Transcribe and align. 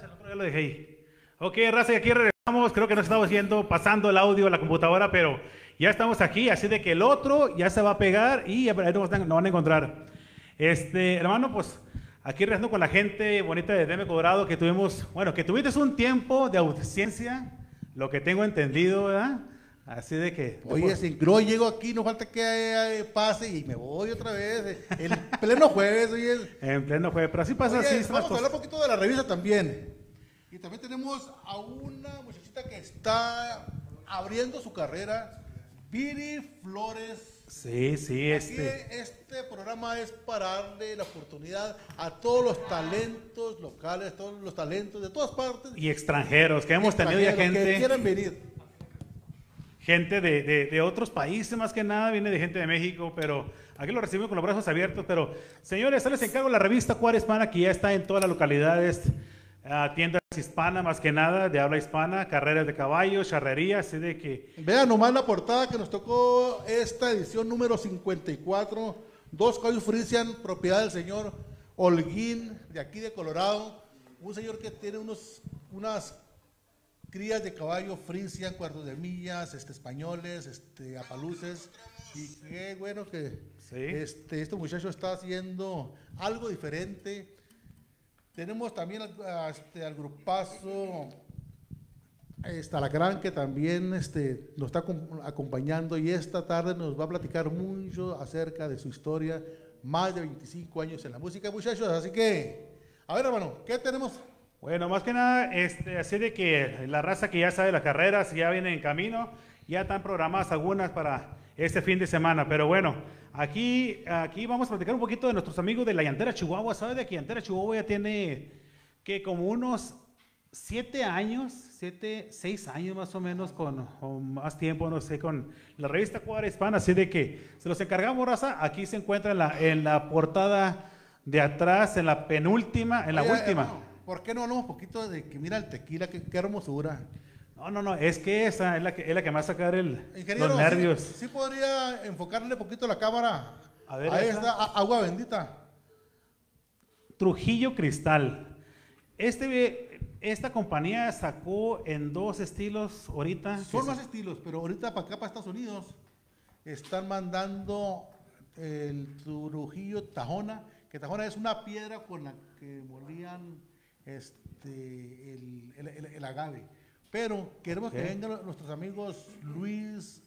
el 0.00 0.10
otro 0.10 0.28
ya 0.28 0.34
lo 0.34 0.44
dejé 0.44 0.58
ahí. 0.58 0.98
Ok, 1.38 1.58
raza, 1.70 1.96
aquí 1.96 2.10
regresamos. 2.10 2.72
Creo 2.72 2.88
que 2.88 2.94
nos 2.94 3.04
estamos 3.04 3.28
yendo, 3.28 3.68
pasando 3.68 4.08
el 4.08 4.16
audio 4.16 4.46
a 4.46 4.50
la 4.50 4.58
computadora, 4.58 5.10
pero 5.10 5.38
ya 5.78 5.90
estamos 5.90 6.20
aquí. 6.20 6.48
Así 6.48 6.66
de 6.68 6.80
que 6.80 6.92
el 6.92 7.02
otro 7.02 7.54
ya 7.56 7.68
se 7.68 7.82
va 7.82 7.90
a 7.90 7.98
pegar 7.98 8.48
y 8.48 8.68
ahí 8.68 8.74
nos 8.74 9.10
van, 9.10 9.28
nos 9.28 9.36
van 9.36 9.44
a 9.44 9.48
encontrar. 9.48 10.06
Este, 10.56 11.16
hermano, 11.16 11.52
pues 11.52 11.78
aquí 12.22 12.44
regresando 12.44 12.70
con 12.70 12.80
la 12.80 12.88
gente 12.88 13.42
bonita 13.42 13.74
de 13.74 13.84
Deme 13.84 14.06
Colorado 14.06 14.46
que 14.46 14.56
tuvimos, 14.56 15.06
bueno, 15.12 15.34
que 15.34 15.44
tuviste 15.44 15.78
un 15.78 15.94
tiempo 15.94 16.48
de 16.48 16.58
ausencia, 16.58 17.52
lo 17.94 18.08
que 18.08 18.20
tengo 18.20 18.44
entendido, 18.44 19.04
¿verdad? 19.04 19.40
Así 19.84 20.14
de 20.14 20.32
que. 20.32 20.60
Oye, 20.64 20.94
si 20.96 21.10
no 21.20 21.40
llego 21.40 21.66
aquí, 21.66 21.92
no 21.92 22.04
falta 22.04 22.24
que 22.26 22.40
eh, 23.00 23.04
pase 23.04 23.48
y 23.48 23.64
me 23.64 23.74
voy 23.74 24.10
otra 24.10 24.32
vez. 24.32 24.78
En 24.98 25.10
pleno 25.40 25.68
jueves, 25.68 26.10
oye. 26.10 26.56
En 26.60 26.86
pleno 26.86 27.10
jueves, 27.10 27.30
pero 27.30 27.42
así 27.42 27.54
pasa 27.54 27.80
Oye, 27.80 27.88
así. 27.88 28.12
Vamos 28.12 28.30
a 28.30 28.34
hablar 28.36 28.52
un 28.52 28.58
poquito 28.58 28.80
de 28.80 28.88
la 28.88 28.96
revista 28.96 29.26
también. 29.26 29.94
Y 30.50 30.58
también 30.58 30.80
tenemos 30.82 31.32
a 31.44 31.58
una 31.58 32.20
muchachita 32.22 32.62
que 32.64 32.76
está 32.76 33.66
abriendo 34.06 34.60
su 34.60 34.72
carrera, 34.72 35.42
Viri 35.90 36.58
Flores. 36.62 37.18
Sí, 37.48 37.96
sí, 37.98 38.32
Aquí 38.32 38.52
este. 38.52 39.00
este 39.00 39.42
programa 39.50 39.98
es 40.00 40.10
para 40.12 40.46
darle 40.46 40.96
la 40.96 41.02
oportunidad 41.02 41.76
a 41.98 42.10
todos 42.20 42.44
los 42.44 42.66
talentos 42.68 43.60
locales, 43.60 44.16
todos 44.16 44.40
los 44.40 44.54
talentos 44.54 45.02
de 45.02 45.10
todas 45.10 45.32
partes. 45.32 45.72
Y 45.76 45.90
extranjeros, 45.90 46.64
que 46.64 46.74
hemos 46.74 46.96
tenido 46.96 47.20
ya 47.20 47.30
extranjeros 47.30 47.64
Que 47.66 47.72
gente. 47.72 47.78
quieran 47.78 48.04
venir. 48.04 48.51
Gente 49.82 50.20
de, 50.20 50.42
de- 50.70 50.80
otros 50.80 51.10
países 51.10 51.58
más 51.58 51.72
que 51.72 51.84
nada, 51.84 52.10
viene 52.10 52.30
de 52.30 52.38
gente 52.38 52.58
de 52.58 52.66
México, 52.66 53.12
pero 53.14 53.46
aquí 53.76 53.92
lo 53.92 54.00
recibimos 54.00 54.28
con 54.28 54.36
los 54.36 54.44
brazos 54.44 54.66
abiertos. 54.68 55.04
Pero, 55.06 55.34
señores, 55.62 56.04
les 56.08 56.22
encargo 56.22 56.48
la 56.48 56.58
revista 56.58 56.94
Cuara 56.94 57.18
Hispana, 57.18 57.50
que 57.50 57.60
ya 57.60 57.70
está 57.70 57.92
en 57.92 58.06
todas 58.06 58.22
las 58.22 58.30
localidades, 58.30 59.02
ah, 59.64 59.92
tiendas 59.94 60.22
hispanas 60.36 60.82
más 60.82 61.00
que 61.00 61.12
nada, 61.12 61.48
de 61.48 61.60
habla 61.60 61.76
hispana, 61.78 62.26
carreras 62.28 62.66
de 62.66 62.74
caballos, 62.74 63.28
charrería, 63.28 63.80
así 63.80 63.98
de 63.98 64.16
que 64.18 64.52
Vean 64.58 64.88
nomás 64.88 65.12
la 65.12 65.26
portada 65.26 65.68
que 65.68 65.76
nos 65.76 65.90
tocó 65.90 66.64
esta 66.66 67.10
edición 67.10 67.48
número 67.48 67.76
54. 67.76 68.96
Dos 69.30 69.58
caballos 69.58 69.82
Frisian, 69.82 70.34
propiedad 70.42 70.80
del 70.80 70.90
señor 70.90 71.32
Holguín, 71.76 72.58
de 72.70 72.80
aquí 72.80 73.00
de 73.00 73.12
Colorado. 73.12 73.82
Un 74.20 74.34
señor 74.34 74.58
que 74.58 74.70
tiene 74.70 74.98
unos, 74.98 75.42
unas 75.72 76.16
crías 77.12 77.44
de 77.44 77.52
caballo 77.54 77.96
Frisian, 77.96 78.54
cuartos 78.54 78.86
de 78.86 78.96
millas, 78.96 79.52
este, 79.54 79.70
españoles, 79.72 80.46
este, 80.46 80.96
apaluces. 80.98 81.68
Y 82.14 82.26
qué 82.48 82.74
bueno 82.78 83.04
que 83.08 83.52
Sí. 83.68 83.76
este, 83.76 84.42
este 84.42 84.56
muchacho 84.56 84.88
está 84.88 85.12
haciendo 85.12 85.94
algo 86.16 86.48
diferente. 86.48 87.36
Tenemos 88.34 88.74
también 88.74 89.02
a 89.24 89.48
este, 89.50 89.84
al 89.84 89.94
grupazo 89.94 91.08
Está 92.44 92.80
la 92.80 92.88
gran 92.88 93.20
que 93.20 93.30
también 93.30 93.94
este, 93.94 94.50
nos 94.56 94.66
está 94.66 94.84
acom- 94.84 95.20
acompañando 95.22 95.96
y 95.96 96.10
esta 96.10 96.44
tarde 96.44 96.74
nos 96.74 96.98
va 96.98 97.04
a 97.04 97.08
platicar 97.08 97.48
mucho 97.52 98.18
acerca 98.20 98.68
de 98.68 98.78
su 98.80 98.88
historia, 98.88 99.40
más 99.84 100.12
de 100.12 100.22
25 100.22 100.80
años 100.80 101.04
en 101.04 101.12
la 101.12 101.20
música, 101.20 101.52
muchachos. 101.52 101.86
Así 101.86 102.10
que, 102.10 102.66
a 103.06 103.14
ver, 103.14 103.26
hermano, 103.26 103.62
¿qué 103.64 103.78
tenemos? 103.78 104.14
Bueno, 104.62 104.88
más 104.88 105.02
que 105.02 105.12
nada, 105.12 105.52
este, 105.52 105.98
así 105.98 106.18
de 106.18 106.32
que 106.32 106.86
la 106.86 107.02
raza 107.02 107.28
que 107.28 107.40
ya 107.40 107.50
sabe 107.50 107.72
las 107.72 107.82
carreras 107.82 108.32
ya 108.32 108.48
viene 108.50 108.72
en 108.72 108.78
camino, 108.78 109.32
ya 109.66 109.80
están 109.80 110.04
programadas 110.04 110.52
algunas 110.52 110.90
para 110.90 111.36
este 111.56 111.82
fin 111.82 111.98
de 111.98 112.06
semana. 112.06 112.48
Pero 112.48 112.68
bueno, 112.68 112.94
aquí, 113.32 114.04
aquí 114.06 114.46
vamos 114.46 114.68
a 114.68 114.70
platicar 114.70 114.94
un 114.94 115.00
poquito 115.00 115.26
de 115.26 115.32
nuestros 115.32 115.58
amigos 115.58 115.84
de 115.84 115.94
la 115.94 116.04
Llantera 116.04 116.32
Chihuahua. 116.32 116.74
¿Sabe 116.74 116.94
de 116.94 117.04
que 117.04 117.16
Llantera 117.16 117.42
Chihuahua 117.42 117.74
ya 117.74 117.82
tiene 117.82 118.52
que 119.02 119.20
como 119.20 119.48
unos 119.48 119.96
siete 120.52 121.02
años, 121.02 121.52
siete, 121.52 122.28
seis 122.30 122.68
años 122.68 122.94
más 122.94 123.12
o 123.16 123.20
menos, 123.20 123.52
con 123.52 123.88
o 124.00 124.20
más 124.20 124.58
tiempo, 124.58 124.88
no 124.88 125.00
sé, 125.00 125.18
con 125.18 125.50
la 125.76 125.88
revista 125.88 126.20
Cuadra 126.20 126.46
Hispana? 126.46 126.76
Así 126.76 126.94
de 126.94 127.10
que 127.10 127.48
se 127.58 127.68
los 127.68 127.80
encargamos, 127.80 128.24
raza. 128.28 128.64
Aquí 128.64 128.86
se 128.86 128.94
encuentra 128.94 129.32
en 129.32 129.38
la, 129.38 129.58
en 129.58 129.82
la 129.82 130.08
portada 130.08 130.88
de 131.24 131.40
atrás, 131.40 131.96
en 131.96 132.06
la 132.06 132.28
penúltima, 132.28 133.06
en 133.08 133.16
la 133.16 133.22
Oye, 133.22 133.32
última. 133.32 133.62
hermano, 133.62 133.91
¿Por 134.04 134.22
qué 134.22 134.34
no 134.34 134.42
hablamos 134.42 134.62
un 134.62 134.68
poquito 134.68 135.08
de 135.08 135.28
que 135.28 135.38
mira 135.38 135.56
el 135.56 135.68
tequila, 135.68 136.08
qué, 136.08 136.22
qué 136.22 136.38
hermosura? 136.38 137.00
No, 137.56 137.70
no, 137.70 137.82
no, 137.82 137.94
es 137.94 138.18
que 138.18 138.46
esa 138.46 138.76
es 138.76 138.82
la 138.82 138.94
que, 138.94 139.02
es 139.08 139.14
la 139.14 139.22
que 139.22 139.30
me 139.30 139.34
va 139.34 139.40
a 139.40 139.44
sacar 139.44 139.74
el, 139.74 140.10
Ingeniero, 140.16 140.48
los 140.48 140.56
¿sí- 140.56 140.62
nervios. 140.62 141.00
Sí, 141.00 141.28
podría 141.28 142.04
enfocarle 142.04 142.52
un 142.54 142.58
poquito 142.58 142.86
la 142.88 142.98
cámara. 142.98 143.52
A 143.86 143.96
ver, 143.96 144.12
Ahí 144.12 144.28
esa. 144.28 144.38
está, 144.38 144.52
agua 144.64 145.02
bendita. 145.02 145.58
Trujillo 147.16 147.74
Cristal. 147.74 148.56
Este, 149.18 150.00
esta 150.20 150.50
compañía 150.52 151.12
sacó 151.12 151.86
en 151.86 152.12
dos 152.12 152.40
estilos 152.40 153.08
ahorita. 153.08 153.58
Son 153.58 153.86
más 153.86 154.00
estilos, 154.00 154.38
pero 154.42 154.58
ahorita 154.60 154.92
para 154.92 155.06
acá, 155.06 155.16
para 155.16 155.28
Estados 155.28 155.46
Unidos, 155.48 155.94
están 156.64 157.06
mandando 157.06 158.08
el 158.56 159.16
Trujillo 159.22 160.02
Tajona, 160.04 160.64
que 160.90 160.98
Tajona 160.98 161.26
es 161.26 161.36
una 161.36 161.64
piedra 161.64 162.00
con 162.00 162.24
la 162.24 162.34
que 162.58 162.82
molían 162.88 163.60
este, 164.06 165.32
el, 165.34 165.72
el- 165.76 165.88
el- 165.88 166.06
el 166.06 166.24
agave. 166.24 166.62
Pero 167.10 167.58
queremos 167.62 167.92
que 167.92 168.00
vengan 168.02 168.44
nuestros 168.44 168.70
amigos 168.70 169.28
Luis 169.42 170.22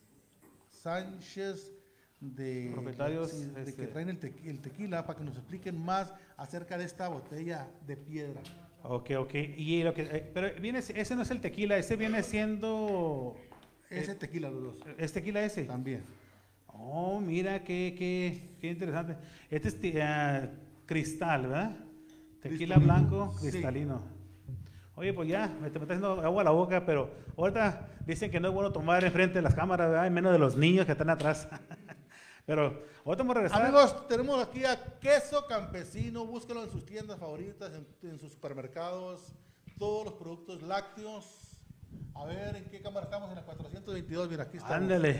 Sánchez 0.69 1.71
de, 2.19 2.69
Propietarios, 2.73 3.53
de 3.53 3.61
este- 3.63 3.75
que 3.75 3.87
traen 3.87 4.09
el, 4.09 4.19
tequi- 4.19 4.45
el 4.47 4.59
tequila 4.61 5.05
para 5.05 5.19
que 5.19 5.25
nos 5.25 5.35
expliquen 5.35 5.77
más 5.77 6.13
acerca 6.37 6.77
de 6.77 6.85
esta 6.85 7.07
botella 7.07 7.67
de 7.87 7.97
piedra. 7.97 8.41
Ok, 8.83 9.11
ok. 9.17 9.33
Y 9.57 9.81
lo 9.83 9.93
que, 9.93 10.03
eh, 10.03 10.31
pero 10.33 10.53
viene, 10.61 10.79
ese 10.79 11.15
no 11.15 11.23
es 11.23 11.31
el 11.31 11.41
tequila, 11.41 11.75
ese 11.77 11.95
viene 11.95 12.21
siendo. 12.23 13.35
Ese 13.89 14.13
tequila, 14.15 14.49
los 14.51 14.63
dos. 14.63 14.77
¿Es 14.97 15.11
tequila 15.11 15.43
ese? 15.43 15.63
También. 15.63 16.03
Oh, 16.67 17.19
mira, 17.19 17.63
qué, 17.63 17.95
qué, 17.97 18.57
qué 18.61 18.67
interesante. 18.69 19.15
Este 19.49 19.69
es 19.69 19.95
ah, 20.03 20.49
cristal, 20.85 21.43
¿verdad? 21.43 21.75
Tequila 22.49 22.77
blanco, 22.77 23.35
cristalino. 23.39 24.03
Oye, 24.93 25.13
pues 25.13 25.27
ya, 25.27 25.47
me, 25.47 25.71
te 25.71 25.79
me 25.79 25.85
está 25.85 25.95
haciendo 25.95 26.21
agua 26.21 26.41
a 26.41 26.45
la 26.45 26.51
boca, 26.51 26.85
pero 26.85 27.09
ahorita 27.35 27.87
dicen 28.05 28.29
que 28.29 28.39
no 28.39 28.49
es 28.49 28.53
bueno 28.53 28.71
tomar 28.71 29.03
enfrente 29.03 29.35
de 29.35 29.41
las 29.41 29.55
cámaras, 29.55 29.89
¿verdad? 29.89 30.05
Y 30.05 30.11
menos 30.11 30.31
de 30.31 30.37
los 30.37 30.55
niños 30.55 30.85
que 30.85 30.91
están 30.91 31.09
atrás. 31.09 31.47
pero 32.45 32.83
ahorita 33.03 33.23
vamos 33.23 33.31
a 33.31 33.39
regresar. 33.39 33.61
Amigos, 33.63 34.07
tenemos 34.07 34.47
aquí 34.47 34.63
a 34.63 34.79
Queso 34.99 35.47
Campesino, 35.47 36.23
búsquelo 36.25 36.63
en 36.63 36.69
sus 36.69 36.85
tiendas 36.85 37.17
favoritas, 37.19 37.71
en, 37.73 37.87
en 38.07 38.19
sus 38.19 38.33
supermercados, 38.33 39.33
todos 39.79 40.05
los 40.05 40.13
productos 40.13 40.61
lácteos. 40.61 41.57
A 42.13 42.25
ver, 42.25 42.55
¿en 42.55 42.65
qué 42.65 42.79
cámara 42.79 43.05
estamos? 43.05 43.27
En 43.29 43.37
la 43.37 43.41
422, 43.41 44.29
mira, 44.29 44.43
aquí 44.43 44.57
estamos. 44.57 44.77
Ándale. 44.77 45.19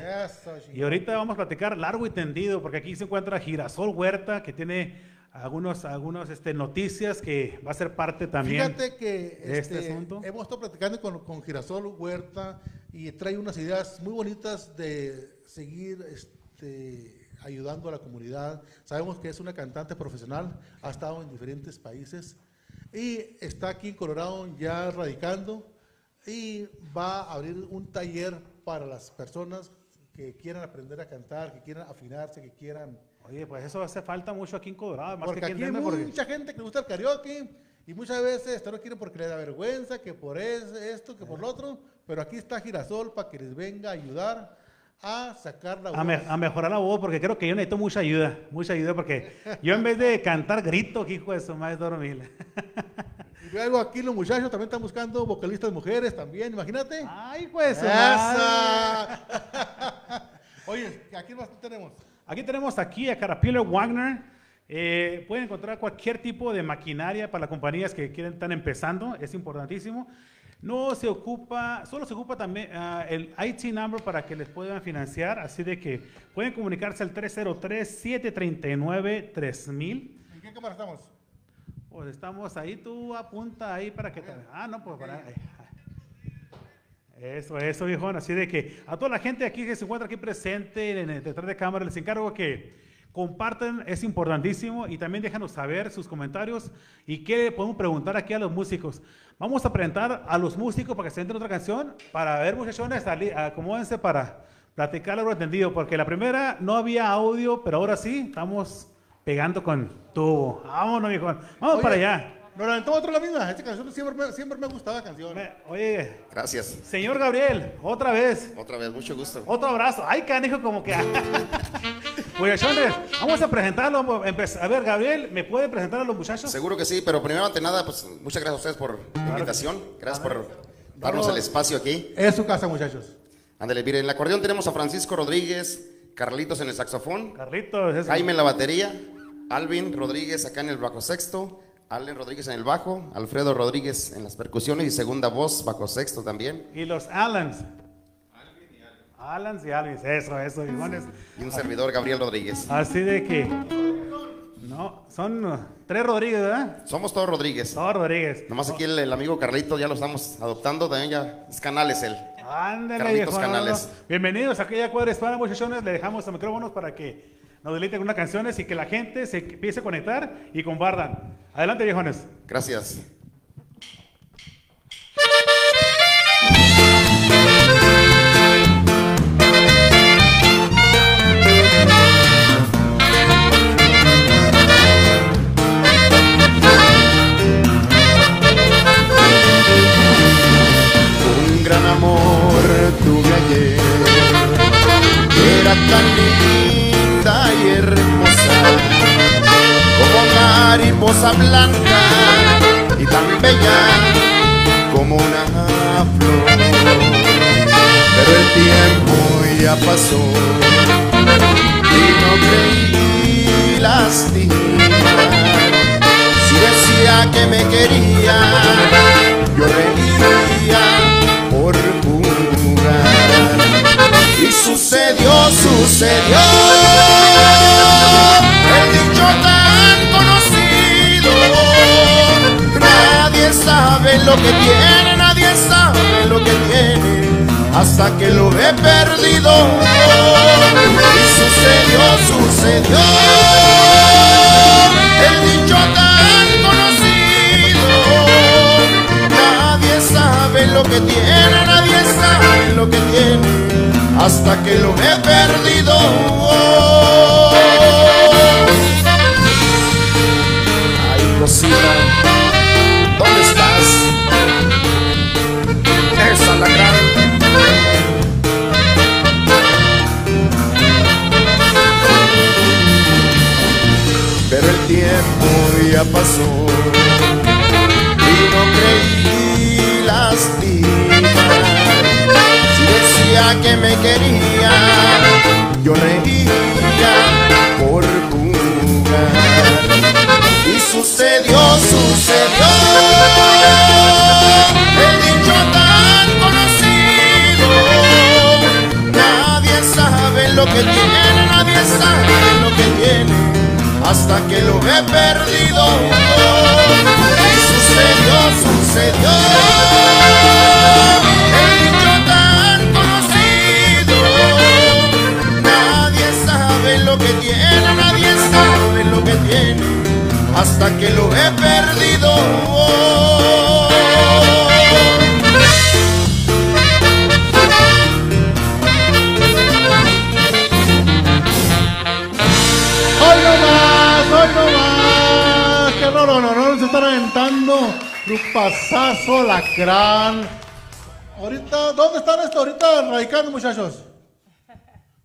Y 0.73 0.83
ahorita 0.83 1.17
vamos 1.17 1.33
a 1.33 1.37
platicar 1.37 1.75
largo 1.75 2.05
y 2.05 2.11
tendido, 2.11 2.61
porque 2.61 2.77
aquí 2.77 2.95
se 2.95 3.05
encuentra 3.05 3.39
Girasol 3.39 3.89
Huerta, 3.89 4.43
que 4.43 4.53
tiene 4.53 5.14
algunos, 5.35 5.83
algunos 5.83 6.29
este, 6.29 6.53
noticias 6.53 7.21
que 7.21 7.59
va 7.65 7.71
a 7.71 7.73
ser 7.73 7.95
parte 7.95 8.27
también. 8.27 8.73
Fíjate 8.73 8.95
que 8.95 9.41
de 9.45 9.59
este 9.59 9.79
este, 9.79 9.91
asunto. 9.91 10.21
hemos 10.23 10.43
estado 10.43 10.61
platicando 10.61 11.01
con, 11.01 11.19
con 11.19 11.43
Girasol 11.43 11.87
Huerta 11.87 12.61
y 12.93 13.11
trae 13.11 13.37
unas 13.37 13.57
ideas 13.57 14.01
muy 14.01 14.13
bonitas 14.13 14.75
de 14.77 15.41
seguir 15.45 16.05
este, 16.09 17.27
ayudando 17.43 17.89
a 17.89 17.93
la 17.93 17.99
comunidad. 17.99 18.63
Sabemos 18.85 19.19
que 19.19 19.27
es 19.27 19.39
una 19.41 19.53
cantante 19.53 19.95
profesional, 19.95 20.57
ha 20.81 20.89
estado 20.89 21.21
en 21.21 21.29
diferentes 21.29 21.77
países 21.79 22.37
y 22.93 23.37
está 23.41 23.69
aquí 23.69 23.89
en 23.89 23.95
Colorado 23.95 24.47
ya 24.57 24.89
radicando 24.91 25.69
y 26.25 26.67
va 26.95 27.23
a 27.23 27.33
abrir 27.33 27.67
un 27.69 27.91
taller 27.91 28.41
para 28.63 28.85
las 28.85 29.11
personas 29.11 29.71
que 30.13 30.37
quieran 30.37 30.63
aprender 30.63 31.01
a 31.01 31.09
cantar, 31.09 31.53
que 31.53 31.61
quieran 31.61 31.89
afinarse, 31.89 32.41
que 32.41 32.53
quieran 32.53 32.97
Oye, 33.27 33.47
pues 33.47 33.63
eso 33.63 33.81
hace 33.81 34.01
falta 34.01 34.33
mucho 34.33 34.55
aquí 34.57 34.69
en 34.69 34.75
Colorado, 34.75 35.17
más 35.17 35.25
porque 35.25 35.39
que 35.41 35.45
aquí 35.47 35.53
aquí 35.53 35.63
hay 35.63 35.71
porque- 35.81 36.05
mucha 36.05 36.25
gente 36.25 36.51
que 36.51 36.57
le 36.59 36.63
gusta 36.63 36.79
el 36.79 36.85
karaoke 36.85 37.49
y 37.87 37.93
muchas 37.93 38.21
veces 38.23 38.55
esto 38.55 38.71
no 38.71 38.79
quieren 38.79 38.99
porque 38.99 39.17
les 39.19 39.29
da 39.29 39.35
vergüenza, 39.35 39.99
que 39.99 40.13
por 40.13 40.37
es- 40.37 40.71
esto, 40.73 41.17
que 41.17 41.25
por 41.25 41.39
lo 41.39 41.47
otro, 41.47 41.79
pero 42.05 42.21
aquí 42.21 42.37
está 42.37 42.61
Girasol 42.61 43.13
para 43.13 43.29
que 43.29 43.39
les 43.39 43.55
venga 43.55 43.89
a 43.89 43.93
ayudar 43.93 44.57
a 45.01 45.35
sacar 45.41 45.81
la 45.81 45.89
voz. 45.91 45.99
a, 45.99 46.03
me- 46.03 46.21
a 46.27 46.37
mejorar 46.37 46.71
la 46.71 46.77
voz, 46.77 46.99
porque 46.99 47.19
creo 47.19 47.37
que 47.37 47.47
yo 47.47 47.55
necesito 47.55 47.77
mucha 47.77 47.99
ayuda, 47.99 48.37
mucha 48.51 48.73
ayuda, 48.73 48.93
porque 48.93 49.35
yo 49.61 49.73
en 49.75 49.83
vez 49.83 49.97
de 49.97 50.21
cantar 50.21 50.61
grito, 50.61 51.05
hijo 51.07 51.31
de 51.31 51.39
su 51.39 51.53
madre 51.55 51.77
dormir. 51.77 52.31
Y 53.43 53.49
luego 53.53 53.79
aquí 53.79 54.01
los 54.01 54.15
muchachos 54.15 54.49
también 54.49 54.67
están 54.67 54.81
buscando 54.81 55.25
vocalistas 55.25 55.71
mujeres 55.71 56.15
también, 56.15 56.53
imagínate. 56.53 57.05
Ay, 57.07 57.47
pues. 57.47 57.77
¡Esa! 57.79 59.19
Oye, 60.67 61.03
¿aquí 61.15 61.35
más 61.35 61.49
tenemos? 61.61 61.91
Aquí 62.25 62.43
tenemos 62.43 62.77
aquí 62.79 63.09
a 63.09 63.17
Carapiller 63.17 63.61
Wagner. 63.61 64.21
Eh, 64.67 65.23
pueden 65.27 65.43
encontrar 65.45 65.77
cualquier 65.77 66.17
tipo 66.17 66.51
de 66.51 66.63
maquinaria 66.63 67.29
para 67.29 67.41
las 67.41 67.49
compañías 67.49 67.93
que 67.93 68.11
quieren 68.11 68.33
están 68.33 68.51
empezando, 68.51 69.15
es 69.15 69.33
importantísimo. 69.35 70.07
No 70.61 70.95
se 70.95 71.07
ocupa, 71.07 71.85
solo 71.85 72.05
se 72.07 72.15
ocupa 72.15 72.35
también 72.35 72.69
ah, 72.73 73.05
el 73.07 73.31
IT 73.45 73.65
number 73.65 74.01
para 74.01 74.25
que 74.25 74.35
les 74.35 74.49
puedan 74.49 74.81
financiar, 74.81 75.37
así 75.37 75.63
de 75.63 75.79
que 75.79 76.01
pueden 76.33 76.53
comunicarse 76.53 77.03
al 77.03 77.13
303-739-3000. 77.13 80.11
¿En 80.33 80.41
qué 80.41 80.51
cámara 80.53 80.73
estamos? 80.73 81.01
Pues 81.89 82.09
estamos 82.09 82.57
ahí, 82.57 82.77
tú 82.77 83.15
apunta 83.15 83.75
ahí 83.75 83.91
para 83.91 84.11
que... 84.11 84.21
te- 84.21 84.31
Ah, 84.51 84.67
no, 84.67 84.83
pues 84.83 84.97
para... 84.97 85.21
Eso, 87.33 87.57
eso, 87.57 87.85
viejón. 87.85 88.15
Así 88.15 88.33
de 88.33 88.47
que 88.47 88.83
a 88.85 88.97
toda 88.97 89.09
la 89.09 89.19
gente 89.19 89.45
aquí 89.45 89.65
que 89.65 89.75
se 89.75 89.83
encuentra 89.83 90.05
aquí 90.05 90.15
presente 90.15 91.01
en 91.01 91.09
el 91.09 91.23
detrás 91.23 91.47
de 91.47 91.55
cámara, 91.55 91.83
les 91.83 91.97
encargo 91.97 92.31
que 92.33 92.75
compartan, 93.11 93.83
es 93.87 94.03
importantísimo, 94.03 94.87
y 94.87 94.97
también 94.97 95.23
déjanos 95.23 95.51
saber 95.51 95.89
sus 95.89 96.07
comentarios 96.07 96.71
y 97.07 97.23
qué 97.23 97.51
podemos 97.51 97.77
preguntar 97.77 98.15
aquí 98.15 98.33
a 98.33 98.39
los 98.39 98.51
músicos. 98.51 99.01
Vamos 99.39 99.65
a 99.65 99.73
presentar 99.73 100.23
a 100.27 100.37
los 100.37 100.55
músicos 100.55 100.95
para 100.95 101.09
que 101.09 101.15
se 101.15 101.21
entren 101.21 101.37
otra 101.37 101.49
canción, 101.49 101.95
para 102.11 102.39
ver, 102.41 102.55
muchachones, 102.55 103.07
acomódense 103.07 103.97
para 103.97 104.45
platicar 104.75 105.17
algo 105.17 105.31
entendido, 105.31 105.73
porque 105.73 105.97
la 105.97 106.05
primera 106.05 106.57
no 106.59 106.75
había 106.75 107.09
audio, 107.09 107.63
pero 107.63 107.77
ahora 107.77 107.97
sí, 107.97 108.25
estamos 108.27 108.91
pegando 109.23 109.63
con 109.63 109.89
tubo. 110.13 110.61
Vámonos, 110.65 111.09
viejón. 111.09 111.39
Vamos 111.59 111.75
Oye, 111.75 111.83
para 111.83 111.95
allá. 111.95 112.33
Nos 112.57 112.67
la 112.67 112.91
otra 112.91 113.11
la 113.11 113.19
misma. 113.19 113.49
Esta 113.51 113.63
canción 113.63 113.91
siempre 113.91 114.15
me, 114.15 114.31
siempre 114.31 114.57
me 114.57 114.65
ha 114.65 114.69
gustado 114.69 114.95
la 114.97 115.03
canción. 115.03 115.35
Me- 115.35 115.51
Oye, 115.67 116.15
Gracias. 116.31 116.75
señor 116.89 117.19
Gabriel, 117.19 117.73
otra 117.83 118.11
vez. 118.11 118.53
Otra 118.55 118.77
vez, 118.77 118.91
mucho 118.91 119.13
gusto. 119.15 119.43
Otro 119.45 119.67
abrazo. 119.69 120.03
Ay, 120.07 120.21
canijo, 120.21 120.61
como 120.61 120.81
que. 120.81 120.95
Muchachones, 122.39 122.93
vamos 123.21 123.41
a 123.41 123.49
presentarlo. 123.49 124.23
Empe- 124.25 124.57
A 124.61 124.67
ver, 124.67 124.83
Gabriel, 124.83 125.29
¿me 125.31 125.43
puede 125.43 125.69
presentar 125.69 126.01
a 126.01 126.03
los 126.03 126.15
muchachos? 126.15 126.49
Seguro 126.51 126.75
que 126.77 126.85
sí, 126.85 127.01
pero 127.05 127.21
primero 127.21 127.45
ante 127.45 127.59
nada, 127.61 127.83
pues 127.85 128.05
muchas 128.21 128.41
gracias 128.41 128.53
a 128.53 128.55
ustedes 128.55 128.77
por 128.77 128.99
la 129.15 129.29
invitación. 129.31 129.81
Gracias 129.99 130.21
por 130.25 130.47
darnos 130.95 131.25
No, 131.25 131.31
no. 131.31 131.33
el 131.33 131.39
espacio 131.41 131.77
aquí. 131.77 132.13
Es 132.15 132.35
su 132.35 132.45
casa, 132.45 132.67
muchachos. 132.67 133.05
Ándale, 133.59 133.83
miren, 133.83 133.99
en 133.99 134.05
el 134.05 134.09
acordeón 134.09 134.41
tenemos 134.41 134.67
a 134.67 134.71
Francisco 134.71 135.15
Rodríguez, 135.15 135.89
Carlitos 136.13 136.59
en 136.61 136.69
el 136.69 136.75
saxofón, 136.75 137.33
Carlitos, 137.33 137.95
es- 137.95 138.07
Jaime 138.07 138.31
en 138.31 138.37
la 138.37 138.43
batería, 138.43 138.93
Alvin 139.49 139.91
Rodríguez 139.93 140.45
acá 140.45 140.61
en 140.61 140.69
el 140.69 140.77
bajo 140.77 141.01
sexto, 141.01 141.61
Allen 141.89 142.15
Rodríguez 142.15 142.47
en 142.47 142.53
el 142.53 142.63
bajo, 142.63 143.11
Alfredo 143.13 143.53
Rodríguez 143.53 144.13
en 144.15 144.23
las 144.23 144.35
percusiones 144.35 144.87
y 144.87 144.91
segunda 144.91 145.27
voz, 145.27 145.63
bajo 145.63 145.87
sexto 145.87 146.23
también. 146.23 146.67
y 146.73 146.85
los 146.85 147.07
Allens. 147.07 147.57
Allens 149.17 149.65
y 149.65 149.71
Alvis, 149.71 150.03
eso, 150.03 150.37
eso, 150.39 150.63
viejones. 150.63 151.03
Y 151.39 151.43
un 151.43 151.51
servidor, 151.51 151.91
Gabriel 151.91 152.19
Rodríguez. 152.19 152.69
Así 152.69 152.99
de 152.99 153.23
que. 153.23 153.45
No, 154.61 155.03
son 155.09 155.67
tres 155.87 156.03
Rodríguez, 156.05 156.41
¿verdad? 156.41 156.85
Somos 156.85 157.13
todos 157.13 157.29
Rodríguez. 157.29 157.73
Todos 157.73 157.93
Rodríguez. 157.95 158.45
Nomás 158.49 158.69
aquí 158.69 158.83
el, 158.83 158.97
el 158.97 159.13
amigo 159.13 159.37
Carlito 159.39 159.77
ya 159.79 159.87
lo 159.87 159.93
estamos 159.93 160.37
adoptando, 160.41 160.89
también 160.89 161.11
ya 161.11 161.45
es 161.49 161.61
canales 161.61 162.01
él. 162.03 162.15
Ándale, 162.47 163.03
Carlitos 163.03 163.29
viejo, 163.29 163.31
no, 163.31 163.37
no, 163.47 163.53
Canales. 163.53 163.87
no. 163.91 164.05
Bienvenidos 164.09 164.59
a 164.59 164.63
aquella 164.63 164.91
cuadra 164.91 165.11
hispana, 165.11 165.37
muchachones. 165.37 165.83
Le 165.83 165.93
dejamos 165.93 166.25
los 166.25 166.33
micrófonos 166.33 166.71
para 166.71 166.93
que 166.93 167.34
nos 167.65 167.73
deleiten 167.73 167.97
con 167.97 168.05
unas 168.05 168.15
canciones 168.15 168.59
y 168.59 168.65
que 168.65 168.75
la 168.75 168.85
gente 168.85 169.25
se 169.25 169.39
empiece 169.39 169.79
a 169.79 169.83
conectar 169.83 170.49
y 170.53 170.61
compartan. 170.61 171.35
Adelante, 171.55 171.83
viejones. 171.83 172.27
Gracias. 172.45 173.01
Un 191.47 191.63
gran 191.63 191.83
amor 191.83 192.61
tuve 193.03 193.33
ayer, 193.33 193.79
era 195.59 195.73
tan 195.73 196.05
linda 196.15 196.54
mariposa 200.77 201.31
blanca 201.31 201.99
y 202.99 203.05
tan 203.05 203.41
bella 203.41 203.79
como 204.93 205.15
una 205.15 206.05
flor. 206.17 206.45
Pero 208.15 208.31
el 208.41 208.47
tiempo 208.61 209.15
ya 209.61 209.75
pasó 209.77 210.23
y 211.91 212.05
no 212.21 212.31
creí 212.43 213.77
lastimar. 213.79 214.57
Si 216.45 216.55
decía 216.67 217.15
que 217.31 217.43
me 217.47 217.61
quería, 217.69 218.37
yo 219.57 219.65
reía 219.65 220.85
por 221.51 221.73
jugar. 222.03 223.05
Y 224.45 224.51
sucedió, 224.51 225.31
sucedió 225.51 226.43
el 228.77 228.91
dicho 228.91 229.54
sabe 233.55 234.17
lo 234.19 234.35
que 234.35 234.51
tiene, 234.65 235.17
nadie 235.17 235.47
sabe 235.55 236.25
lo 236.27 236.43
que 236.43 236.51
tiene 236.51 237.15
hasta 237.75 238.15
que 238.17 238.29
lo 238.29 238.49
ve 238.49 238.73
perdido. 238.73 239.51
Sucedió, 241.37 242.01
sucedió 242.27 242.97
el 245.27 245.35
dicho 245.49 245.75
tan 245.99 246.47
conocido. 246.65 247.91
Nadie 249.29 250.01
sabe 250.01 250.67
lo 250.67 250.83
que 250.83 250.99
tiene, 251.01 251.65
nadie 251.65 251.99
sabe 252.19 252.73
lo 252.75 252.89
que 252.89 252.97
tiene 252.97 253.49
hasta 254.19 254.63
que 254.63 254.79
lo 254.79 254.93
ve 254.93 255.11
perdido. 255.23 255.97
Ay, 261.11 261.37
cosita, 261.39 262.34
¿dónde 263.75 263.89
estás? 264.09 264.41
Esa 266.31 266.55
la 266.55 266.67
gran. 266.67 266.95
Pero 274.49 274.67
el 274.67 274.79
tiempo 274.87 275.47
ya 275.91 276.03
pasó 276.05 276.64
radicando, 343.15 343.49
muchachos. 343.49 344.03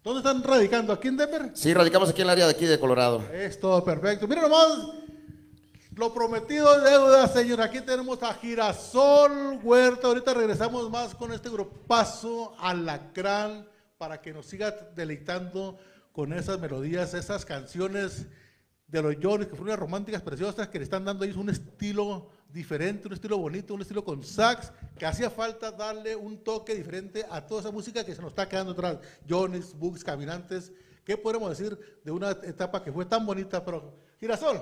¿Dónde 0.04 0.20
están 0.20 0.42
radicando? 0.44 0.92
¿Aquí 0.92 1.08
en 1.08 1.16
Denver? 1.16 1.50
Sí, 1.54 1.74
radicamos 1.74 2.08
aquí 2.08 2.20
en 2.20 2.26
el 2.28 2.30
área 2.30 2.46
de 2.46 2.52
aquí 2.52 2.64
de 2.64 2.78
Colorado. 2.78 3.20
Es 3.32 3.58
todo 3.58 3.82
perfecto. 3.84 4.28
Miren 4.28 4.44
nomás, 4.44 4.92
lo 5.96 6.14
prometido 6.14 6.76
es 6.76 6.84
deuda, 6.84 7.26
señor. 7.26 7.60
Aquí 7.60 7.80
tenemos 7.80 8.22
a 8.22 8.32
Girasol 8.34 9.58
Huerta. 9.62 10.06
Ahorita 10.06 10.32
regresamos 10.32 10.88
más 10.88 11.16
con 11.16 11.32
este 11.32 11.50
grupazo 11.50 12.54
alacrán 12.60 13.66
para 13.98 14.20
que 14.22 14.32
nos 14.32 14.46
siga 14.46 14.70
deleitando 14.94 15.76
con 16.12 16.32
esas 16.32 16.60
melodías, 16.60 17.12
esas 17.12 17.44
canciones 17.44 18.28
de 18.86 19.02
los 19.02 19.16
Jones, 19.20 19.48
que 19.48 19.56
fueron 19.56 19.68
unas 19.68 19.80
románticas 19.80 20.22
preciosas 20.22 20.68
que 20.68 20.78
le 20.78 20.84
están 20.84 21.04
dando 21.04 21.24
ellos 21.24 21.36
un 21.36 21.50
estilo 21.50 22.30
diferente, 22.52 23.06
un 23.06 23.14
estilo 23.14 23.38
bonito, 23.38 23.74
un 23.74 23.80
estilo 23.82 24.04
con 24.04 24.22
sax, 24.24 24.72
que 24.98 25.06
hacía 25.06 25.30
falta 25.30 25.70
darle 25.70 26.16
un 26.16 26.42
toque 26.42 26.74
diferente 26.74 27.24
a 27.30 27.44
toda 27.46 27.60
esa 27.60 27.70
música 27.70 28.04
que 28.04 28.14
se 28.14 28.20
nos 28.20 28.30
está 28.30 28.48
quedando 28.48 28.72
atrás. 28.72 28.98
Jones, 29.28 29.74
Bugs, 29.78 30.02
Caminantes. 30.04 30.72
¿Qué 31.04 31.16
podemos 31.16 31.50
decir 31.56 31.78
de 32.04 32.10
una 32.10 32.30
etapa 32.30 32.82
que 32.82 32.92
fue 32.92 33.04
tan 33.04 33.24
bonita? 33.24 33.64
Pero, 33.64 33.94
Girasol, 34.18 34.60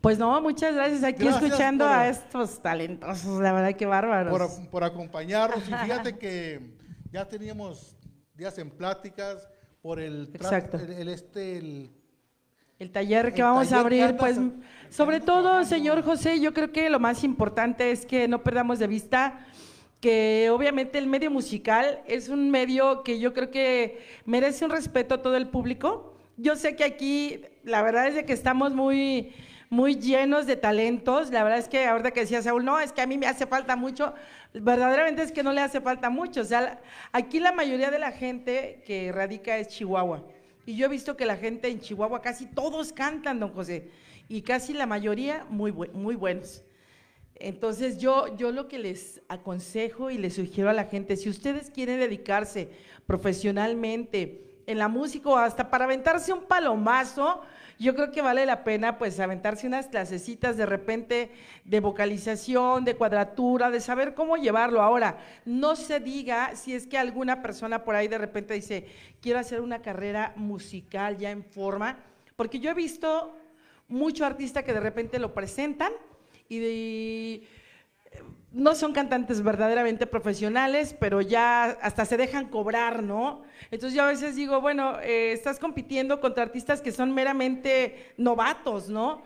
Pues 0.00 0.18
no, 0.18 0.40
muchas 0.40 0.74
gracias. 0.74 1.02
Aquí 1.04 1.24
Gracias 1.24 1.44
escuchando 1.44 1.84
por- 1.84 1.92
a 1.94 2.08
estos 2.08 2.60
talentosos, 2.62 3.40
la 3.40 3.52
verdad 3.52 3.76
que 3.76 3.86
bárbaros. 3.86 4.30
por, 4.52 4.68
por 4.70 4.84
acompañarnos. 4.84 5.60
Y 5.68 5.72
fíjate 5.84 6.18
que 6.18 6.76
ya 7.12 7.26
teníamos 7.28 7.96
días 8.34 8.58
en 8.58 8.70
pláticas 8.70 9.48
por 9.80 10.00
el, 10.00 10.30
Exacto. 10.34 10.76
el, 10.78 10.92
el 10.92 11.08
este, 11.08 11.58
el- 11.58 11.92
El 12.78 12.90
taller 12.90 13.32
que 13.32 13.40
El 13.40 13.46
vamos 13.46 13.72
a 13.72 13.82
taller 13.82 13.92
que 13.92 14.02
abrir, 14.02 14.02
andas- 14.02 14.18
pues 14.20 14.94
sobre 14.94 15.20
todo, 15.20 15.42
trabajando. 15.42 15.68
señor 15.68 16.02
José, 16.02 16.40
yo 16.40 16.52
creo 16.54 16.70
que 16.72 16.90
lo 16.90 17.00
más 17.00 17.24
importante 17.24 17.90
es 17.90 18.06
que 18.06 18.28
no 18.28 18.42
perdamos 18.42 18.78
de 18.78 18.86
vista 18.86 19.46
que 20.00 20.50
obviamente 20.52 20.98
el 20.98 21.06
medio 21.06 21.30
musical 21.30 22.00
es 22.06 22.28
un 22.28 22.50
medio 22.50 23.02
que 23.02 23.18
yo 23.18 23.32
creo 23.32 23.50
que 23.50 24.04
merece 24.26 24.64
un 24.64 24.70
respeto 24.70 25.14
a 25.16 25.22
todo 25.22 25.36
el 25.36 25.48
público. 25.48 26.14
Yo 26.36 26.54
sé 26.54 26.76
que 26.76 26.84
aquí 26.84 27.40
la 27.64 27.82
verdad 27.82 28.06
es 28.08 28.14
de 28.14 28.24
que 28.26 28.32
estamos 28.34 28.72
muy 28.74 29.32
muy 29.68 29.96
llenos 29.96 30.46
de 30.46 30.54
talentos. 30.54 31.30
La 31.32 31.42
verdad 31.42 31.58
es 31.58 31.66
que 31.68 31.86
ahorita 31.86 32.12
que 32.12 32.20
decía 32.20 32.40
Saúl, 32.40 32.64
no, 32.64 32.78
es 32.78 32.92
que 32.92 33.00
a 33.02 33.06
mí 33.06 33.18
me 33.18 33.26
hace 33.26 33.46
falta 33.46 33.74
mucho. 33.74 34.14
Verdaderamente 34.54 35.22
es 35.22 35.32
que 35.32 35.42
no 35.42 35.52
le 35.52 35.60
hace 35.60 35.80
falta 35.80 36.08
mucho. 36.08 36.42
O 36.42 36.44
sea, 36.44 36.78
aquí 37.10 37.40
la 37.40 37.50
mayoría 37.52 37.90
de 37.90 37.98
la 37.98 38.12
gente 38.12 38.82
que 38.86 39.10
radica 39.12 39.56
es 39.58 39.68
Chihuahua. 39.68 40.22
Y 40.66 40.76
yo 40.76 40.86
he 40.86 40.88
visto 40.88 41.16
que 41.16 41.24
la 41.24 41.36
gente 41.36 41.68
en 41.68 41.80
Chihuahua 41.80 42.20
casi 42.20 42.46
todos 42.46 42.92
cantan, 42.92 43.38
don 43.38 43.52
José. 43.52 43.90
Y 44.28 44.42
casi 44.42 44.72
la 44.72 44.84
mayoría 44.84 45.46
muy, 45.48 45.72
muy 45.72 46.16
buenos. 46.16 46.64
Entonces 47.36 47.98
yo, 47.98 48.36
yo 48.36 48.50
lo 48.50 48.66
que 48.66 48.78
les 48.78 49.22
aconsejo 49.28 50.10
y 50.10 50.18
les 50.18 50.34
sugiero 50.34 50.68
a 50.68 50.72
la 50.72 50.86
gente, 50.86 51.16
si 51.16 51.28
ustedes 51.28 51.70
quieren 51.70 52.00
dedicarse 52.00 52.70
profesionalmente 53.06 54.62
en 54.66 54.78
la 54.78 54.88
música 54.88 55.28
o 55.28 55.36
hasta 55.36 55.70
para 55.70 55.84
aventarse 55.84 56.32
un 56.32 56.44
palomazo, 56.44 57.42
yo 57.78 57.94
creo 57.94 58.10
que 58.10 58.22
vale 58.22 58.46
la 58.46 58.64
pena 58.64 58.96
pues 58.98 59.20
aventarse 59.20 59.66
unas 59.66 59.86
clasecitas 59.88 60.56
de 60.56 60.64
repente 60.66 61.30
de 61.64 61.80
vocalización, 61.80 62.84
de 62.84 62.94
cuadratura, 62.96 63.70
de 63.70 63.80
saber 63.80 64.14
cómo 64.14 64.36
llevarlo. 64.36 64.80
Ahora, 64.82 65.18
no 65.44 65.76
se 65.76 66.00
diga 66.00 66.56
si 66.56 66.74
es 66.74 66.86
que 66.86 66.96
alguna 66.98 67.42
persona 67.42 67.84
por 67.84 67.94
ahí 67.94 68.08
de 68.08 68.18
repente 68.18 68.54
dice, 68.54 68.86
quiero 69.20 69.38
hacer 69.38 69.60
una 69.60 69.82
carrera 69.82 70.32
musical 70.36 71.18
ya 71.18 71.30
en 71.30 71.44
forma, 71.44 71.98
porque 72.36 72.60
yo 72.60 72.70
he 72.70 72.74
visto 72.74 73.36
mucho 73.88 74.24
artista 74.24 74.62
que 74.64 74.72
de 74.72 74.80
repente 74.80 75.18
lo 75.18 75.34
presentan 75.34 75.92
y 76.48 76.58
de- 76.58 77.42
no 78.56 78.74
son 78.74 78.94
cantantes 78.94 79.42
verdaderamente 79.42 80.06
profesionales, 80.06 80.96
pero 80.98 81.20
ya 81.20 81.76
hasta 81.82 82.06
se 82.06 82.16
dejan 82.16 82.48
cobrar, 82.48 83.02
¿no? 83.02 83.42
Entonces 83.70 83.94
yo 83.94 84.02
a 84.02 84.06
veces 84.06 84.34
digo, 84.34 84.62
bueno, 84.62 84.98
eh, 85.00 85.32
estás 85.32 85.58
compitiendo 85.58 86.20
contra 86.20 86.44
artistas 86.44 86.80
que 86.80 86.90
son 86.90 87.12
meramente 87.12 88.14
novatos, 88.16 88.88
¿no? 88.88 89.20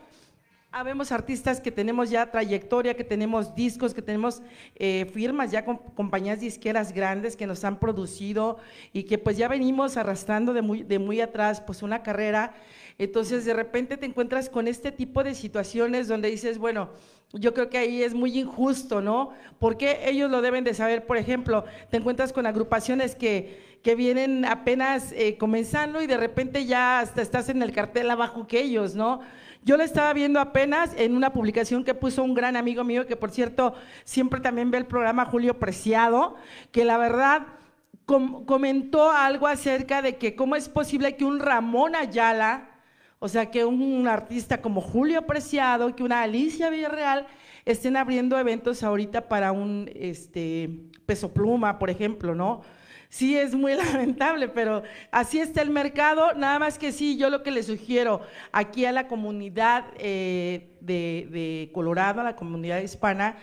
Habemos 0.73 1.13
artistas 1.13 1.61
que 1.61 1.71
tenemos 1.71 2.11
ya 2.11 2.29
trayectoria, 2.29 2.95
que 2.95 3.05
tenemos 3.05 3.55
discos, 3.55 3.95
que 3.95 4.03
tenemos 4.03 4.43
eh, 4.75 5.09
firmas, 5.15 5.53
ya 5.53 5.65
con 5.65 5.79
compañías 5.79 6.41
disqueras 6.41 6.93
grandes 6.93 7.37
que 7.37 7.47
nos 7.47 7.65
han 7.65 7.79
producido 7.79 8.59
y 8.93 9.05
que 9.05 9.19
pues 9.19 9.37
ya 9.37 9.47
venimos 9.47 9.97
arrastrando 9.97 10.53
de 10.53 10.63
muy, 10.63 10.83
de 10.83 10.99
muy 10.99 11.21
atrás 11.21 11.61
pues 11.61 11.85
una 11.85 12.03
carrera. 12.03 12.55
Entonces 13.01 13.47
de 13.47 13.55
repente 13.55 13.97
te 13.97 14.05
encuentras 14.05 14.51
con 14.51 14.69
este 14.69 14.93
tipo 14.93 15.25
de 15.25 15.35
situaciones 15.35 16.07
donde 16.07 16.31
dices, 16.31 16.59
bueno, 16.59 16.91
yo 17.33 17.55
creo 17.55 17.71
que 17.71 17.79
ahí 17.79 18.03
es 18.03 18.13
muy 18.13 18.39
injusto, 18.39 19.01
¿no? 19.01 19.31
Porque 19.59 20.01
ellos 20.05 20.31
lo 20.31 20.43
deben 20.43 20.65
de 20.65 20.75
saber, 20.75 21.07
por 21.07 21.17
ejemplo, 21.17 21.65
te 21.91 21.97
encuentras 21.97 22.33
con 22.35 22.45
agrupaciones 22.45 23.15
que, 23.15 23.79
que 23.83 23.95
vienen 23.95 24.45
apenas 24.45 25.13
eh, 25.13 25.39
comenzando 25.39 26.03
y 26.03 26.07
de 26.07 26.19
repente 26.19 26.67
ya 26.67 27.01
hasta 27.01 27.23
estás 27.23 27.49
en 27.49 27.63
el 27.63 27.73
cartel 27.73 28.11
abajo 28.11 28.47
que 28.47 28.61
ellos, 28.61 28.95
¿no? 28.95 29.21
Yo 29.63 29.77
lo 29.79 29.83
estaba 29.85 30.13
viendo 30.13 30.39
apenas 30.41 30.93
en 30.97 31.15
una 31.17 31.33
publicación 31.33 31.85
que 31.85 31.95
puso 31.95 32.23
un 32.23 32.35
gran 32.35 32.57
amigo 32.57 32.85
mío, 32.85 33.07
que 33.07 33.17
por 33.17 33.31
cierto 33.31 33.75
siempre 34.05 34.41
también 34.41 34.71
ve 34.71 34.77
el 34.79 34.87
programa 34.87 35.25
Julio 35.25 35.59
Preciado, 35.59 36.35
que 36.71 36.85
la 36.85 36.99
verdad 36.99 37.47
com- 38.07 38.45
comentó 38.45 39.11
algo 39.11 39.47
acerca 39.47 40.03
de 40.03 40.17
que 40.17 40.35
cómo 40.35 40.57
es 40.57 40.69
posible 40.69 41.17
que 41.17 41.25
un 41.25 41.41
Ramón 41.41 41.95
Ayala, 41.95 42.70
o 43.21 43.29
sea, 43.29 43.51
que 43.51 43.65
un 43.65 44.09
artista 44.09 44.61
como 44.61 44.81
Julio 44.81 45.27
Preciado, 45.27 45.95
que 45.95 46.03
una 46.03 46.23
Alicia 46.23 46.71
Villarreal 46.71 47.27
estén 47.65 47.97
abriendo 47.97 48.37
eventos 48.39 48.83
ahorita 48.83 49.29
para 49.29 49.53
un 49.53 49.89
este, 49.95 50.71
peso 51.07 51.33
pluma, 51.33 51.79
por 51.79 51.91
ejemplo, 51.91 52.35
¿no? 52.35 52.63
Sí, 53.11 53.37
es 53.37 53.55
muy 53.55 53.75
lamentable, 53.77 54.49
pero 54.49 54.83
así 55.11 55.39
está 55.39 55.63
el 55.63 55.71
mercado. 55.71 56.33
Nada 56.35 56.59
más 56.59 56.79
que 56.79 56.93
sí, 56.93 57.17
yo 57.17 57.29
lo 57.29 57.43
que 57.43 57.51
le 57.51 57.63
sugiero 57.63 58.23
aquí 58.53 58.85
a 58.87 58.93
la 58.93 59.07
comunidad 59.09 59.85
eh, 59.99 60.77
de, 60.81 61.29
de 61.31 61.71
Colorado, 61.75 62.21
a 62.21 62.25
la 62.25 62.37
comunidad 62.37 62.81
hispana, 62.81 63.37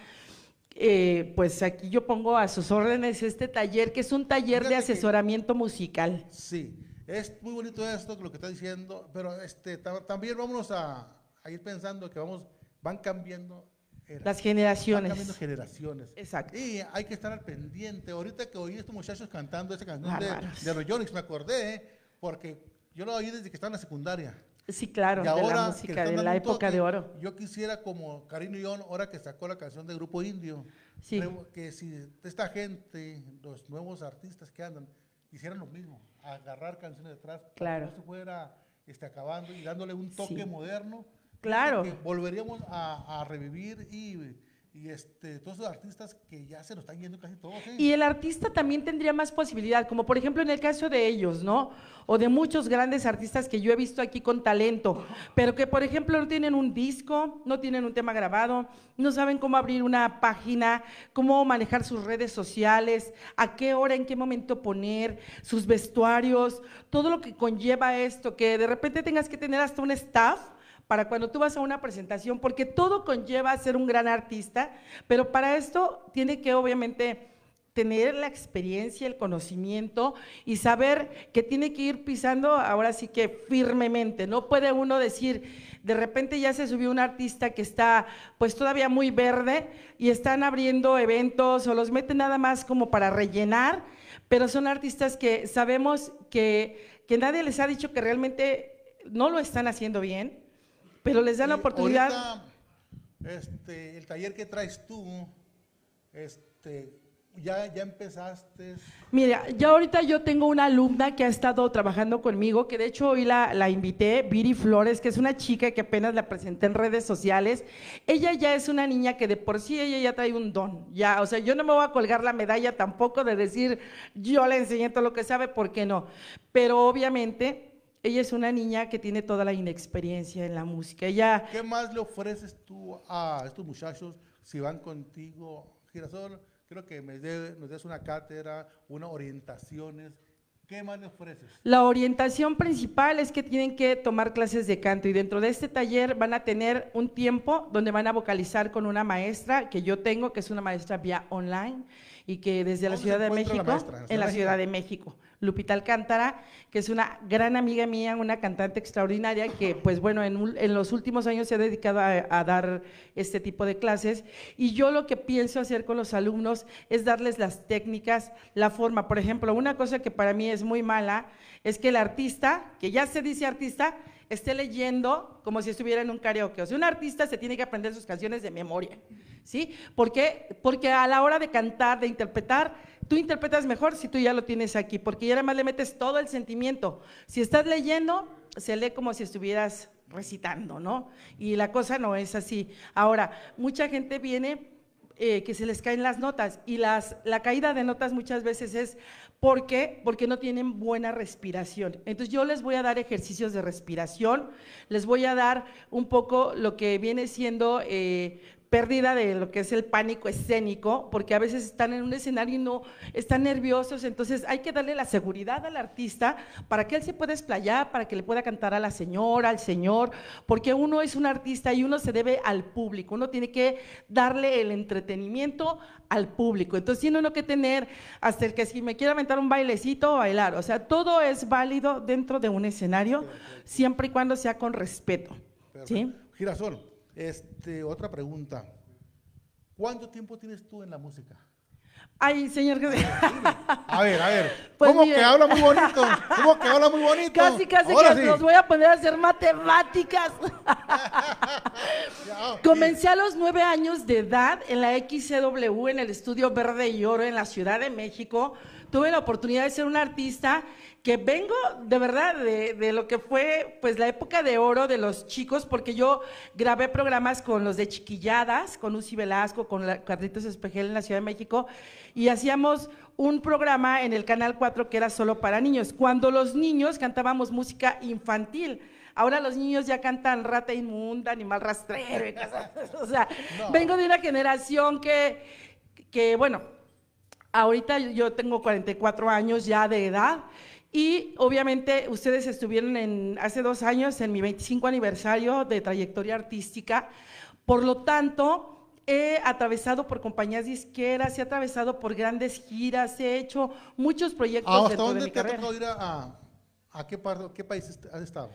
eh, 0.80 1.34
pues 1.36 1.62
aquí 1.64 1.90
yo 1.90 2.06
pongo 2.06 2.38
a 2.38 2.48
sus 2.48 2.72
órdenes 2.72 3.24
este 3.24 3.48
taller, 3.48 3.92
que 3.94 4.00
es 4.02 4.12
un 4.12 4.28
taller 4.28 4.64
de 4.64 4.70
que- 4.70 4.76
asesoramiento 4.76 5.54
musical. 5.56 6.26
Sí, 6.30 6.74
es 7.08 7.42
muy 7.42 7.54
bonito 7.54 7.88
esto, 7.90 8.16
lo 8.22 8.30
que 8.30 8.38
está 8.38 8.50
diciendo, 8.50 9.10
pero 9.14 9.42
este, 9.42 9.78
ta- 9.78 10.06
también 10.06 10.38
vámonos 10.38 10.70
a, 10.72 11.08
a 11.44 11.50
ir 11.50 11.62
pensando 11.62 12.10
que 12.10 12.20
vamos, 12.20 12.44
van 12.82 12.98
cambiando 12.98 13.66
Las 14.08 14.24
van 14.24 14.36
generaciones. 14.36 15.10
cambiando 15.10 15.34
generaciones. 15.34 16.10
Exacto. 16.16 16.58
Y 16.58 16.82
hay 16.94 17.06
que 17.06 17.14
estar 17.14 17.32
al 17.32 17.42
pendiente. 17.42 18.12
Ahorita 18.12 18.50
que 18.50 18.58
oí 18.58 18.76
a 18.76 18.80
estos 18.80 18.94
muchachos 18.94 19.28
cantando 19.30 19.74
esa 19.74 19.86
canción 19.86 20.20
de, 20.20 20.28
Bárbaros. 20.28 20.64
de 20.64 20.74
Royonix, 20.74 21.14
me 21.14 21.20
acordé, 21.20 21.98
porque 22.20 22.62
yo 22.94 23.06
lo 23.06 23.16
oí 23.16 23.32
desde 23.32 23.50
que 23.50 23.56
estaba 23.58 23.70
en 23.70 23.74
la 23.74 23.80
secundaria. 23.80 24.44
Sí, 24.70 24.92
claro, 24.92 25.22
y 25.22 25.26
de 25.26 25.54
la 25.54 25.68
música, 25.68 26.04
de 26.04 26.18
la 26.22 26.36
época 26.36 26.68
toque, 26.68 26.72
de 26.72 26.82
oro. 26.82 27.18
Yo 27.22 27.34
quisiera, 27.38 27.82
como 27.82 28.28
Karina 28.28 28.58
Ion, 28.58 28.82
ahora 28.82 29.10
que 29.10 29.18
sacó 29.18 29.48
la 29.48 29.58
canción 29.58 29.88
de 29.88 29.94
Grupo 29.96 30.22
Indio, 30.22 30.66
Sí. 31.02 31.22
que 31.54 31.72
si 31.72 31.96
esta 32.24 32.50
gente, 32.50 33.24
los 33.42 33.70
nuevos 33.70 34.02
artistas 34.02 34.52
que 34.52 34.64
andan, 34.64 34.86
hicieran 35.32 35.58
lo 35.60 35.68
mismo, 35.68 36.02
agarrar 36.34 36.80
canciones 36.80 37.14
detrás, 37.14 37.40
para 37.42 37.50
que 37.54 37.56
Claro. 37.56 37.86
no 37.88 37.92
se 37.92 38.02
fuera 38.02 38.56
este, 38.86 39.06
acabando 39.06 39.54
y 39.54 39.64
dándole 39.64 39.94
un 39.94 40.10
toque 40.16 40.44
Sí. 40.44 40.46
moderno. 40.46 41.06
Claro. 41.42 41.84
volveríamos 42.04 42.62
a, 42.70 43.22
a 43.22 43.26
revivir 43.26 43.88
y, 43.92 44.16
y, 44.82 44.90
este, 44.90 45.40
todos 45.40 45.58
esos 45.58 45.70
artistas 45.70 46.16
que 46.30 46.46
ya 46.46 46.64
se 46.64 46.76
nos 46.76 46.84
están 46.84 47.00
yendo 47.00 47.20
casi 47.20 47.36
todos. 47.36 47.56
¿eh? 47.56 47.76
Y 47.78 47.92
el 47.92 48.02
artista 48.02 48.50
también 48.52 48.84
tendría 48.84 49.12
más 49.12 49.32
posibilidad, 49.32 49.88
como 49.88 50.06
por 50.06 50.18
ejemplo 50.18 50.44
en 50.44 50.50
el 50.50 50.60
caso 50.60 50.90
de 50.90 51.08
ellos, 51.08 51.44
¿no? 51.44 51.72
O 52.06 52.18
de 52.18 52.30
muchos 52.30 52.70
grandes 52.70 53.06
artistas 53.06 53.50
que 53.50 53.60
yo 53.60 53.72
he 53.72 53.76
visto 53.76 54.02
aquí 54.02 54.22
con 54.22 54.44
talento, 54.44 55.06
pero 55.36 55.56
que 55.56 55.68
por 55.68 55.84
ejemplo 55.84 56.20
no 56.20 56.28
tienen 56.28 56.54
un 56.54 56.74
disco, 56.74 57.42
no 57.46 57.60
tienen 57.60 57.86
un 57.86 57.94
tema 57.94 58.14
grabado, 58.14 58.68
no 58.96 59.12
saben 59.12 59.40
cómo 59.40 59.58
abrir 59.58 59.84
una 59.84 60.22
página, 60.22 60.84
cómo 61.12 61.44
manejar 61.44 61.84
sus 61.84 62.04
redes 62.04 62.32
sociales, 62.32 63.14
a 63.36 63.56
qué 63.56 63.74
hora, 63.74 63.96
en 63.96 64.06
qué 64.06 64.16
momento 64.16 64.62
poner, 64.62 65.20
sus 65.42 65.66
vestuarios, 65.66 66.62
todo 66.90 67.10
lo 67.10 67.20
que 67.20 67.36
conlleva 67.36 67.98
esto, 67.98 68.36
que 68.36 68.58
de 68.58 68.68
repente 68.68 69.04
tengas 69.04 69.28
que 69.28 69.38
tener 69.38 69.60
hasta 69.60 69.82
un 69.82 69.92
staff 69.92 70.40
para 70.88 71.10
cuando 71.10 71.30
tú 71.30 71.40
vas 71.40 71.58
a 71.58 71.62
una 71.62 71.82
presentación, 71.82 72.40
porque 72.40 72.66
todo 72.66 73.04
conlleva 73.04 73.58
ser 73.58 73.76
un 73.76 73.86
gran 73.86 74.08
artista, 74.08 74.72
pero 75.06 75.32
para 75.32 75.58
esto 75.58 76.10
tiene 76.14 76.42
que 76.42 76.54
obviamente 76.54 77.28
tener 77.74 78.16
la 78.16 78.26
experiencia, 78.26 79.06
el 79.06 79.18
conocimiento 79.18 80.16
y 80.46 80.56
saber 80.56 81.30
que 81.32 81.44
tiene 81.44 81.74
que 81.74 81.84
ir 81.84 82.04
pisando 82.04 82.54
ahora 82.54 82.92
sí 82.92 83.08
que 83.08 83.30
firmemente. 83.48 84.26
No 84.26 84.48
puede 84.48 84.72
uno 84.72 84.98
decir, 84.98 85.80
de 85.84 85.94
repente 85.94 86.40
ya 86.40 86.54
se 86.54 86.68
subió 86.68 86.90
un 86.90 86.98
artista 86.98 87.52
que 87.52 87.62
está 87.62 88.08
pues 88.40 88.56
todavía 88.56 88.90
muy 88.90 89.12
verde 89.12 89.68
y 90.00 90.10
están 90.10 90.42
abriendo 90.42 90.98
eventos 90.98 91.68
o 91.68 91.76
los 91.76 91.92
meten 91.92 92.18
nada 92.18 92.40
más 92.40 92.66
como 92.66 92.90
para 92.90 93.12
rellenar, 93.12 93.86
pero 94.28 94.48
son 94.48 94.66
artistas 94.66 95.16
que 95.16 95.46
sabemos 95.46 96.14
que, 96.32 97.04
que 97.08 97.20
nadie 97.20 97.44
les 97.44 97.60
ha 97.60 97.68
dicho 97.68 97.94
que 97.94 98.02
realmente 98.02 98.96
no 99.06 99.30
lo 99.30 99.38
están 99.38 99.68
haciendo 99.68 100.02
bien, 100.02 100.47
pero 101.08 101.22
les 101.22 101.38
dan 101.38 101.50
la 101.50 101.56
oportunidad. 101.56 102.12
ahorita, 102.12 102.46
este, 103.40 103.98
el 103.98 104.06
taller 104.06 104.34
que 104.34 104.46
traes 104.46 104.86
tú, 104.86 105.26
este, 106.12 107.00
ya, 107.34 107.74
ya 107.74 107.84
empezaste. 107.84 108.76
Mira, 109.12 109.48
ya 109.52 109.70
ahorita 109.70 110.02
yo 110.02 110.24
tengo 110.24 110.48
una 110.48 110.66
alumna 110.66 111.16
que 111.16 111.24
ha 111.24 111.30
estado 111.30 111.72
trabajando 111.72 112.22
conmigo, 112.22 112.68
que 112.68 112.78
de 112.78 112.86
hecho 112.88 113.10
hoy 113.10 113.24
la, 113.24 113.54
la 113.54 113.70
invité, 113.70 114.24
Viri 114.24 114.54
Flores, 114.54 115.00
que 115.00 115.08
es 115.08 115.18
una 115.18 115.38
chica 115.38 115.72
que 115.72 115.82
apenas 115.82 116.14
la 116.14 116.28
presenté 116.28 116.66
en 116.66 116.74
redes 116.74 117.06
sociales. 117.06 117.64
Ella 118.06 118.34
ya 118.34 118.54
es 118.54 118.68
una 118.68 118.86
niña 118.86 119.16
que 119.16 119.30
de 119.30 119.38
por 119.38 119.62
sí 119.62 119.80
ella 119.80 120.00
ya 120.00 120.14
trae 120.14 120.34
un 120.34 120.52
don. 120.52 120.94
Ya, 120.94 121.22
o 121.22 121.26
sea, 121.26 121.40
yo 121.40 121.56
no 121.56 121.64
me 121.64 121.72
voy 121.72 121.86
a 121.86 121.92
colgar 121.92 122.22
la 122.22 122.34
medalla 122.34 122.76
tampoco 122.76 123.24
de 123.24 123.38
decir 123.38 123.80
yo 124.14 124.46
le 124.46 124.58
enseñé 124.58 124.90
todo 124.90 125.06
lo 125.06 125.14
que 125.14 125.24
sabe, 125.24 125.48
¿por 125.48 125.72
qué 125.72 125.86
no? 125.86 126.08
Pero 126.52 126.86
obviamente 126.86 127.67
ella 128.04 128.22
es 128.22 128.32
una 128.34 128.52
niña 128.52 128.90
que 128.90 129.00
tiene 129.00 129.22
toda 129.22 129.44
la 129.46 129.54
inexperiencia 129.54 130.46
en 130.46 130.56
la 130.56 130.66
música. 130.66 131.06
Ella 131.08 131.46
¿Qué 131.52 131.64
más 131.64 131.94
le 131.94 132.00
ofreces 132.00 132.58
tú 132.66 133.02
a 133.10 133.44
estos 133.46 133.66
muchachos 133.66 134.16
si 134.44 134.60
van 134.60 134.80
contigo, 134.80 135.78
Girasol? 135.92 136.40
Creo 136.70 136.86
que 136.86 137.02
me 137.02 137.18
dé- 137.20 137.56
nos 137.58 137.70
des 137.70 137.86
una 137.86 138.00
cátedra, 138.00 138.68
unas 138.90 139.10
orientaciones 139.10 140.12
¿Qué 140.68 140.84
más 140.84 141.00
le 141.00 141.06
ofreces? 141.06 141.50
La 141.64 141.84
orientación 141.86 142.58
principal 142.58 143.20
es 143.20 143.32
que 143.32 143.42
tienen 143.42 143.78
que 143.78 143.96
tomar 143.96 144.34
clases 144.34 144.68
de 144.68 144.82
canto 144.82 145.08
y 145.08 145.14
dentro 145.14 145.40
de 145.40 145.48
este 145.48 145.70
taller 145.70 146.14
van 146.16 146.34
a 146.34 146.44
tener 146.44 146.92
un 146.94 147.08
tiempo 147.08 147.70
donde 147.72 147.90
van 147.92 148.06
a 148.06 148.12
vocalizar 148.12 148.70
con 148.70 148.86
una 148.86 149.06
maestra 149.06 149.70
que 149.70 149.82
yo 149.82 150.00
tengo, 150.00 150.34
que 150.34 150.42
es 150.42 150.52
una 150.52 150.60
maestra 150.60 150.98
vía 150.98 151.26
online 151.30 151.86
y 152.26 152.40
que 152.40 152.66
desde 152.66 152.90
la 152.90 152.96
¿Dónde 152.96 153.04
Ciudad 153.04 153.20
de 153.20 153.30
la 153.30 153.36
México, 153.36 153.64
maestra? 153.64 154.06
en 154.10 154.20
la 154.20 154.30
Ciudad 154.30 154.58
de 154.58 154.68
México, 154.68 155.16
Lupita 155.40 155.74
Alcántara, 155.74 156.44
que 156.72 156.80
es 156.80 156.90
una 156.90 157.20
gran 157.28 157.56
amiga 157.56 157.86
mía, 157.86 158.16
una 158.16 158.40
cantante 158.40 158.80
extraordinaria 158.80 159.48
que, 159.50 159.76
pues 159.76 160.00
bueno, 160.00 160.24
en, 160.24 160.74
los 160.74 160.92
últimos 160.92 161.28
años 161.28 161.48
se 161.48 161.56
ha 161.56 161.58
dedicado 161.60 162.00
a, 162.00 162.26
a 162.30 162.44
dar 162.44 162.82
este 163.16 163.40
tipo 163.40 163.66
de 163.66 163.78
clases. 163.78 164.24
Y 164.58 164.74
yo 164.74 164.90
lo 164.92 165.06
que 165.06 165.16
pienso 165.16 165.60
hacer 165.60 165.86
con 165.86 165.98
los 165.98 166.14
alumnos 166.14 166.66
es 166.90 167.06
darles 167.06 167.38
las 167.38 167.68
técnicas, 167.68 168.32
la 168.56 168.72
forma. 168.72 169.08
Por 169.08 169.20
ejemplo, 169.20 169.54
una 169.54 169.78
cosa 169.78 170.00
que 170.00 170.12
para 170.12 170.34
mí 170.34 170.50
es 170.50 170.64
muy 170.64 170.82
mala 170.82 171.28
es 171.64 171.78
que 171.78 171.90
el 171.90 171.98
artista, 171.98 172.74
que 172.80 172.92
ya 172.92 173.06
se 173.06 173.22
dice 173.22 173.46
artista, 173.46 173.96
esté 174.30 174.54
leyendo 174.54 175.40
como 175.44 175.62
si 175.62 175.70
estuviera 175.70 176.02
en 176.02 176.10
un 176.10 176.18
karaoke. 176.18 176.62
O 176.62 176.66
sea, 176.66 176.78
un 176.78 176.84
artista 176.84 177.28
se 177.28 177.38
tiene 177.38 177.56
que 177.56 177.64
aprender 177.64 177.94
sus 177.94 178.06
canciones 178.06 178.42
de 178.42 178.52
memoria, 178.52 178.98
¿sí? 179.44 179.76
¿Por 179.96 180.12
qué? 180.12 180.58
Porque 180.62 180.92
a 180.92 181.08
la 181.08 181.24
hora 181.24 181.40
de 181.40 181.50
cantar, 181.50 182.00
de 182.00 182.08
interpretar, 182.08 182.76
tú 183.08 183.16
interpretas 183.16 183.66
mejor 183.66 183.96
si 183.96 184.08
tú 184.08 184.18
ya 184.18 184.34
lo 184.34 184.44
tienes 184.44 184.76
aquí, 184.76 185.00
porque 185.00 185.28
ya 185.28 185.36
nada 185.36 185.44
más 185.44 185.56
le 185.56 185.64
metes 185.64 185.98
todo 185.98 186.20
el 186.20 186.28
sentimiento. 186.28 187.02
Si 187.26 187.42
estás 187.42 187.66
leyendo, 187.66 188.28
se 188.56 188.76
lee 188.76 188.92
como 188.92 189.14
si 189.14 189.24
estuvieras 189.24 189.90
recitando, 190.10 190.80
¿no? 190.80 191.10
Y 191.38 191.56
la 191.56 191.72
cosa 191.72 192.00
no 192.00 192.16
es 192.16 192.36
así. 192.36 192.70
Ahora, 192.94 193.32
mucha 193.58 193.90
gente 193.90 194.20
viene 194.20 194.72
eh, 195.18 195.44
que 195.44 195.54
se 195.54 195.66
les 195.66 195.82
caen 195.82 196.04
las 196.04 196.20
notas 196.20 196.60
y 196.66 196.78
las, 196.78 197.18
la 197.24 197.42
caída 197.42 197.74
de 197.74 197.84
notas 197.84 198.14
muchas 198.14 198.44
veces 198.44 198.76
es 198.76 198.98
¿por 199.40 199.66
qué? 199.66 200.02
porque 200.04 200.28
no 200.28 200.40
tienen 200.40 200.80
buena 200.80 201.12
respiración. 201.12 201.98
Entonces 202.06 202.34
yo 202.34 202.46
les 202.46 202.62
voy 202.62 202.76
a 202.76 202.84
dar 202.84 203.00
ejercicios 203.00 203.54
de 203.54 203.62
respiración, 203.62 204.50
les 204.90 205.06
voy 205.06 205.26
a 205.26 205.36
dar 205.36 205.66
un 205.90 206.08
poco 206.08 206.54
lo 206.56 206.78
que 206.78 206.98
viene 206.98 207.28
siendo 207.28 207.82
eh, 207.84 208.42
pérdida 208.70 209.16
de 209.16 209.36
lo 209.36 209.50
que 209.50 209.62
es 209.62 209.72
el 209.72 209.86
pánico 209.86 210.28
escénico, 210.28 211.10
porque 211.10 211.34
a 211.36 211.40
veces 211.40 211.64
están 211.64 211.94
en 211.94 212.04
un 212.04 212.14
escenario 212.14 212.56
y 212.56 212.58
no 212.58 212.82
están 213.14 213.44
nerviosos, 213.44 214.04
entonces 214.04 214.44
hay 214.48 214.60
que 214.60 214.72
darle 214.72 214.94
la 214.96 215.06
seguridad 215.06 215.66
al 215.66 215.78
artista 215.78 216.38
para 216.68 216.88
que 216.88 216.98
él 216.98 217.04
se 217.04 217.14
pueda 217.14 217.34
explayar, 217.34 217.92
para 217.92 218.08
que 218.08 218.16
le 218.16 218.24
pueda 218.24 218.44
cantar 218.44 218.74
a 218.74 218.80
la 218.80 218.92
señora, 218.92 219.50
al 219.50 219.60
señor, 219.60 220.12
porque 220.46 220.74
uno 220.74 221.02
es 221.02 221.16
un 221.16 221.26
artista 221.26 221.74
y 221.74 221.84
uno 221.84 222.00
se 222.00 222.12
debe 222.12 222.42
al 222.44 222.66
público, 222.66 223.16
uno 223.16 223.30
tiene 223.30 223.52
que 223.52 223.80
darle 224.10 224.62
el 224.62 224.72
entretenimiento 224.72 225.80
al 226.10 226.28
público, 226.28 226.78
entonces 226.78 227.02
tiene 227.02 227.20
uno 227.20 227.34
que 227.34 227.44
tener 227.44 227.88
hasta 228.22 228.46
el 228.46 228.54
que 228.54 228.66
si 228.66 228.82
me 228.82 228.96
quiere 228.96 229.12
aventar 229.12 229.40
un 229.40 229.50
bailecito, 229.50 230.18
bailar, 230.18 230.56
o 230.56 230.62
sea, 230.62 230.88
todo 230.88 231.22
es 231.22 231.48
válido 231.48 232.02
dentro 232.02 232.40
de 232.40 232.50
un 232.50 232.66
escenario, 232.66 233.26
siempre 233.64 234.08
y 234.08 234.10
cuando 234.10 234.36
sea 234.36 234.58
con 234.58 234.74
respeto, 234.74 235.36
¿sí? 235.86 236.14
Girasol, 236.38 236.80
este, 237.18 237.84
otra 237.84 238.10
pregunta. 238.12 238.64
¿Cuánto 239.76 240.10
tiempo 240.10 240.38
tienes 240.38 240.68
tú 240.68 240.84
en 240.84 240.90
la 240.92 240.98
música? 240.98 241.36
Ay, 242.20 242.48
señor, 242.50 242.80
A 243.88 244.04
ver, 244.04 244.22
a 244.22 244.28
ver. 244.30 244.68
Pues 244.78 244.92
¿Cómo 244.92 245.06
mire. 245.06 245.16
que 245.18 245.24
habla 245.24 245.48
muy 245.48 245.60
bonito? 245.60 246.02
¿Cómo 246.36 246.60
que 246.60 246.68
habla 246.68 246.90
muy 246.90 247.02
bonito? 247.02 247.34
casi, 247.34 247.66
casi 247.66 247.92
Ahora 247.92 248.14
que 248.14 248.22
sí. 248.22 248.28
los 248.28 248.40
voy 248.40 248.54
a 248.54 248.68
poner 248.68 248.88
a 248.90 248.94
hacer 248.94 249.18
matemáticas. 249.18 250.32
Comencé 252.64 253.08
a 253.08 253.16
los 253.16 253.36
nueve 253.36 253.64
años 253.64 254.06
de 254.06 254.20
edad 254.20 254.60
en 254.68 254.82
la 254.82 254.96
XCW, 254.98 255.88
en 255.88 255.98
el 255.98 256.12
estudio 256.12 256.52
Verde 256.52 256.90
y 256.90 257.06
Oro 257.06 257.24
en 257.24 257.34
la 257.34 257.46
Ciudad 257.46 257.80
de 257.80 257.90
México. 257.90 258.54
Tuve 258.92 259.10
la 259.10 259.18
oportunidad 259.18 259.64
de 259.64 259.72
ser 259.72 259.86
un 259.86 259.98
artista 259.98 260.64
que 261.08 261.16
vengo 261.16 261.56
de 261.84 262.00
verdad 262.00 262.36
de, 262.36 262.74
de 262.74 262.92
lo 262.92 263.08
que 263.08 263.18
fue 263.18 263.78
pues 263.82 263.98
la 263.98 264.10
época 264.10 264.44
de 264.44 264.58
oro 264.58 264.90
de 264.90 264.98
los 264.98 265.26
chicos, 265.26 265.66
porque 265.66 265.96
yo 265.96 266.20
grabé 266.54 266.90
programas 266.90 267.42
con 267.42 267.64
los 267.64 267.78
de 267.78 267.88
Chiquilladas, 267.88 268.78
con 268.78 268.94
Uzi 268.94 269.16
Velasco, 269.16 269.70
con 269.70 269.88
la- 269.88 270.04
Carlitos 270.04 270.44
Espejel 270.44 270.88
en 270.88 270.94
la 270.94 271.02
Ciudad 271.02 271.22
de 271.22 271.26
México, 271.26 271.66
y 272.14 272.28
hacíamos 272.28 272.90
un 273.16 273.40
programa 273.40 274.02
en 274.02 274.12
el 274.12 274.26
Canal 274.26 274.58
4 274.58 274.90
que 274.90 274.98
era 274.98 275.10
solo 275.10 275.40
para 275.40 275.62
niños, 275.62 275.94
cuando 275.94 276.30
los 276.30 276.56
niños 276.56 277.00
cantábamos 277.00 277.52
música 277.52 278.00
infantil. 278.02 278.82
Ahora 279.16 279.40
los 279.40 279.56
niños 279.56 279.86
ya 279.88 280.02
cantan 280.02 280.44
rata 280.44 280.74
inmunda, 280.74 281.32
animal 281.32 281.62
rastrero 281.62 282.28
y 282.28 282.34
cosas. 282.34 282.70
O 283.02 283.06
sea, 283.06 283.30
vengo 283.72 283.96
de 283.96 284.06
una 284.08 284.20
generación 284.20 285.00
que, 285.00 285.42
que, 286.12 286.36
bueno, 286.36 286.62
ahorita 287.54 287.98
yo 288.00 288.34
tengo 288.34 288.62
44 288.62 289.30
años 289.30 289.66
ya 289.66 289.88
de 289.88 290.08
edad 290.08 290.40
y 290.92 291.36
obviamente 291.38 292.08
ustedes 292.10 292.48
estuvieron 292.48 292.98
en, 292.98 293.38
hace 293.42 293.62
dos 293.62 293.84
años 293.84 294.20
en 294.22 294.32
mi 294.32 294.42
25 294.42 294.88
aniversario 294.88 295.66
de 295.66 295.82
trayectoria 295.82 296.36
artística. 296.36 297.10
Por 297.66 297.84
lo 297.84 298.04
tanto, 298.04 298.90
he 299.06 299.40
atravesado 299.44 300.08
por 300.08 300.22
compañías 300.22 300.66
disqueras, 300.66 301.38
he 301.38 301.42
atravesado 301.42 302.00
por 302.00 302.16
grandes 302.16 302.64
giras, 302.68 303.20
he 303.20 303.38
hecho 303.38 303.72
muchos 303.98 304.34
proyectos 304.34 304.74
¿Hasta 304.74 304.90
dentro 304.90 305.14
de 305.14 305.20
dónde 305.20 305.26
mi 305.26 305.32
te 305.32 305.40
ha 305.40 305.44
tocado 305.44 305.74
ir 305.74 305.84
a, 305.86 305.94
a, 306.00 306.40
a 306.92 307.08
qué, 307.08 307.18
par- 307.18 307.52
qué 307.54 307.64
país 307.64 308.00
has 308.12 308.22
estado? 308.22 308.50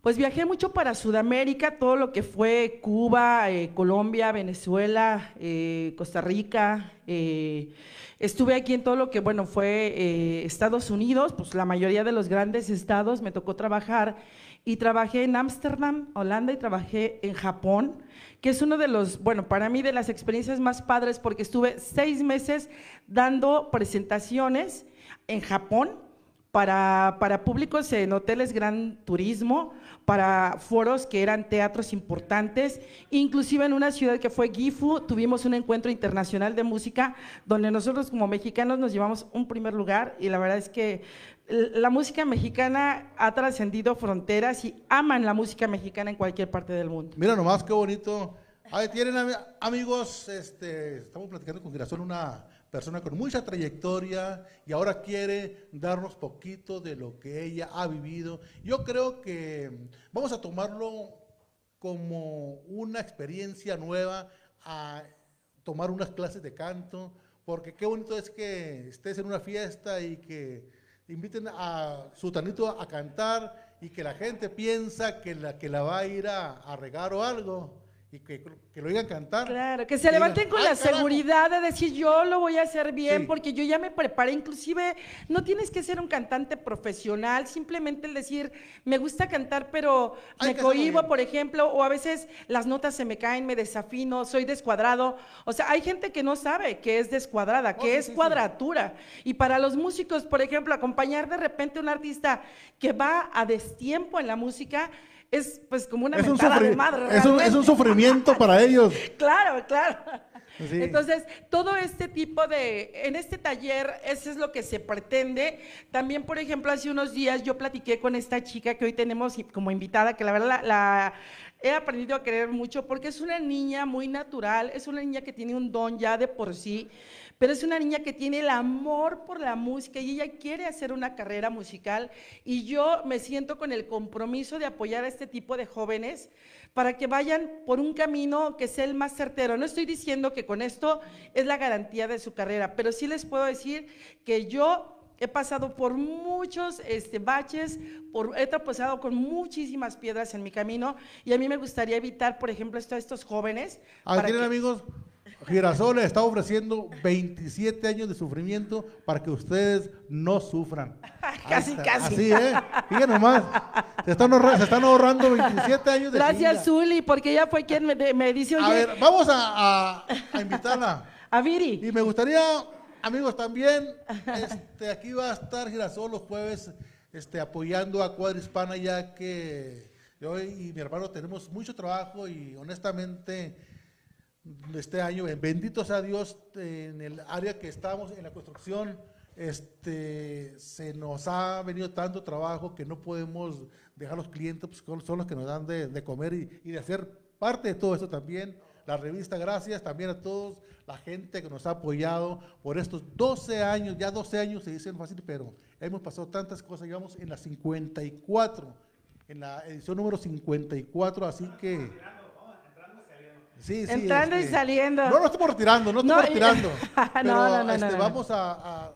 Pues 0.00 0.16
viajé 0.16 0.44
mucho 0.44 0.72
para 0.72 0.94
Sudamérica, 0.94 1.78
todo 1.78 1.94
lo 1.94 2.12
que 2.12 2.24
fue 2.24 2.80
Cuba, 2.82 3.48
eh, 3.50 3.70
Colombia, 3.72 4.32
Venezuela, 4.32 5.32
eh, 5.38 5.94
Costa 5.96 6.20
Rica. 6.20 6.92
eh, 7.06 7.72
estuve 8.22 8.54
aquí 8.54 8.72
en 8.72 8.84
todo 8.84 8.94
lo 8.96 9.10
que, 9.10 9.20
bueno, 9.20 9.46
fue 9.46 9.92
eh, 9.96 10.44
Estados 10.46 10.90
Unidos, 10.90 11.34
pues 11.36 11.54
la 11.54 11.64
mayoría 11.64 12.04
de 12.04 12.12
los 12.12 12.28
grandes 12.28 12.70
estados 12.70 13.20
me 13.20 13.32
tocó 13.32 13.56
trabajar. 13.56 14.16
Y 14.64 14.76
trabajé 14.76 15.24
en 15.24 15.34
Ámsterdam, 15.34 16.08
Holanda, 16.14 16.52
y 16.52 16.56
trabajé 16.56 17.18
en 17.22 17.34
Japón, 17.34 18.00
que 18.40 18.50
es 18.50 18.62
uno 18.62 18.78
de 18.78 18.86
los, 18.86 19.20
bueno, 19.20 19.48
para 19.48 19.68
mí 19.68 19.82
de 19.82 19.92
las 19.92 20.08
experiencias 20.08 20.60
más 20.60 20.82
padres, 20.82 21.18
porque 21.18 21.42
estuve 21.42 21.80
seis 21.80 22.22
meses 22.22 22.70
dando 23.08 23.70
presentaciones 23.72 24.86
en 25.26 25.40
Japón 25.40 25.98
para, 26.52 27.16
para 27.18 27.44
públicos 27.44 27.92
en 27.92 28.12
hoteles 28.12 28.52
Gran 28.52 28.98
Turismo, 29.04 29.74
para 30.04 30.56
foros 30.58 31.06
que 31.06 31.22
eran 31.22 31.48
teatros 31.48 31.92
importantes, 31.92 32.80
inclusive 33.10 33.64
en 33.64 33.72
una 33.72 33.92
ciudad 33.92 34.18
que 34.18 34.30
fue 34.30 34.50
Gifu, 34.52 35.00
tuvimos 35.00 35.44
un 35.44 35.54
encuentro 35.54 35.90
internacional 35.90 36.54
de 36.56 36.64
música 36.64 37.14
donde 37.46 37.70
nosotros 37.70 38.10
como 38.10 38.26
mexicanos 38.26 38.78
nos 38.78 38.92
llevamos 38.92 39.26
un 39.32 39.46
primer 39.46 39.74
lugar 39.74 40.16
y 40.18 40.28
la 40.28 40.38
verdad 40.38 40.58
es 40.58 40.68
que 40.68 41.02
la 41.48 41.90
música 41.90 42.24
mexicana 42.24 43.12
ha 43.16 43.34
trascendido 43.34 43.94
fronteras 43.94 44.64
y 44.64 44.82
aman 44.88 45.24
la 45.24 45.34
música 45.34 45.66
mexicana 45.68 46.10
en 46.10 46.16
cualquier 46.16 46.50
parte 46.50 46.72
del 46.72 46.88
mundo. 46.88 47.14
Mira 47.18 47.36
nomás 47.36 47.62
qué 47.62 47.72
bonito. 47.72 48.36
Ahí 48.70 48.88
tienen 48.88 49.14
ami- 49.14 49.38
amigos, 49.60 50.28
este, 50.28 50.98
estamos 50.98 51.28
platicando 51.28 51.62
con 51.62 51.70
Girasol, 51.72 52.00
una 52.00 52.44
persona 52.72 53.02
con 53.02 53.18
mucha 53.18 53.44
trayectoria 53.44 54.46
y 54.64 54.72
ahora 54.72 55.02
quiere 55.02 55.68
darnos 55.72 56.16
poquito 56.16 56.80
de 56.80 56.96
lo 56.96 57.20
que 57.20 57.44
ella 57.44 57.68
ha 57.70 57.86
vivido. 57.86 58.40
Yo 58.64 58.82
creo 58.82 59.20
que 59.20 59.90
vamos 60.10 60.32
a 60.32 60.40
tomarlo 60.40 61.18
como 61.78 62.62
una 62.62 62.98
experiencia 62.98 63.76
nueva, 63.76 64.30
a 64.64 65.04
tomar 65.62 65.90
unas 65.90 66.12
clases 66.12 66.42
de 66.42 66.54
canto, 66.54 67.12
porque 67.44 67.74
qué 67.74 67.84
bonito 67.84 68.16
es 68.16 68.30
que 68.30 68.88
estés 68.88 69.18
en 69.18 69.26
una 69.26 69.40
fiesta 69.40 70.00
y 70.00 70.16
que 70.16 70.70
inviten 71.08 71.48
a 71.48 72.10
Sutanito 72.14 72.80
a 72.80 72.88
cantar 72.88 73.76
y 73.82 73.90
que 73.90 74.02
la 74.02 74.14
gente 74.14 74.48
piensa 74.48 75.20
que 75.20 75.34
la, 75.34 75.58
que 75.58 75.68
la 75.68 75.82
va 75.82 75.98
a 75.98 76.06
ir 76.06 76.26
a, 76.26 76.52
a 76.52 76.74
regar 76.76 77.12
o 77.12 77.22
algo 77.22 77.81
y 78.14 78.20
que, 78.20 78.44
que 78.74 78.82
lo 78.82 78.88
oigan 78.88 79.06
cantar. 79.06 79.46
Claro, 79.48 79.86
que 79.86 79.96
se 79.96 80.12
levanten 80.12 80.46
con 80.50 80.58
"Ay, 80.58 80.64
la 80.66 80.76
carajo". 80.76 80.96
seguridad 80.98 81.50
de 81.50 81.60
decir 81.62 81.94
yo 81.94 82.24
lo 82.26 82.40
voy 82.40 82.58
a 82.58 82.62
hacer 82.62 82.92
bien 82.92 83.22
Sí. 83.22 83.26
porque 83.26 83.54
yo 83.54 83.64
ya 83.64 83.78
me 83.78 83.90
preparé, 83.90 84.32
inclusive 84.32 84.96
no 85.30 85.42
tienes 85.42 85.70
que 85.70 85.82
ser 85.82 85.98
un 85.98 86.08
cantante 86.08 86.58
profesional, 86.58 87.46
simplemente 87.46 88.06
el 88.06 88.12
decir 88.12 88.52
me 88.84 88.98
gusta 88.98 89.28
cantar 89.30 89.70
pero 89.70 90.14
Hay 90.38 90.52
me 90.52 90.60
cohibo, 90.60 91.06
por 91.08 91.20
ejemplo, 91.20 91.72
o 91.72 91.82
a 91.82 91.88
veces 91.88 92.28
las 92.48 92.66
notas 92.66 92.94
se 92.94 93.06
me 93.06 93.16
caen, 93.16 93.46
me 93.46 93.56
desafino, 93.56 94.26
soy 94.26 94.44
descuadrado, 94.44 95.16
o 95.46 95.52
sea, 95.54 95.70
hay 95.70 95.80
gente 95.80 96.12
que 96.12 96.22
no 96.22 96.36
sabe 96.36 96.80
que 96.80 96.98
es 96.98 97.10
descuadrada, 97.10 97.76
Oh, 97.78 97.82
que 97.82 97.92
sí, 97.92 97.96
es 97.96 98.06
sí. 98.06 98.12
cuadratura 98.12 98.92
y 99.24 99.32
para 99.34 99.58
los 99.58 99.74
músicos, 99.74 100.24
por 100.24 100.42
ejemplo, 100.42 100.74
acompañar 100.74 101.30
de 101.30 101.38
repente 101.38 101.78
a 101.78 101.82
un 101.82 101.88
artista 101.88 102.42
que 102.78 102.92
va 102.92 103.30
a 103.32 103.46
destiempo 103.46 104.20
en 104.20 104.26
la 104.26 104.36
música 104.36 104.90
es 105.32 105.60
pues 105.68 105.88
como 105.88 106.06
una 106.06 106.18
Es 106.18 106.28
un, 106.28 106.36
de 106.36 106.76
madre. 106.76 107.04
es, 107.16 107.24
un, 107.24 107.40
es 107.40 107.54
un 107.54 107.64
realmente. 107.64 107.66
sufrimiento 107.66 108.38
para 108.38 108.62
ellos. 108.62 108.94
Claro, 109.18 109.66
claro. 109.66 109.96
Sí. 110.58 110.82
Entonces, 110.82 111.24
todo 111.48 111.74
este 111.76 112.06
tipo 112.08 112.46
de, 112.46 112.92
en 113.06 113.16
este 113.16 113.38
taller, 113.38 113.94
eso 114.04 114.30
es 114.30 114.36
lo 114.36 114.52
que 114.52 114.62
se 114.62 114.78
pretende. 114.78 115.60
También, 115.90 116.24
por 116.24 116.38
ejemplo, 116.38 116.70
hace 116.70 116.90
unos 116.90 117.14
días 117.14 117.42
yo 117.42 117.56
platiqué 117.56 117.98
con 117.98 118.14
esta 118.14 118.44
chica 118.44 118.74
que 118.74 118.84
hoy 118.84 118.92
tenemos 118.92 119.34
como 119.52 119.70
invitada, 119.70 120.12
que 120.14 120.24
la 120.24 120.32
verdad 120.32 120.48
la, 120.48 120.62
la- 120.62 121.12
he 121.62 121.70
aprendido 121.70 122.16
a 122.16 122.22
querer 122.22 122.48
mucho 122.48 122.86
porque 122.86 123.08
es 123.08 123.20
una 123.20 123.38
niña 123.38 123.86
muy 123.86 124.08
natural, 124.08 124.70
es 124.74 124.88
una 124.88 125.00
niña 125.00 125.20
que 125.22 125.32
tiene 125.32 125.54
un 125.54 125.70
don 125.72 125.96
ya 125.98 126.18
de 126.18 126.26
por 126.28 126.54
sí, 126.54 126.90
pero 127.42 127.54
es 127.54 127.64
una 127.64 127.80
niña 127.80 128.04
que 128.04 128.12
tiene 128.12 128.38
el 128.38 128.48
amor 128.48 129.24
por 129.24 129.40
la 129.40 129.56
música 129.56 129.98
y 129.98 130.12
ella 130.12 130.30
quiere 130.38 130.64
hacer 130.64 130.92
una 130.92 131.16
carrera 131.16 131.50
musical 131.50 132.08
y 132.44 132.66
yo 132.66 133.02
me 133.04 133.18
siento 133.18 133.58
con 133.58 133.72
el 133.72 133.88
compromiso 133.88 134.60
de 134.60 134.66
apoyar 134.66 135.02
a 135.02 135.08
este 135.08 135.26
tipo 135.26 135.56
de 135.56 135.66
jóvenes 135.66 136.28
para 136.72 136.96
que 136.96 137.08
vayan 137.08 137.50
por 137.66 137.80
un 137.80 137.94
camino 137.94 138.56
que 138.56 138.68
sea 138.68 138.84
el 138.84 138.94
más 138.94 139.16
certero. 139.16 139.56
No 139.56 139.64
estoy 139.64 139.86
diciendo 139.86 140.32
que 140.32 140.46
con 140.46 140.62
esto 140.62 141.00
es 141.34 141.44
la 141.44 141.56
garantía 141.56 142.06
de 142.06 142.20
su 142.20 142.32
carrera, 142.32 142.76
pero 142.76 142.92
sí 142.92 143.08
les 143.08 143.26
puedo 143.26 143.42
decir 143.44 143.88
que 144.24 144.46
yo 144.46 145.00
he 145.18 145.26
pasado 145.26 145.74
por 145.74 145.94
muchos 145.94 146.80
este, 146.86 147.18
baches, 147.18 147.80
por, 148.12 148.38
he 148.38 148.46
tropezado 148.46 149.00
con 149.00 149.16
muchísimas 149.16 149.96
piedras 149.96 150.32
en 150.34 150.44
mi 150.44 150.52
camino 150.52 150.94
y 151.24 151.32
a 151.32 151.38
mí 151.38 151.48
me 151.48 151.56
gustaría 151.56 151.96
evitar, 151.96 152.38
por 152.38 152.50
ejemplo, 152.50 152.78
esto 152.78 152.94
a 152.94 152.98
estos 152.98 153.24
jóvenes. 153.24 153.80
Ah, 154.04 154.14
para 154.14 154.26
¿tienen 154.28 154.42
que- 154.42 154.46
amigos? 154.46 154.84
Girasol 155.46 155.96
les 155.96 156.06
está 156.06 156.22
ofreciendo 156.22 156.88
27 157.02 157.86
años 157.88 158.08
de 158.08 158.14
sufrimiento 158.14 158.84
para 159.04 159.22
que 159.22 159.30
ustedes 159.30 159.90
no 160.08 160.40
sufran. 160.40 160.96
Casi, 161.48 161.74
casi. 161.76 162.14
Así, 162.14 162.32
¿eh? 162.32 162.52
Fíjense 162.88 163.06
nomás. 163.08 163.42
Se 164.04 164.10
están, 164.12 164.32
ahorra- 164.32 164.56
se 164.56 164.64
están 164.64 164.82
ahorrando 164.84 165.30
27 165.30 165.90
años 165.90 166.12
de 166.12 166.18
Gracias, 166.18 166.52
vida. 166.52 166.62
Zuli, 166.64 167.02
porque 167.02 167.30
ella 167.32 167.46
fue 167.46 167.64
quien 167.64 167.86
me, 167.86 167.94
me 168.14 168.32
dice, 168.32 168.56
A 168.56 168.68
oye, 168.68 168.86
ver, 168.86 168.96
vamos 169.00 169.28
a, 169.28 169.34
a- 169.98 170.06
a 170.32 170.40
invitarla. 170.40 171.04
a 171.30 171.40
Viri. 171.40 171.80
Y 171.82 171.92
me 171.92 172.02
gustaría, 172.02 172.40
amigos, 173.02 173.36
también, 173.36 173.88
este, 174.36 174.90
aquí 174.90 175.12
va 175.12 175.30
a 175.30 175.34
estar 175.34 175.70
Girasol 175.70 176.10
los 176.10 176.22
jueves 176.22 176.70
este, 177.12 177.40
apoyando 177.40 178.02
a 178.02 178.14
Cuadra 178.16 178.38
Hispana, 178.38 178.76
ya 178.76 179.14
que 179.14 179.90
yo 180.20 180.38
y 180.40 180.72
mi 180.74 180.80
hermano 180.80 181.10
tenemos 181.10 181.50
mucho 181.50 181.74
trabajo 181.74 182.26
y 182.28 182.54
honestamente 182.56 183.56
este 184.74 185.00
año, 185.00 185.28
eh, 185.28 185.34
bendito 185.36 185.84
sea 185.84 186.02
Dios, 186.02 186.36
en 186.54 187.00
el 187.00 187.20
área 187.28 187.58
que 187.58 187.68
estamos, 187.68 188.10
en 188.12 188.24
la 188.24 188.30
construcción, 188.32 188.98
este, 189.36 190.58
se 190.58 190.94
nos 190.94 191.26
ha 191.28 191.62
venido 191.62 191.90
tanto 191.90 192.22
trabajo 192.22 192.74
que 192.74 192.84
no 192.84 193.00
podemos 193.00 193.64
dejar 193.96 194.16
los 194.16 194.28
clientes, 194.28 194.68
pues 194.82 195.04
son- 195.04 195.18
los 195.18 195.26
que 195.26 195.34
nos 195.34 195.46
dan 195.46 195.66
de, 195.66 196.04
comer 196.04 196.32
y, 196.34 196.60
y 196.64 196.72
de 196.72 196.78
hacer 196.78 197.08
parte 197.38 197.68
de 197.68 197.74
todo 197.74 197.94
esto 197.94 198.08
también. 198.08 198.56
La 198.86 198.96
revista, 198.96 199.36
gracias 199.38 199.80
también 199.82 200.10
a 200.10 200.20
todos, 200.20 200.58
la 200.86 200.98
gente 200.98 201.40
que 201.40 201.48
nos 201.48 201.66
ha 201.66 201.70
apoyado 201.70 202.40
por 202.62 202.78
estos 202.78 203.02
12 203.16 203.62
años, 203.62 203.96
ya 203.96 204.10
12 204.10 204.38
años 204.40 204.64
se 204.64 204.72
dicen 204.72 204.96
fácil, 204.98 205.22
pero 205.24 205.54
hemos 205.80 206.00
pasado 206.00 206.26
tantas 206.26 206.62
cosas, 206.62 206.88
llevamos 206.88 207.16
en 207.20 207.28
la 207.28 207.36
54, 207.36 208.74
en 209.28 209.40
la 209.40 209.60
edición 209.68 209.96
número 209.96 210.16
54, 210.18 211.26
así 211.26 211.48
que... 211.60 211.90
Sí, 213.62 213.86
sí, 213.86 213.92
Entrando 213.92 214.36
y 214.36 214.40
este, 214.40 214.52
saliendo. 214.52 215.08
No, 215.08 215.20
no 215.20 215.26
estamos 215.26 215.50
retirando, 215.50 215.92
no 215.92 216.02
No, 216.02 216.20
estamos 216.20 216.28
retirando. 216.28 216.68
no, 216.68 217.10
pero, 217.14 217.24
no, 217.24 217.48
no, 217.48 217.64
no, 217.64 217.72
este, 217.72 217.90
no. 217.92 217.98
Vamos 217.98 218.30
a, 218.30 218.52
a- 218.52 218.94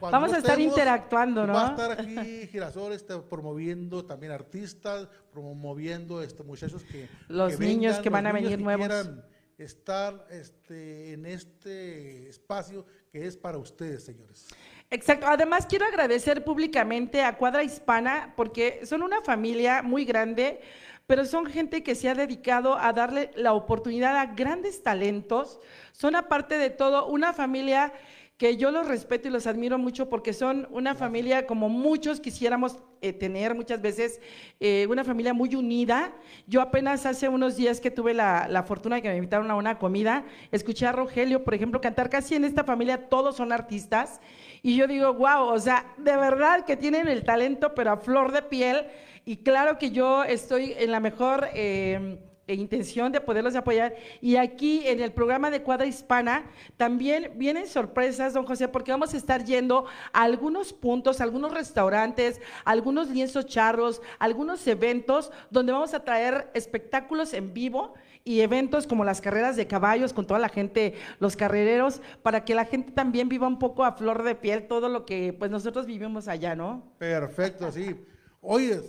cuando 0.00 0.16
Vamos 0.18 0.32
a 0.32 0.38
estar 0.38 0.52
estemos, 0.52 0.72
interactuando, 0.78 1.46
¿no? 1.46 1.52
Va 1.54 1.68
a 1.68 1.70
estar 1.70 1.92
aquí 2.00 2.46
Girasol 2.52 2.92
este, 2.92 3.16
promoviendo 3.18 4.04
también 4.04 4.30
artistas, 4.32 5.08
promoviendo 5.32 6.22
este, 6.22 6.42
muchachos 6.44 6.84
que. 6.84 7.08
Los 7.28 7.58
niños 7.58 7.98
que 7.98 8.08
van 8.10 8.26
a 8.26 8.32
venir 8.32 8.60
nuevos. 8.60 8.86
quieran 8.86 9.24
estar 9.56 10.26
este, 10.30 11.12
en 11.14 11.26
este 11.26 12.28
espacio 12.28 12.86
que 13.10 13.26
es 13.26 13.36
para 13.36 13.58
ustedes, 13.58 14.04
señores. 14.04 14.46
Exacto. 14.90 15.26
Además, 15.26 15.66
quiero 15.66 15.84
agradecer 15.86 16.44
públicamente 16.44 17.22
a 17.22 17.36
Cuadra 17.36 17.62
Hispana 17.64 18.34
porque 18.36 18.86
son 18.86 19.02
una 19.02 19.20
familia 19.22 19.82
muy 19.82 20.04
grande, 20.04 20.60
pero 21.08 21.24
son 21.24 21.46
gente 21.46 21.82
que 21.82 21.94
se 21.94 22.10
ha 22.10 22.14
dedicado 22.14 22.76
a 22.78 22.92
darle 22.92 23.30
la 23.34 23.54
oportunidad 23.54 24.18
a 24.18 24.26
grandes 24.26 24.82
talentos. 24.82 25.58
Son, 25.92 26.14
aparte 26.14 26.58
de 26.58 26.68
todo, 26.68 27.06
una 27.06 27.32
familia 27.32 27.94
que 28.36 28.58
yo 28.58 28.70
los 28.70 28.86
respeto 28.86 29.26
y 29.26 29.30
los 29.30 29.46
admiro 29.46 29.78
mucho 29.78 30.10
porque 30.10 30.34
son 30.34 30.68
una 30.70 30.94
familia 30.94 31.46
como 31.46 31.70
muchos 31.70 32.20
quisiéramos 32.20 32.76
eh, 33.00 33.14
tener 33.14 33.54
muchas 33.54 33.80
veces, 33.80 34.20
eh, 34.60 34.86
una 34.90 35.02
familia 35.02 35.32
muy 35.32 35.54
unida. 35.54 36.12
Yo 36.46 36.60
apenas 36.60 37.06
hace 37.06 37.26
unos 37.26 37.56
días 37.56 37.80
que 37.80 37.90
tuve 37.90 38.12
la, 38.12 38.46
la 38.46 38.62
fortuna 38.62 38.96
de 38.96 39.02
que 39.02 39.08
me 39.08 39.16
invitaron 39.16 39.50
a 39.50 39.54
una 39.54 39.78
comida, 39.78 40.26
escuché 40.52 40.84
a 40.86 40.92
Rogelio, 40.92 41.42
por 41.42 41.54
ejemplo, 41.54 41.80
cantar 41.80 42.10
casi 42.10 42.34
en 42.34 42.44
esta 42.44 42.64
familia, 42.64 43.08
todos 43.08 43.34
son 43.34 43.50
artistas. 43.50 44.20
Y 44.62 44.76
yo 44.76 44.86
digo, 44.86 45.14
wow, 45.14 45.54
o 45.54 45.58
sea, 45.58 45.86
de 45.96 46.18
verdad 46.18 46.66
que 46.66 46.76
tienen 46.76 47.08
el 47.08 47.24
talento, 47.24 47.74
pero 47.74 47.92
a 47.92 47.96
flor 47.96 48.30
de 48.30 48.42
piel. 48.42 48.86
Y 49.28 49.36
claro 49.36 49.76
que 49.76 49.90
yo 49.90 50.24
estoy 50.24 50.74
en 50.78 50.90
la 50.90 51.00
mejor 51.00 51.48
eh, 51.52 52.18
e 52.46 52.54
intención 52.54 53.12
de 53.12 53.20
poderlos 53.20 53.54
apoyar. 53.56 53.94
Y 54.22 54.36
aquí 54.36 54.80
en 54.86 55.02
el 55.02 55.12
programa 55.12 55.50
de 55.50 55.62
Cuadra 55.62 55.84
Hispana 55.84 56.50
también 56.78 57.32
vienen 57.36 57.66
sorpresas, 57.66 58.32
don 58.32 58.46
José, 58.46 58.68
porque 58.68 58.90
vamos 58.90 59.12
a 59.12 59.18
estar 59.18 59.44
yendo 59.44 59.84
a 60.14 60.22
algunos 60.22 60.72
puntos, 60.72 61.20
algunos 61.20 61.52
restaurantes, 61.52 62.40
algunos 62.64 63.10
lienzos 63.10 63.44
charros, 63.44 64.00
algunos 64.18 64.66
eventos 64.66 65.30
donde 65.50 65.72
vamos 65.72 65.92
a 65.92 66.02
traer 66.04 66.50
espectáculos 66.54 67.34
en 67.34 67.52
vivo 67.52 67.92
y 68.24 68.40
eventos 68.40 68.86
como 68.86 69.04
las 69.04 69.20
carreras 69.20 69.56
de 69.56 69.66
caballos 69.66 70.14
con 70.14 70.26
toda 70.26 70.40
la 70.40 70.48
gente, 70.48 70.94
los 71.18 71.36
carrereros, 71.36 72.00
para 72.22 72.46
que 72.46 72.54
la 72.54 72.64
gente 72.64 72.92
también 72.92 73.28
viva 73.28 73.46
un 73.46 73.58
poco 73.58 73.84
a 73.84 73.92
flor 73.92 74.22
de 74.22 74.34
piel 74.34 74.66
todo 74.66 74.88
lo 74.88 75.04
que 75.04 75.34
pues 75.34 75.50
nosotros 75.50 75.84
vivimos 75.84 76.28
allá, 76.28 76.56
¿no? 76.56 76.94
Perfecto, 76.96 77.70
sí. 77.70 77.94
Oye, 78.40 78.80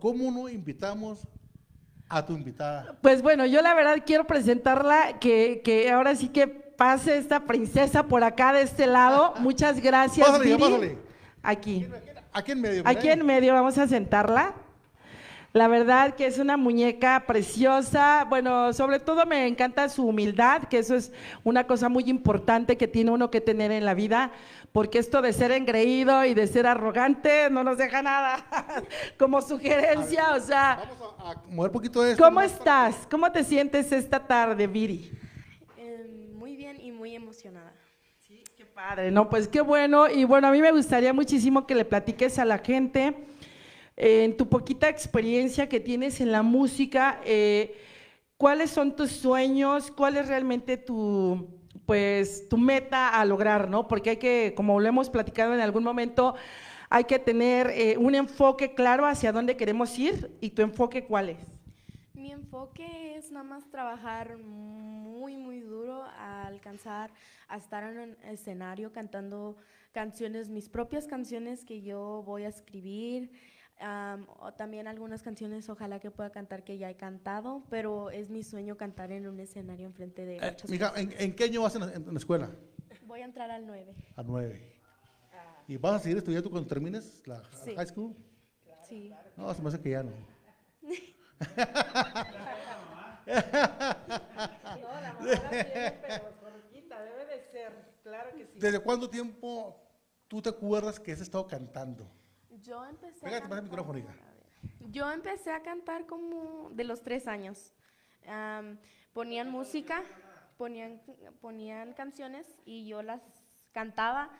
¿cómo 0.00 0.30
no 0.30 0.48
invitamos 0.48 1.26
a 2.08 2.24
tu 2.24 2.34
invitada? 2.34 2.96
Pues 3.02 3.22
bueno, 3.22 3.46
yo 3.46 3.62
la 3.62 3.74
verdad 3.74 4.02
quiero 4.04 4.26
presentarla, 4.26 5.18
que, 5.20 5.60
que 5.64 5.90
ahora 5.90 6.14
sí 6.14 6.28
que 6.28 6.46
pase 6.46 7.18
esta 7.18 7.40
princesa 7.40 8.04
por 8.04 8.24
acá 8.24 8.52
de 8.52 8.62
este 8.62 8.86
lado. 8.86 9.34
Muchas 9.40 9.80
gracias, 9.82 10.26
Pásale, 10.26 10.44
Viri. 10.44 10.58
pásale. 10.58 10.98
Aquí. 11.42 11.86
Aquí 12.32 12.52
en 12.52 12.60
medio. 12.60 12.82
Aquí 12.84 13.08
en 13.08 13.26
medio 13.26 13.52
vamos 13.52 13.76
a 13.78 13.88
sentarla. 13.88 14.54
La 15.54 15.66
verdad 15.66 16.14
que 16.14 16.26
es 16.26 16.38
una 16.38 16.56
muñeca 16.56 17.24
preciosa. 17.26 18.26
Bueno, 18.28 18.72
sobre 18.74 19.00
todo 19.00 19.24
me 19.24 19.46
encanta 19.46 19.88
su 19.88 20.06
humildad, 20.06 20.64
que 20.64 20.78
eso 20.78 20.94
es 20.94 21.10
una 21.42 21.66
cosa 21.66 21.88
muy 21.88 22.04
importante 22.04 22.76
que 22.76 22.86
tiene 22.86 23.10
uno 23.10 23.30
que 23.30 23.40
tener 23.40 23.72
en 23.72 23.84
la 23.84 23.94
vida, 23.94 24.30
porque 24.72 24.98
esto 24.98 25.22
de 25.22 25.32
ser 25.32 25.50
engreído 25.52 26.24
y 26.24 26.34
de 26.34 26.46
ser 26.46 26.66
arrogante 26.66 27.48
no 27.50 27.64
nos 27.64 27.78
deja 27.78 28.02
nada. 28.02 28.44
Como 29.18 29.40
sugerencia, 29.42 30.34
o 30.34 30.40
sea, 30.40 30.78
Vamos 30.98 31.14
a, 31.18 31.30
a 31.32 31.34
mover 31.48 31.70
un 31.70 31.72
poquito 31.72 32.04
esto. 32.04 32.22
¿cómo 32.22 32.36
para- 32.36 32.46
estás? 32.46 33.06
¿Cómo 33.10 33.30
te 33.32 33.42
sientes 33.44 33.90
esta 33.92 34.24
tarde, 34.26 34.66
Viri? 34.66 35.10
Eh, 35.76 36.30
muy 36.34 36.56
bien 36.56 36.80
y 36.80 36.92
muy 36.92 37.14
emocionada. 37.16 37.72
Sí, 38.26 38.44
qué 38.56 38.66
padre, 38.66 39.10
no, 39.10 39.28
pues 39.28 39.48
qué 39.48 39.60
bueno. 39.62 40.08
Y 40.08 40.24
bueno, 40.24 40.48
a 40.48 40.52
mí 40.52 40.60
me 40.60 40.70
gustaría 40.72 41.12
muchísimo 41.12 41.66
que 41.66 41.74
le 41.74 41.84
platiques 41.84 42.38
a 42.38 42.44
la 42.44 42.58
gente 42.58 43.14
eh, 43.96 44.24
en 44.24 44.36
tu 44.36 44.48
poquita 44.48 44.88
experiencia 44.88 45.68
que 45.68 45.80
tienes 45.80 46.20
en 46.20 46.30
la 46.30 46.42
música, 46.42 47.20
eh, 47.24 47.74
cuáles 48.36 48.70
son 48.70 48.94
tus 48.94 49.10
sueños, 49.10 49.90
cuál 49.90 50.18
es 50.18 50.28
realmente 50.28 50.76
tu, 50.76 51.48
pues, 51.88 52.46
tu 52.50 52.58
meta 52.58 53.08
a 53.18 53.24
lograr, 53.24 53.70
¿no? 53.70 53.88
Porque 53.88 54.10
hay 54.10 54.16
que, 54.18 54.52
como 54.54 54.78
lo 54.78 54.86
hemos 54.86 55.08
platicado 55.08 55.54
en 55.54 55.60
algún 55.60 55.82
momento, 55.82 56.34
hay 56.90 57.04
que 57.04 57.18
tener 57.18 57.70
eh, 57.70 57.96
un 57.96 58.14
enfoque 58.14 58.74
claro 58.74 59.06
hacia 59.06 59.32
dónde 59.32 59.56
queremos 59.56 59.98
ir 59.98 60.36
y 60.42 60.50
tu 60.50 60.60
enfoque 60.60 61.06
cuál 61.06 61.30
es. 61.30 61.38
Mi 62.12 62.30
enfoque 62.30 63.16
es 63.16 63.32
nada 63.32 63.42
más 63.42 63.70
trabajar 63.70 64.36
muy, 64.36 65.38
muy 65.38 65.60
duro 65.60 66.02
a 66.02 66.46
alcanzar 66.46 67.10
a 67.48 67.56
estar 67.56 67.82
en 67.84 67.98
un 67.98 68.16
escenario 68.22 68.92
cantando 68.92 69.56
canciones, 69.92 70.50
mis 70.50 70.68
propias 70.68 71.06
canciones 71.06 71.64
que 71.64 71.80
yo 71.80 72.22
voy 72.26 72.44
a 72.44 72.48
escribir. 72.48 73.30
Am, 73.80 74.26
o 74.40 74.52
también 74.54 74.86
algunas 74.88 75.22
canciones, 75.22 75.68
ojalá 75.68 76.00
que 76.00 76.10
pueda 76.10 76.30
cantar 76.30 76.64
que 76.64 76.78
ya 76.78 76.90
he 76.90 76.96
cantado, 76.96 77.62
pero 77.70 78.10
es 78.10 78.30
mi 78.30 78.42
sueño 78.42 78.76
cantar 78.76 79.12
en 79.12 79.26
un 79.28 79.38
escenario 79.40 79.86
enfrente 79.86 80.24
de 80.24 80.36
Eh, 80.36 80.56
mija, 80.68 80.92
personas. 80.92 80.96
¿en, 80.96 81.12
en 81.22 81.34
qué 81.36 81.44
año 81.44 81.62
vas 81.62 81.74
en, 81.76 81.80
la- 81.86 81.92
en 81.94 82.06
la 82.12 82.18
escuela? 82.18 82.50
Voy 83.06 83.20
a 83.22 83.24
entrar 83.24 83.50
al 83.50 83.66
9. 83.66 83.94
A 84.16 84.22
nueve. 84.22 84.74
¿Y 85.66 85.76
vas 85.76 85.94
a 85.94 85.98
seguir 85.98 86.16
estudiando 86.18 86.50
cuando 86.50 86.66
termines 86.68 87.22
la 87.26 87.42
Sí. 87.64 87.74
high 87.76 87.86
school? 87.86 88.16
Sí. 88.88 89.12
No, 89.36 89.52
se 89.52 89.60
me 89.62 89.68
hace 89.68 89.80
que 89.80 89.90
ya 89.90 90.02
no. 90.02 90.12
debe 95.98 97.26
de 97.26 97.40
ser, 97.50 97.72
claro 98.02 98.30
que 98.36 98.46
sí. 98.46 98.58
¿Desde 98.58 98.80
cuánto 98.80 99.08
tiempo 99.08 99.76
tú 100.26 100.40
te 100.42 100.48
acuerdas 100.50 100.98
que 100.98 101.12
has 101.12 101.20
estado 101.20 101.46
cantando? 101.46 102.10
Yo 102.62 102.84
empecé. 102.84 103.18
a 103.18 103.22
Pégate 103.22 103.36
el 103.36 103.40
cantar- 103.42 103.62
micrófono, 103.62 103.98
hija. 103.98 104.10
a. 104.10 104.88
Yo 104.90 105.10
empecé 105.12 105.50
a 105.52 105.62
cantar 105.62 106.06
como 106.06 106.70
de 106.70 106.84
los 106.84 107.02
tres 107.02 107.26
años. 107.26 107.72
Am, 108.26 108.78
ponían 109.12 109.50
música, 109.50 110.02
ponían, 110.56 111.00
ponían 111.40 111.92
canciones 111.92 112.46
y 112.64 112.86
yo 112.86 113.02
las 113.02 113.20
cantaba. 113.72 114.30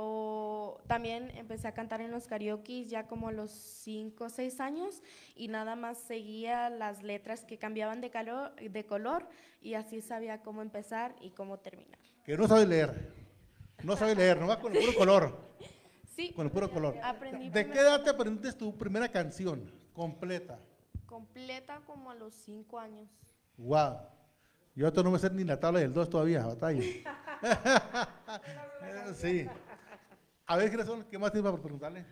O 0.00 0.80
también 0.86 1.30
empecé 1.34 1.66
a 1.66 1.72
cantar 1.72 2.00
en 2.02 2.10
los 2.10 2.26
karaoke 2.26 2.84
ya 2.84 3.06
como 3.06 3.28
a 3.28 3.32
los 3.32 3.50
5 3.50 4.24
o 4.24 4.28
6 4.28 4.60
años 4.60 5.02
y 5.34 5.48
nada 5.48 5.76
más 5.76 5.98
seguía 5.98 6.68
las 6.68 7.02
letras 7.02 7.44
que 7.46 7.58
cambiaban 7.58 8.00
de, 8.02 8.10
calor, 8.10 8.54
de 8.56 8.86
color 8.86 9.26
y 9.62 9.74
así 9.74 10.02
sabía 10.02 10.42
cómo 10.42 10.60
empezar 10.62 11.16
y 11.20 11.30
cómo 11.30 11.58
terminar. 11.58 11.98
Que 12.22 12.36
no 12.36 12.46
sabe 12.46 12.66
leer. 12.66 13.12
No 13.82 13.96
sabe 13.96 14.14
leer, 14.14 14.38
nomás 14.38 14.58
con 14.58 14.76
el 14.76 14.84
puro 14.84 14.98
color. 14.98 15.48
Sí, 16.18 16.32
Con 16.32 16.46
el 16.46 16.50
puro 16.50 16.68
color. 16.68 16.96
Aprendí 17.00 17.48
¿De 17.48 17.70
qué 17.70 17.78
edad 17.78 18.02
te 18.02 18.10
aprendiste 18.10 18.52
tu 18.52 18.76
primera 18.76 19.08
canción 19.08 19.70
completa? 19.92 20.58
completa 21.06 21.80
como 21.86 22.10
a 22.10 22.14
los 22.16 22.34
5 22.34 22.76
años. 22.76 23.08
Wow. 23.56 23.98
Yo 24.74 24.86
ahorita 24.86 25.02
no 25.04 25.12
me 25.12 25.18
sé 25.20 25.30
ni 25.30 25.44
la 25.44 25.60
tabla 25.60 25.78
del 25.78 25.92
2 25.92 26.10
todavía, 26.10 26.44
batalla. 26.44 26.82
sí. 29.14 29.46
A 30.44 30.56
ver, 30.56 30.72
¿qué 31.08 31.18
más 31.18 31.30
te 31.30 31.38
iba 31.38 31.50
a 31.50 31.56
preguntarle? 31.56 32.04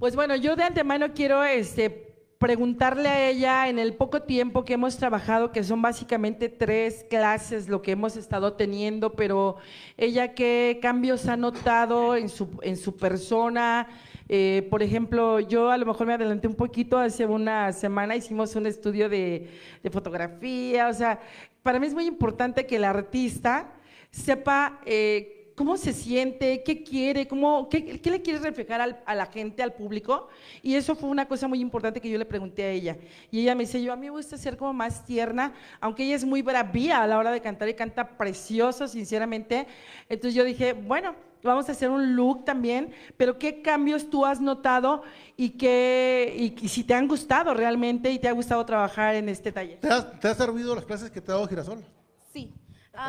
Pues 0.00 0.16
bueno, 0.16 0.34
yo 0.34 0.56
de 0.56 0.64
antemano 0.64 1.14
quiero 1.14 1.44
este, 1.44 2.13
preguntarle 2.44 3.08
a 3.08 3.30
ella 3.30 3.68
en 3.70 3.78
el 3.78 3.94
poco 3.94 4.20
tiempo 4.20 4.66
que 4.66 4.74
hemos 4.74 4.98
trabajado, 4.98 5.50
que 5.50 5.64
son 5.64 5.80
básicamente 5.80 6.50
tres 6.50 7.06
clases 7.08 7.70
lo 7.70 7.80
que 7.80 7.92
hemos 7.92 8.18
estado 8.18 8.52
teniendo, 8.52 9.14
pero 9.14 9.56
ella 9.96 10.34
qué 10.34 10.78
cambios 10.82 11.26
ha 11.26 11.38
notado 11.38 12.16
en 12.16 12.28
su, 12.28 12.50
en 12.60 12.76
su 12.76 12.98
persona. 12.98 13.88
Eh, 14.28 14.68
por 14.68 14.82
ejemplo, 14.82 15.40
yo 15.40 15.70
a 15.70 15.78
lo 15.78 15.86
mejor 15.86 16.06
me 16.06 16.12
adelanté 16.12 16.46
un 16.46 16.54
poquito, 16.54 16.98
hace 16.98 17.24
una 17.24 17.72
semana 17.72 18.14
hicimos 18.14 18.54
un 18.56 18.66
estudio 18.66 19.08
de, 19.08 19.48
de 19.82 19.90
fotografía, 19.90 20.88
o 20.88 20.92
sea, 20.92 21.18
para 21.62 21.80
mí 21.80 21.86
es 21.86 21.94
muy 21.94 22.04
importante 22.04 22.66
que 22.66 22.76
el 22.76 22.84
artista 22.84 23.72
sepa 24.10 24.80
eh, 24.84 25.43
cómo 25.54 25.76
se 25.76 25.92
siente, 25.92 26.62
qué 26.64 26.82
quiere, 26.82 27.28
cómo, 27.28 27.68
qué, 27.68 28.00
qué 28.00 28.10
le 28.10 28.22
quiere 28.22 28.40
reflejar 28.40 28.80
al- 28.80 29.00
a 29.06 29.14
la 29.14 29.26
gente, 29.26 29.62
al 29.62 29.72
público. 29.72 30.28
Y 30.62 30.74
eso 30.74 30.94
fue 30.96 31.08
una 31.08 31.26
cosa 31.28 31.46
muy 31.48 31.60
importante 31.60 32.00
que 32.00 32.10
yo 32.10 32.18
le 32.18 32.24
pregunté 32.24 32.64
a 32.64 32.70
ella. 32.70 32.96
Y 33.30 33.40
ella 33.40 33.54
me 33.54 33.64
dice, 33.64 33.82
yo 33.82 33.92
a 33.92 33.96
mí 33.96 34.06
me 34.06 34.10
gusta 34.10 34.36
ser 34.36 34.56
como 34.56 34.72
más 34.72 35.04
tierna, 35.04 35.52
aunque 35.80 36.04
ella 36.04 36.16
es 36.16 36.24
muy 36.24 36.42
bravía 36.42 37.02
a 37.02 37.06
la 37.06 37.18
hora 37.18 37.30
de 37.30 37.40
cantar 37.40 37.68
y 37.68 37.74
canta 37.74 38.16
precioso, 38.16 38.88
sinceramente. 38.88 39.66
Entonces 40.08 40.34
yo 40.34 40.42
dije, 40.44 40.72
bueno, 40.72 41.14
vamos 41.44 41.68
a 41.68 41.72
hacer 41.72 41.90
un 41.90 42.16
look 42.16 42.44
también, 42.44 42.92
pero 43.16 43.38
¿qué 43.38 43.60
cambios 43.62 44.08
tú 44.10 44.24
has 44.24 44.40
notado 44.40 45.02
y, 45.36 45.50
qué, 45.50 46.34
y, 46.36 46.64
y 46.64 46.68
si 46.68 46.82
te 46.84 46.94
han 46.94 47.06
gustado 47.06 47.52
realmente 47.54 48.10
y 48.10 48.18
te 48.18 48.28
ha 48.28 48.32
gustado 48.32 48.64
trabajar 48.66 49.14
en 49.14 49.28
este 49.28 49.52
taller? 49.52 49.78
¿Te 49.78 49.88
has, 49.88 50.18
te 50.18 50.26
has 50.28 50.36
servido 50.36 50.74
las 50.74 50.84
clases 50.86 51.10
que 51.10 51.20
te 51.20 51.30
ha 51.30 51.34
dado 51.34 51.46
Girasol? 51.46 51.84
Sí. 52.32 52.50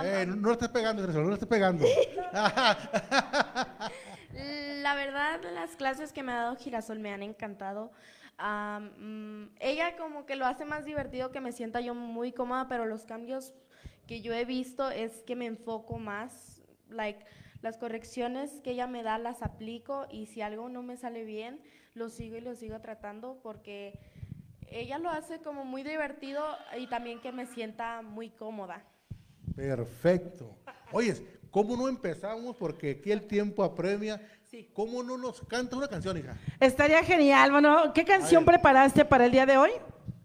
Eh, 0.04 0.26
no, 0.28 0.36
no 0.36 0.48
le 0.48 0.54
estés 0.54 0.70
pegando, 0.70 1.02
Girasol, 1.02 1.24
no 1.24 1.30
le 1.30 1.34
estés 1.36 1.50
pegando. 1.50 1.86
La 4.82 4.96
verdad, 4.96 5.42
las 5.54 5.76
clases 5.76 6.12
que 6.14 6.24
me 6.24 6.32
ha 6.32 6.36
dado 6.36 6.56
Girasol 6.58 7.00
me 7.00 7.12
han 7.12 7.24
encantado. 7.24 7.92
Mm, 8.38 9.46
ella 9.60 9.96
como 9.98 10.26
que 10.26 10.36
lo 10.36 10.46
hace 10.46 10.66
más 10.66 10.86
divertido 10.86 11.32
que 11.32 11.42
me 11.42 11.52
sienta 11.52 11.82
yo 11.82 11.96
muy 11.96 12.32
cómoda, 12.32 12.68
pero 12.68 12.86
los 12.86 13.06
cambios 13.06 13.54
que 14.08 14.22
yo 14.22 14.34
he 14.34 14.46
visto 14.46 14.92
es 14.92 15.24
que 15.24 15.36
me 15.36 15.46
enfoco 15.46 15.98
más, 15.98 16.62
like 16.90 17.26
las 17.62 17.78
correcciones 17.78 18.62
que 18.62 18.72
ella 18.72 18.86
me 18.86 19.02
da 19.02 19.18
las 19.18 19.42
aplico 19.42 20.06
y 20.12 20.28
si 20.28 20.42
algo 20.42 20.70
no 20.70 20.84
me 20.84 20.98
sale 20.98 21.24
bien, 21.24 21.60
lo 21.96 22.10
sigo 22.10 22.36
y 22.36 22.42
lo 22.42 22.54
sigo 22.56 22.80
tratando 22.80 23.40
porque 23.42 23.98
ella 24.68 25.00
lo 25.00 25.10
hace 25.10 25.40
como 25.42 25.66
muy 25.66 25.82
divertido 25.82 26.44
y 26.78 26.86
también 26.88 27.22
que 27.22 27.32
me 27.32 27.48
sienta 27.48 28.04
muy 28.04 28.30
cómoda. 28.30 28.86
Perfecto. 29.56 30.56
Oyes, 30.92 31.22
¿cómo 31.52 31.76
no 31.76 31.88
empezamos? 31.88 32.56
Porque 32.56 32.92
aquí 32.92 33.12
el 33.12 33.28
tiempo 33.28 33.64
apremia. 33.64 34.22
Sí. 34.44 34.70
¿Cómo 34.74 35.04
no 35.04 35.18
nos 35.18 35.42
canta 35.42 35.76
una 35.76 35.88
canción, 35.88 36.18
hija? 36.18 36.38
Estaría 36.60 37.04
genial. 37.04 37.52
Bueno, 37.52 37.94
¿qué 37.94 38.06
canción 38.06 38.46
preparaste 38.46 39.04
para 39.04 39.26
el 39.26 39.32
día 39.32 39.46
de 39.46 39.58
hoy? 39.58 39.72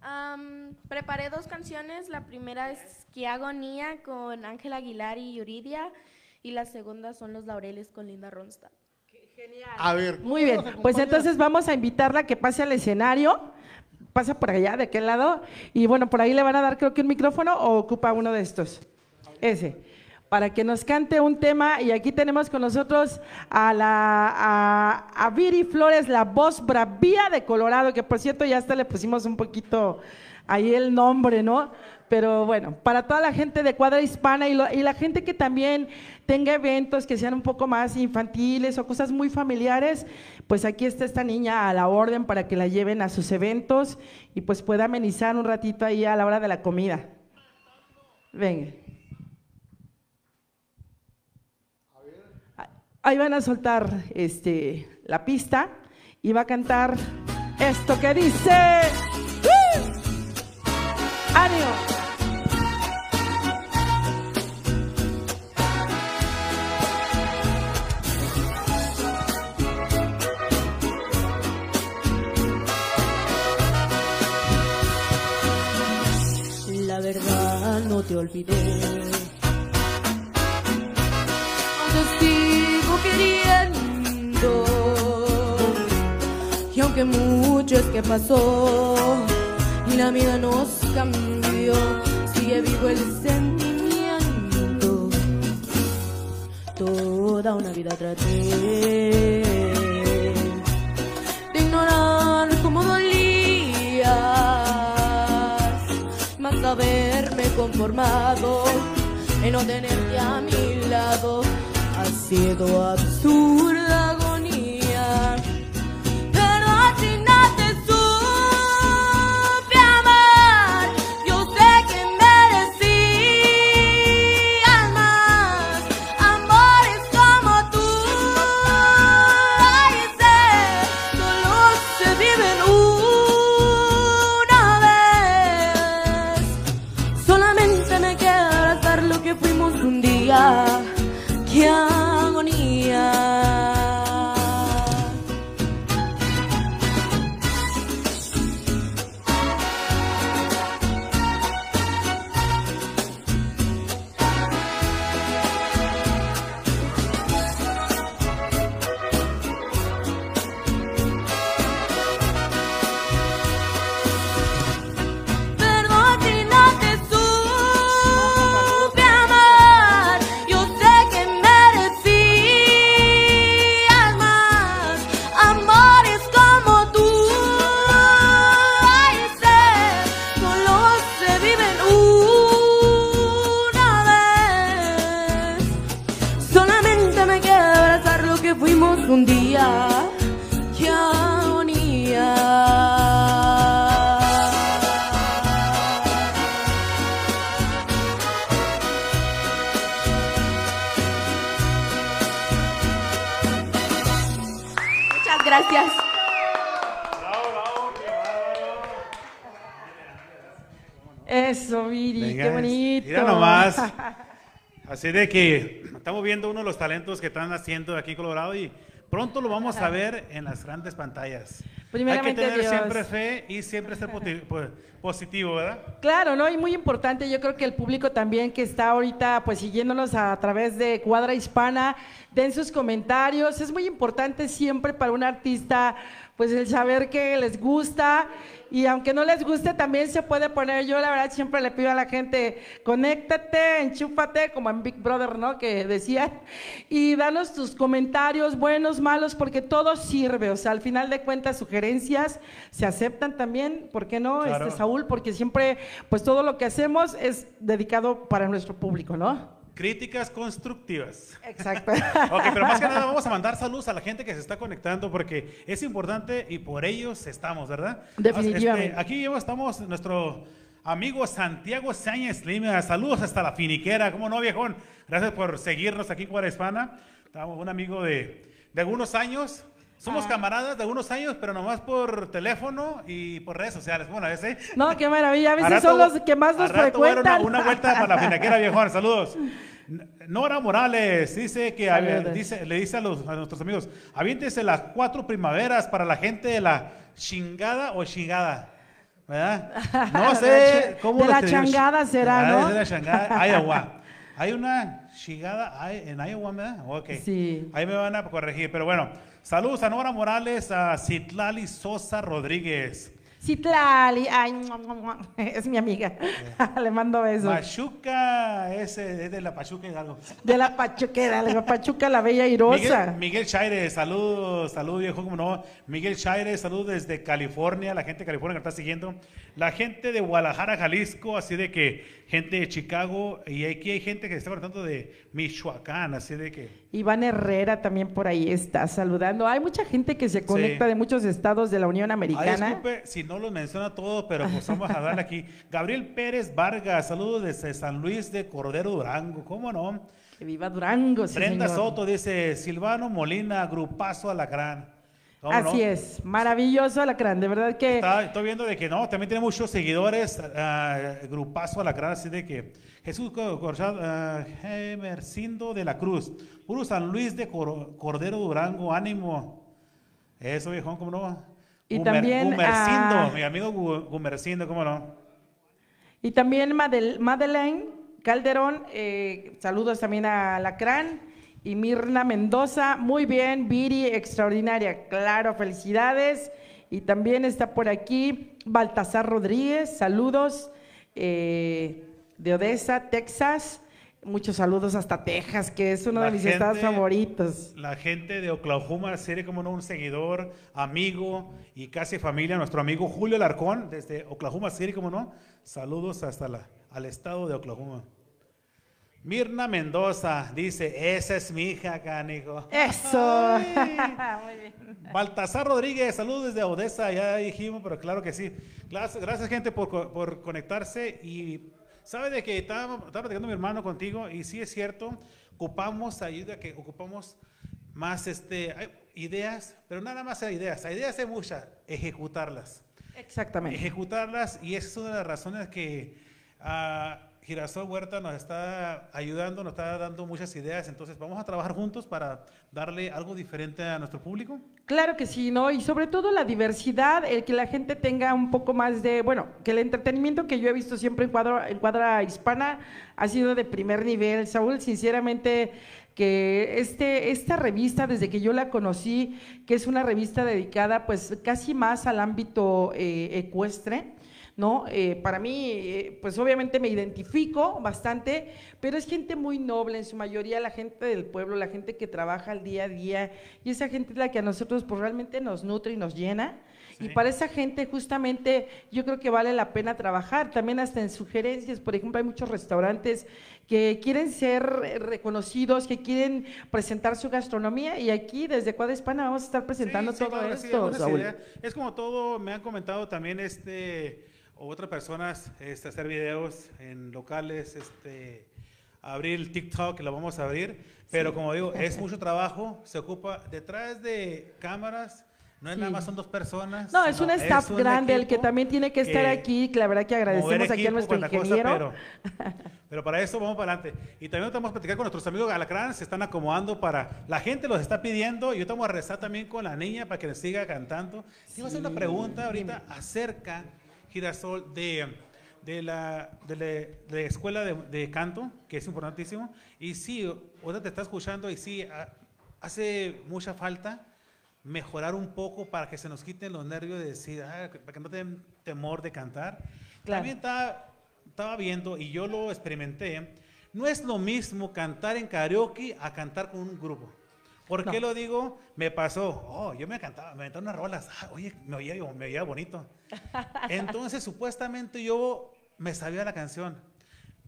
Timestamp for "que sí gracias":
418.23-419.23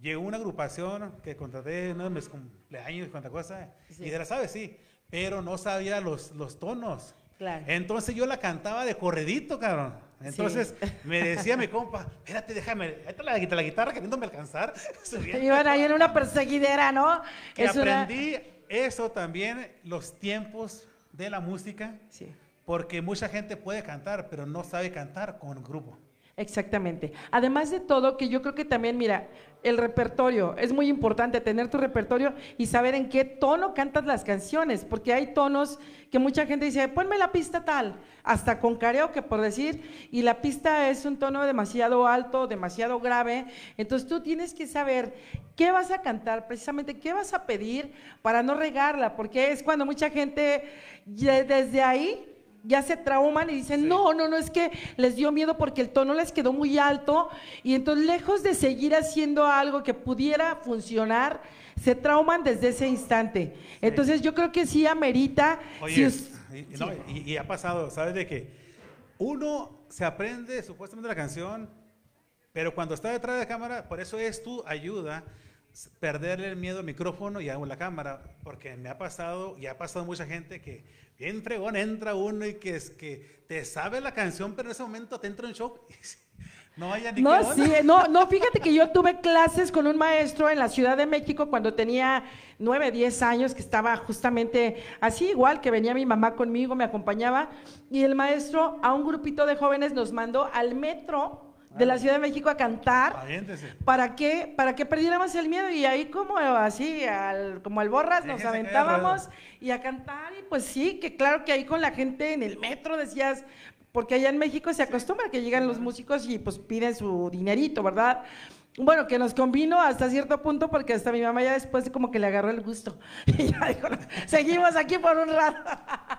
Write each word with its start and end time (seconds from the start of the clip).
Llegó 0.00 0.22
una 0.22 0.36
agrupación 0.36 1.12
que 1.22 1.36
contraté 1.36 1.92
uno 1.92 2.04
de 2.04 2.10
mis 2.10 2.28
cumpleaños, 2.28 3.08
cuánta 3.10 3.30
cosa, 3.30 3.68
Sí. 3.90 4.04
y 4.04 4.10
de 4.10 4.18
la 4.18 4.24
sabes, 4.24 4.50
sí, 4.52 4.76
pero 5.10 5.42
no 5.42 5.58
sabía 5.58 6.00
los, 6.00 6.30
los 6.32 6.58
tonos. 6.58 7.14
Claro. 7.38 7.64
Entonces 7.66 8.14
yo 8.14 8.24
la 8.26 8.36
cantaba 8.38 8.84
de 8.84 8.94
corredito, 8.96 9.58
cabrón. 9.58 9.94
Entonces 10.22 10.74
me 11.04 11.20
decía 11.22 11.56
mi 11.56 11.66
compa, 11.66 12.06
espérate, 12.24 12.54
déjame, 12.54 12.84
ahí 12.84 12.94
está 13.08 13.24
la, 13.24 13.36
guitarra- 13.38 13.56
la 13.56 13.62
guitarra 13.62 13.92
queriéndome 13.92 14.26
alcanzar. 14.26 14.72
Iban 15.42 15.66
ahí 15.66 15.82
en 15.82 15.92
una 15.92 16.12
perseguidera, 16.12 16.92
¿no? 16.92 17.22
Que 17.54 17.64
Es 17.64 17.74
una- 17.74 18.02
aprendí 18.02 18.36
eso 18.72 19.10
también, 19.10 19.70
los 19.84 20.18
tiempos 20.18 20.88
de 21.12 21.28
la 21.28 21.40
música, 21.40 21.94
Sí. 22.08 22.32
porque 22.64 23.02
mucha 23.02 23.28
gente 23.28 23.56
puede 23.56 23.82
cantar, 23.82 24.28
pero 24.30 24.46
no 24.46 24.64
sabe 24.64 24.90
cantar 24.90 25.38
con 25.38 25.58
un 25.58 25.62
grupo. 25.64 25.98
Exactamente. 26.38 27.12
Además 27.30 27.70
de 27.70 27.80
todo, 27.80 28.16
que 28.16 28.30
yo 28.30 28.40
creo 28.40 28.54
que 28.54 28.64
también, 28.64 28.96
mira, 28.96 29.28
el 29.62 29.78
repertorio, 29.78 30.56
es 30.56 30.72
muy 30.72 30.88
importante 30.88 31.40
tener 31.40 31.68
tu 31.68 31.78
repertorio 31.78 32.34
y 32.58 32.66
saber 32.66 32.94
en 32.94 33.08
qué 33.08 33.24
tono 33.24 33.74
cantas 33.74 34.04
las 34.04 34.24
canciones, 34.24 34.84
porque 34.84 35.12
hay 35.12 35.34
tonos 35.34 35.78
que 36.10 36.18
mucha 36.18 36.46
gente 36.46 36.66
dice, 36.66 36.88
ponme 36.88 37.16
la 37.16 37.32
pista 37.32 37.64
tal, 37.64 37.96
hasta 38.22 38.60
con 38.60 38.76
karaoke, 38.76 39.22
por 39.22 39.40
decir, 39.40 40.08
y 40.10 40.22
la 40.22 40.42
pista 40.42 40.90
es 40.90 41.04
un 41.04 41.16
tono 41.16 41.44
demasiado 41.46 42.06
alto, 42.06 42.46
demasiado 42.46 43.00
grave, 43.00 43.46
entonces 43.76 44.08
tú 44.08 44.20
tienes 44.20 44.52
que 44.52 44.66
saber 44.66 45.14
qué 45.56 45.70
vas 45.70 45.90
a 45.90 46.02
cantar, 46.02 46.46
precisamente 46.46 46.98
qué 46.98 47.12
vas 47.12 47.32
a 47.32 47.46
pedir 47.46 47.92
para 48.20 48.42
no 48.42 48.54
regarla, 48.54 49.16
porque 49.16 49.52
es 49.52 49.62
cuando 49.62 49.86
mucha 49.86 50.10
gente 50.10 50.64
desde 51.06 51.82
ahí 51.82 52.31
ya 52.64 52.82
se 52.82 52.96
trauman 52.96 53.50
y 53.50 53.54
dicen, 53.54 53.88
no, 53.88 54.14
no, 54.14 54.28
no, 54.28 54.36
es 54.36 54.50
que 54.50 54.70
les 54.96 55.16
dio 55.16 55.32
miedo 55.32 55.56
porque 55.58 55.80
el 55.80 55.90
tono 55.90 56.14
les 56.14 56.30
quedó 56.32 56.52
muy 56.52 56.78
alto 56.78 57.28
y 57.62 57.74
entonces 57.74 58.06
lejos 58.06 58.42
de 58.42 58.54
seguir 58.54 58.94
haciendo 58.94 59.46
algo 59.46 59.82
que 59.82 59.94
pudiera 59.94 60.56
funcionar, 60.56 61.42
se 61.82 61.94
trauman 61.94 62.44
desde 62.44 62.68
ese 62.68 62.86
instante. 62.86 63.54
Entonces 63.80 64.20
yo 64.22 64.34
creo 64.34 64.52
que 64.52 64.66
sí 64.66 64.86
amerita... 64.86 65.58
Oye, 65.80 66.10
si 66.10 66.30
y, 66.54 66.58
y 66.58 66.76
sí. 66.76 66.84
no, 66.84 66.92
y- 67.08 67.32
y 67.32 67.36
ha 67.36 67.46
pasado, 67.46 67.90
¿sabes? 67.90 68.14
De 68.14 68.26
que 68.26 68.52
uno 69.18 69.80
se 69.88 70.04
aprende 70.04 70.62
supuestamente 70.62 71.08
la 71.08 71.14
canción, 71.16 71.68
pero 72.52 72.74
cuando 72.74 72.94
está 72.94 73.10
detrás 73.10 73.34
de 73.36 73.40
la 73.40 73.48
cámara, 73.48 73.88
por 73.88 74.00
eso 74.00 74.18
es 74.18 74.42
tu 74.42 74.62
ayuda 74.66 75.24
perderle 76.00 76.48
el 76.48 76.56
miedo 76.56 76.80
al 76.80 76.84
micrófono 76.84 77.40
y 77.40 77.48
a 77.48 77.58
la 77.58 77.76
cámara, 77.76 78.22
porque 78.42 78.76
me 78.76 78.88
ha 78.88 78.98
pasado 78.98 79.56
y 79.58 79.66
ha 79.66 79.78
pasado 79.78 80.04
mucha 80.04 80.26
gente 80.26 80.60
que 80.60 80.84
bien 81.18 81.42
fregón 81.42 81.76
entra 81.76 82.14
uno 82.14 82.46
y 82.46 82.54
que 82.54 82.76
es 82.76 82.90
que 82.90 83.44
te 83.48 83.64
sabe 83.64 84.00
la 84.00 84.12
canción, 84.12 84.54
pero 84.54 84.68
en 84.68 84.72
ese 84.72 84.82
momento 84.82 85.18
te 85.18 85.26
entra 85.26 85.48
en 85.48 85.54
shock. 85.54 85.80
No 86.74 86.90
haya 86.90 87.12
ni 87.12 87.20
No, 87.20 87.52
sí, 87.52 87.70
no, 87.84 88.08
no, 88.08 88.26
fíjate 88.28 88.58
que 88.58 88.72
yo 88.72 88.88
tuve 88.88 89.20
clases 89.20 89.70
con 89.70 89.86
un 89.86 89.98
maestro 89.98 90.48
en 90.48 90.58
la 90.58 90.70
Ciudad 90.70 90.96
de 90.96 91.04
México 91.04 91.50
cuando 91.50 91.74
tenía 91.74 92.24
nueve, 92.58 92.90
diez 92.90 93.20
años, 93.20 93.54
que 93.54 93.60
estaba 93.60 93.94
justamente 93.98 94.82
así, 94.98 95.26
igual 95.26 95.60
que 95.60 95.70
venía 95.70 95.92
mi 95.92 96.06
mamá 96.06 96.34
conmigo, 96.34 96.74
me 96.74 96.84
acompañaba, 96.84 97.50
y 97.90 98.04
el 98.04 98.14
maestro 98.14 98.80
a 98.82 98.94
un 98.94 99.04
grupito 99.06 99.44
de 99.44 99.56
jóvenes 99.56 99.92
nos 99.92 100.12
mandó 100.12 100.48
al 100.50 100.74
metro 100.74 101.51
de 101.76 101.86
la 101.86 101.98
Ciudad 101.98 102.14
de 102.14 102.20
México 102.20 102.48
a 102.48 102.56
cantar. 102.56 103.16
Aviéntese. 103.16 103.74
¿Para 103.84 104.14
qué? 104.14 104.52
Para 104.56 104.74
que 104.74 104.86
perdiéramos 104.86 105.34
el 105.34 105.48
miedo 105.48 105.70
y 105.70 105.84
ahí 105.84 106.06
como 106.06 106.36
así, 106.36 107.04
al, 107.04 107.62
como 107.62 107.80
al 107.80 107.88
borras, 107.88 108.24
nos 108.24 108.44
aventábamos 108.44 109.28
y 109.60 109.70
a 109.70 109.80
cantar 109.80 110.32
y 110.38 110.42
pues 110.42 110.64
sí, 110.64 110.98
que 111.00 111.16
claro 111.16 111.44
que 111.44 111.52
ahí 111.52 111.64
con 111.64 111.80
la 111.80 111.92
gente 111.92 112.32
en 112.32 112.42
el 112.42 112.58
metro 112.58 112.96
decías, 112.96 113.44
porque 113.92 114.14
allá 114.16 114.28
en 114.28 114.38
México 114.38 114.72
se 114.72 114.82
acostumbra 114.82 115.30
que 115.30 115.42
llegan 115.42 115.66
los 115.66 115.78
músicos 115.78 116.28
y 116.28 116.38
pues 116.38 116.58
piden 116.58 116.94
su 116.94 117.30
dinerito, 117.30 117.82
¿verdad? 117.82 118.24
Bueno, 118.78 119.06
que 119.06 119.18
nos 119.18 119.34
convino 119.34 119.80
hasta 119.80 120.08
cierto 120.08 120.40
punto 120.40 120.70
porque 120.70 120.94
hasta 120.94 121.12
mi 121.12 121.20
mamá 121.20 121.42
ya 121.42 121.52
después 121.52 121.90
como 121.90 122.10
que 122.10 122.18
le 122.18 122.26
agarró 122.26 122.50
el 122.50 122.62
gusto. 122.62 122.98
Y 123.26 123.52
ya 123.52 123.68
dijo, 123.68 123.88
seguimos 124.26 124.76
aquí 124.76 124.96
por 124.96 125.16
un 125.18 125.28
rato. 125.28 125.70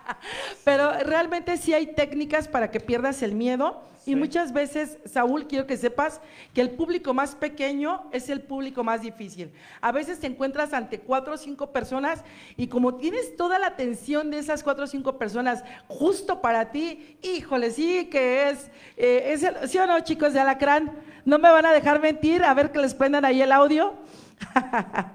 Pero 0.63 0.91
realmente 0.99 1.57
sí 1.57 1.73
hay 1.73 1.87
técnicas 1.87 2.47
para 2.47 2.69
que 2.69 2.79
pierdas 2.79 3.23
el 3.23 3.33
miedo. 3.33 3.81
Y 4.05 4.15
muchas 4.15 4.51
veces, 4.51 4.97
Saúl, 5.05 5.47
quiero 5.47 5.65
que 5.65 5.77
sepas 5.77 6.19
que 6.53 6.61
el 6.61 6.71
público 6.71 7.13
más 7.13 7.35
pequeño 7.35 8.03
es 8.11 8.29
el 8.29 8.41
público 8.41 8.83
más 8.83 9.01
difícil. 9.01 9.51
A 9.79 9.91
veces 9.93 10.19
te 10.19 10.27
encuentras 10.27 10.73
ante 10.73 10.99
cuatro 10.99 11.35
o 11.35 11.37
cinco 11.37 11.71
personas 11.71 12.23
y 12.57 12.67
como 12.67 12.95
tienes 12.95 13.37
toda 13.37 13.59
la 13.59 13.67
atención 13.67 14.29
de 14.29 14.39
esas 14.39 14.61
cuatro 14.63 14.83
o 14.83 14.87
cinco 14.87 15.17
personas 15.17 15.63
justo 15.87 16.41
para 16.41 16.71
ti, 16.71 17.17
híjole, 17.21 17.71
sí 17.71 18.05
que 18.09 18.49
es, 18.49 18.69
eh, 18.97 19.31
es 19.33 19.43
el- 19.43 19.69
¿sí 19.69 19.77
o 19.77 19.87
no, 19.87 19.99
chicos 20.01 20.33
de 20.33 20.39
Alacrán? 20.41 20.91
¿No 21.23 21.39
me 21.39 21.49
van 21.49 21.65
a 21.65 21.71
dejar 21.71 22.01
mentir? 22.01 22.43
A 22.43 22.53
ver 22.53 22.71
que 22.73 22.79
les 22.79 22.93
prendan 22.93 23.23
ahí 23.23 23.41
el 23.41 23.51
audio. 23.53 23.93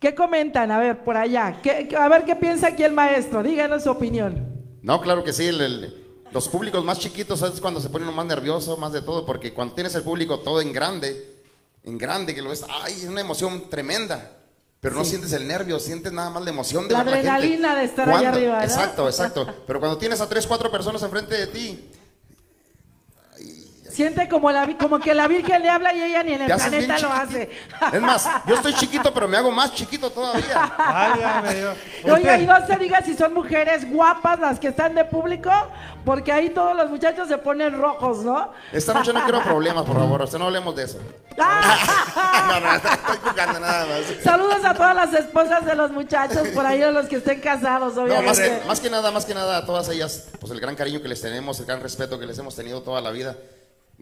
¿Qué 0.00 0.14
comentan? 0.16 0.72
A 0.72 0.78
ver, 0.78 1.04
por 1.04 1.16
allá. 1.16 1.58
¿Qué- 1.62 1.86
qué- 1.88 1.96
a 1.96 2.08
ver 2.08 2.24
qué 2.24 2.34
piensa 2.34 2.68
aquí 2.68 2.82
el 2.82 2.92
maestro. 2.92 3.42
Díganos 3.44 3.84
su 3.84 3.90
opinión. 3.90 4.48
No, 4.82 5.00
claro 5.00 5.22
que 5.22 5.32
sí. 5.32 5.46
el- 5.46 5.60
el- 5.60 6.01
los 6.32 6.48
públicos 6.48 6.84
más 6.84 6.98
chiquitos 6.98 7.42
es 7.42 7.60
cuando 7.60 7.80
se 7.80 7.88
pone 7.88 8.04
uno 8.04 8.12
más 8.12 8.26
nervioso, 8.26 8.76
más 8.76 8.92
de 8.92 9.02
todo, 9.02 9.26
porque 9.26 9.52
cuando 9.52 9.74
tienes 9.74 9.94
el 9.94 10.02
público 10.02 10.40
todo 10.40 10.60
en 10.60 10.72
grande, 10.72 11.42
en 11.84 11.98
grande, 11.98 12.34
que 12.34 12.42
lo 12.42 12.50
ves, 12.50 12.64
ay, 12.68 12.94
es 12.94 13.04
una 13.04 13.20
emoción 13.20 13.68
tremenda. 13.68 14.38
Pero 14.80 14.96
no 14.96 15.04
sientes 15.04 15.32
el 15.32 15.46
nervio, 15.46 15.78
sientes 15.78 16.12
nada 16.12 16.30
más 16.30 16.42
la 16.42 16.50
emoción 16.50 16.88
de 16.88 16.94
La 16.94 17.04
gente. 17.04 17.18
adrenalina 17.18 17.76
de 17.76 17.84
estar 17.84 18.10
allá 18.10 18.30
arriba, 18.30 18.58
¿no? 18.58 18.64
Exacto, 18.64 19.06
exacto. 19.06 19.46
Pero 19.66 19.78
cuando 19.78 19.96
tienes 19.96 20.20
a 20.20 20.28
tres, 20.28 20.44
cuatro 20.44 20.72
personas 20.72 21.00
enfrente 21.04 21.36
de 21.36 21.46
ti, 21.46 21.88
Siente 23.92 24.26
como, 24.26 24.50
la, 24.50 24.66
como 24.78 24.98
que 24.98 25.14
la 25.14 25.28
Virgen 25.28 25.60
le 25.62 25.68
habla 25.68 25.92
y 25.92 26.02
ella 26.02 26.22
ni 26.22 26.32
en 26.32 26.42
el 26.42 26.54
planeta 26.54 26.98
lo 26.98 27.12
hace. 27.12 27.50
Es 27.92 28.00
más, 28.00 28.26
yo 28.46 28.54
estoy 28.54 28.72
chiquito, 28.74 29.12
pero 29.12 29.28
me 29.28 29.36
hago 29.36 29.50
más 29.50 29.74
chiquito 29.74 30.10
todavía. 30.10 30.72
Válgame 30.78 31.54
Dios. 31.54 31.76
Oiga, 32.10 32.38
y 32.38 32.46
no 32.46 32.66
se 32.66 32.76
diga 32.76 33.02
si 33.02 33.14
son 33.14 33.34
mujeres 33.34 33.88
guapas 33.90 34.40
las 34.40 34.58
que 34.58 34.68
están 34.68 34.94
de 34.94 35.04
público, 35.04 35.50
porque 36.06 36.32
ahí 36.32 36.48
todos 36.50 36.74
los 36.74 36.88
muchachos 36.88 37.28
se 37.28 37.36
ponen 37.36 37.78
rojos, 37.78 38.24
¿no? 38.24 38.50
Esta 38.72 38.94
noche 38.94 39.12
no 39.12 39.22
quiero 39.24 39.42
problemas, 39.42 39.84
por 39.84 39.96
favor. 39.96 40.22
Usted 40.22 40.38
no 40.38 40.46
hablemos 40.46 40.74
de 40.74 40.84
eso. 40.84 40.98
No, 42.42 42.60
no, 42.60 42.74
estoy 42.74 43.16
jugando 43.22 43.60
nada 43.60 43.86
más. 43.86 44.22
Saludos 44.22 44.64
a 44.64 44.74
todas 44.74 44.94
las 44.94 45.12
esposas 45.14 45.64
de 45.64 45.74
los 45.74 45.90
muchachos 45.90 46.48
por 46.48 46.66
ahí, 46.66 46.82
a 46.82 46.90
los 46.90 47.06
que 47.06 47.16
estén 47.16 47.40
casados, 47.40 47.94
No, 47.94 48.02
más 48.02 48.10
obviamente. 48.10 48.60
que, 48.60 48.66
más 48.66 48.80
que 48.80 48.90
nada, 48.90 49.10
más 49.10 49.24
que 49.24 49.34
nada 49.34 49.58
a 49.58 49.64
todas 49.66 49.88
ellas, 49.88 50.28
pues 50.40 50.52
el 50.52 50.60
gran 50.60 50.74
cariño 50.74 51.00
que 51.00 51.08
les 51.08 51.20
tenemos, 51.20 51.58
el 51.60 51.66
gran 51.66 51.80
respeto 51.80 52.18
que 52.18 52.26
les 52.26 52.38
hemos 52.38 52.54
tenido 52.54 52.82
toda 52.82 53.00
la 53.00 53.10
vida. 53.10 53.36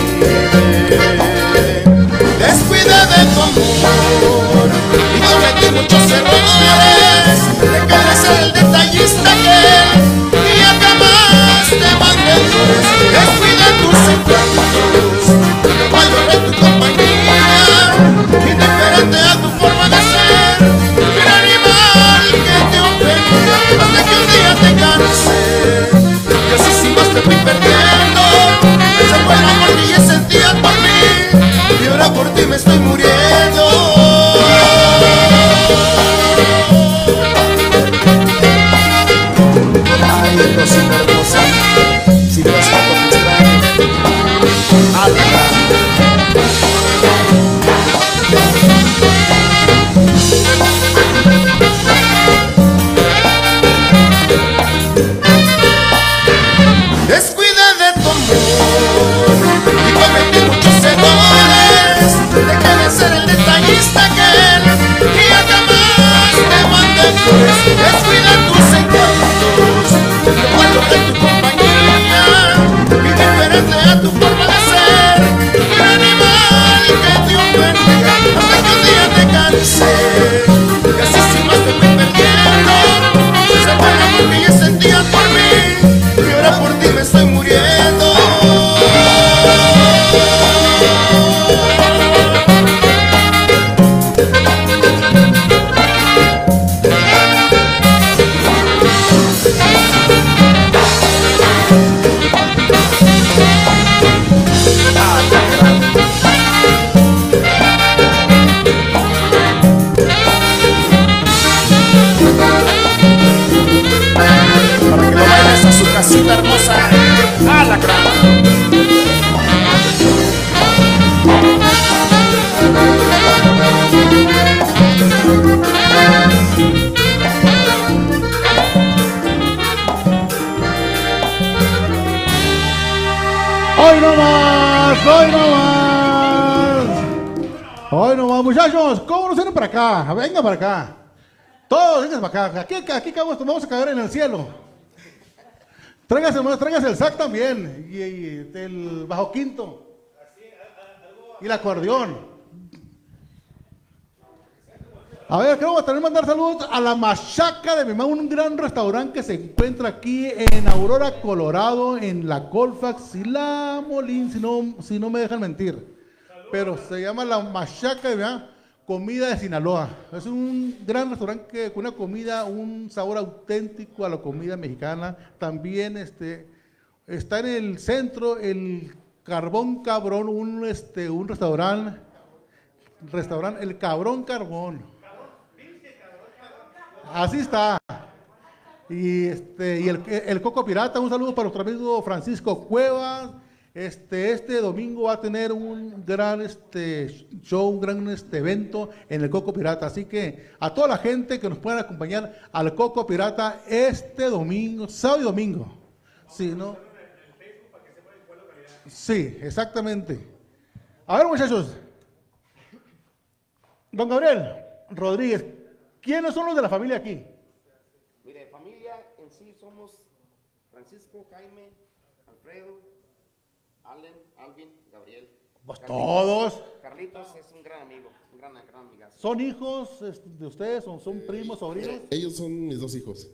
también. 147.32 147.88
Y, 147.90 147.96
y 147.96 148.50
el 148.54 149.06
bajo 149.06 149.32
quinto. 149.32 149.86
Y 151.40 151.46
el 151.46 151.52
acordeón. 151.52 152.32
A 155.28 155.38
ver, 155.38 155.56
quiero 155.56 155.82
también 155.82 156.02
mandar 156.02 156.26
saludos 156.26 156.68
a 156.70 156.78
la 156.78 156.94
Machaca 156.94 157.74
de 157.76 157.86
mi 157.86 157.92
mamá, 157.92 158.04
un 158.04 158.28
gran 158.28 158.58
restaurante 158.58 159.14
que 159.14 159.22
se 159.22 159.32
encuentra 159.32 159.88
aquí 159.88 160.28
en 160.30 160.68
Aurora, 160.68 161.22
Colorado, 161.22 161.96
en 161.96 162.28
la 162.28 162.50
Colfax 162.50 163.14
y 163.14 163.24
la 163.24 163.82
Molín, 163.86 164.30
si 164.30 164.38
no, 164.38 164.74
si 164.82 164.98
no 164.98 165.08
me 165.08 165.20
dejan 165.20 165.40
mentir. 165.40 165.96
Pero 166.50 166.76
se 166.76 167.00
llama 167.00 167.24
la 167.24 167.40
Machaca 167.40 168.10
de 168.10 168.16
mi 168.16 168.22
mamá, 168.22 168.50
comida 168.84 169.28
de 169.28 169.38
Sinaloa. 169.38 169.88
Es 170.12 170.26
un 170.26 170.76
gran 170.86 171.08
restaurante 171.08 171.72
con 171.72 171.86
una 171.86 171.96
comida, 171.96 172.44
un 172.44 172.90
sabor 172.90 173.16
auténtico 173.16 174.04
a 174.04 174.10
la 174.10 174.18
comida 174.18 174.58
mexicana. 174.58 175.16
También 175.38 175.96
este, 175.96 176.46
está 177.06 177.40
en 177.40 177.46
el 177.46 177.78
centro 177.78 178.38
el 178.38 178.94
Carbón 179.22 179.82
Cabrón, 179.82 180.28
un, 180.28 180.66
este, 180.66 181.08
un 181.08 181.28
restaurante, 181.28 182.00
restaurante, 183.10 183.62
el 183.62 183.78
Cabrón 183.78 184.24
Carbón. 184.24 184.82
Así 187.12 187.38
está. 187.38 187.78
Y, 188.88 189.26
este, 189.26 189.80
y 189.80 189.88
el, 189.88 190.42
Coco 190.42 190.64
Pirata, 190.64 190.98
un 191.00 191.08
saludo 191.08 191.34
para 191.34 191.48
nuestro 191.48 191.62
amigo 191.62 192.02
Francisco 192.02 192.66
Cuevas. 192.66 193.30
Este, 193.74 194.32
este 194.32 194.60
domingo 194.60 195.04
va 195.04 195.14
a 195.14 195.20
tener 195.20 195.50
un 195.50 196.04
gran 196.04 196.42
este, 196.42 197.08
show, 197.42 197.68
un 197.68 197.80
gran 197.80 198.06
este, 198.10 198.38
evento 198.38 198.90
en 199.08 199.22
el 199.22 199.30
Coco 199.30 199.52
Pirata. 199.52 199.86
Así 199.86 200.04
que 200.04 200.50
a 200.58 200.74
toda 200.74 200.88
la 200.88 200.98
gente 200.98 201.40
que 201.40 201.48
nos 201.48 201.58
puedan 201.58 201.80
acompañar 201.80 202.34
al 202.52 202.74
Coco 202.74 203.06
Pirata 203.06 203.62
este 203.66 204.24
domingo, 204.24 204.88
sábado 204.88 205.20
y 205.20 205.24
domingo. 205.24 205.78
Sí, 206.28 206.54
¿no? 206.56 206.91
Sí, 208.92 209.38
exactamente. 209.40 210.20
A 211.06 211.18
ver, 211.18 211.26
muchachos. 211.26 211.76
Don 213.90 214.08
Gabriel 214.08 214.64
Rodríguez, 214.90 215.44
¿Quiénes 216.02 216.34
son 216.34 216.46
los 216.46 216.56
de 216.56 216.62
la 216.62 216.68
familia 216.68 216.96
aquí? 216.96 217.24
Mire, 218.24 218.46
familia 218.46 219.06
en 219.18 219.30
sí 219.30 219.54
somos 219.54 220.02
Francisco, 220.72 221.24
Jaime, 221.30 221.70
Alfredo, 222.26 222.80
Allen, 223.84 224.14
Alvin, 224.36 224.68
Gabriel. 224.90 225.30
Pues 225.64 225.80
todos. 225.86 226.60
Carlitos 226.82 227.36
es 227.36 227.52
un 227.52 227.62
gran 227.62 227.82
amigo, 227.82 228.10
un 228.32 228.38
gran, 228.38 228.54
gran 228.66 228.86
amigazo. 228.86 229.16
¿Son 229.16 229.40
hijos 229.40 230.00
de 230.00 230.46
ustedes? 230.46 230.82
¿Son, 230.82 231.00
son 231.00 231.20
primos, 231.24 231.60
sobrinos? 231.60 232.00
Ellos 232.10 232.36
son 232.36 232.66
mis 232.66 232.80
dos 232.80 232.96
hijos. 232.96 233.30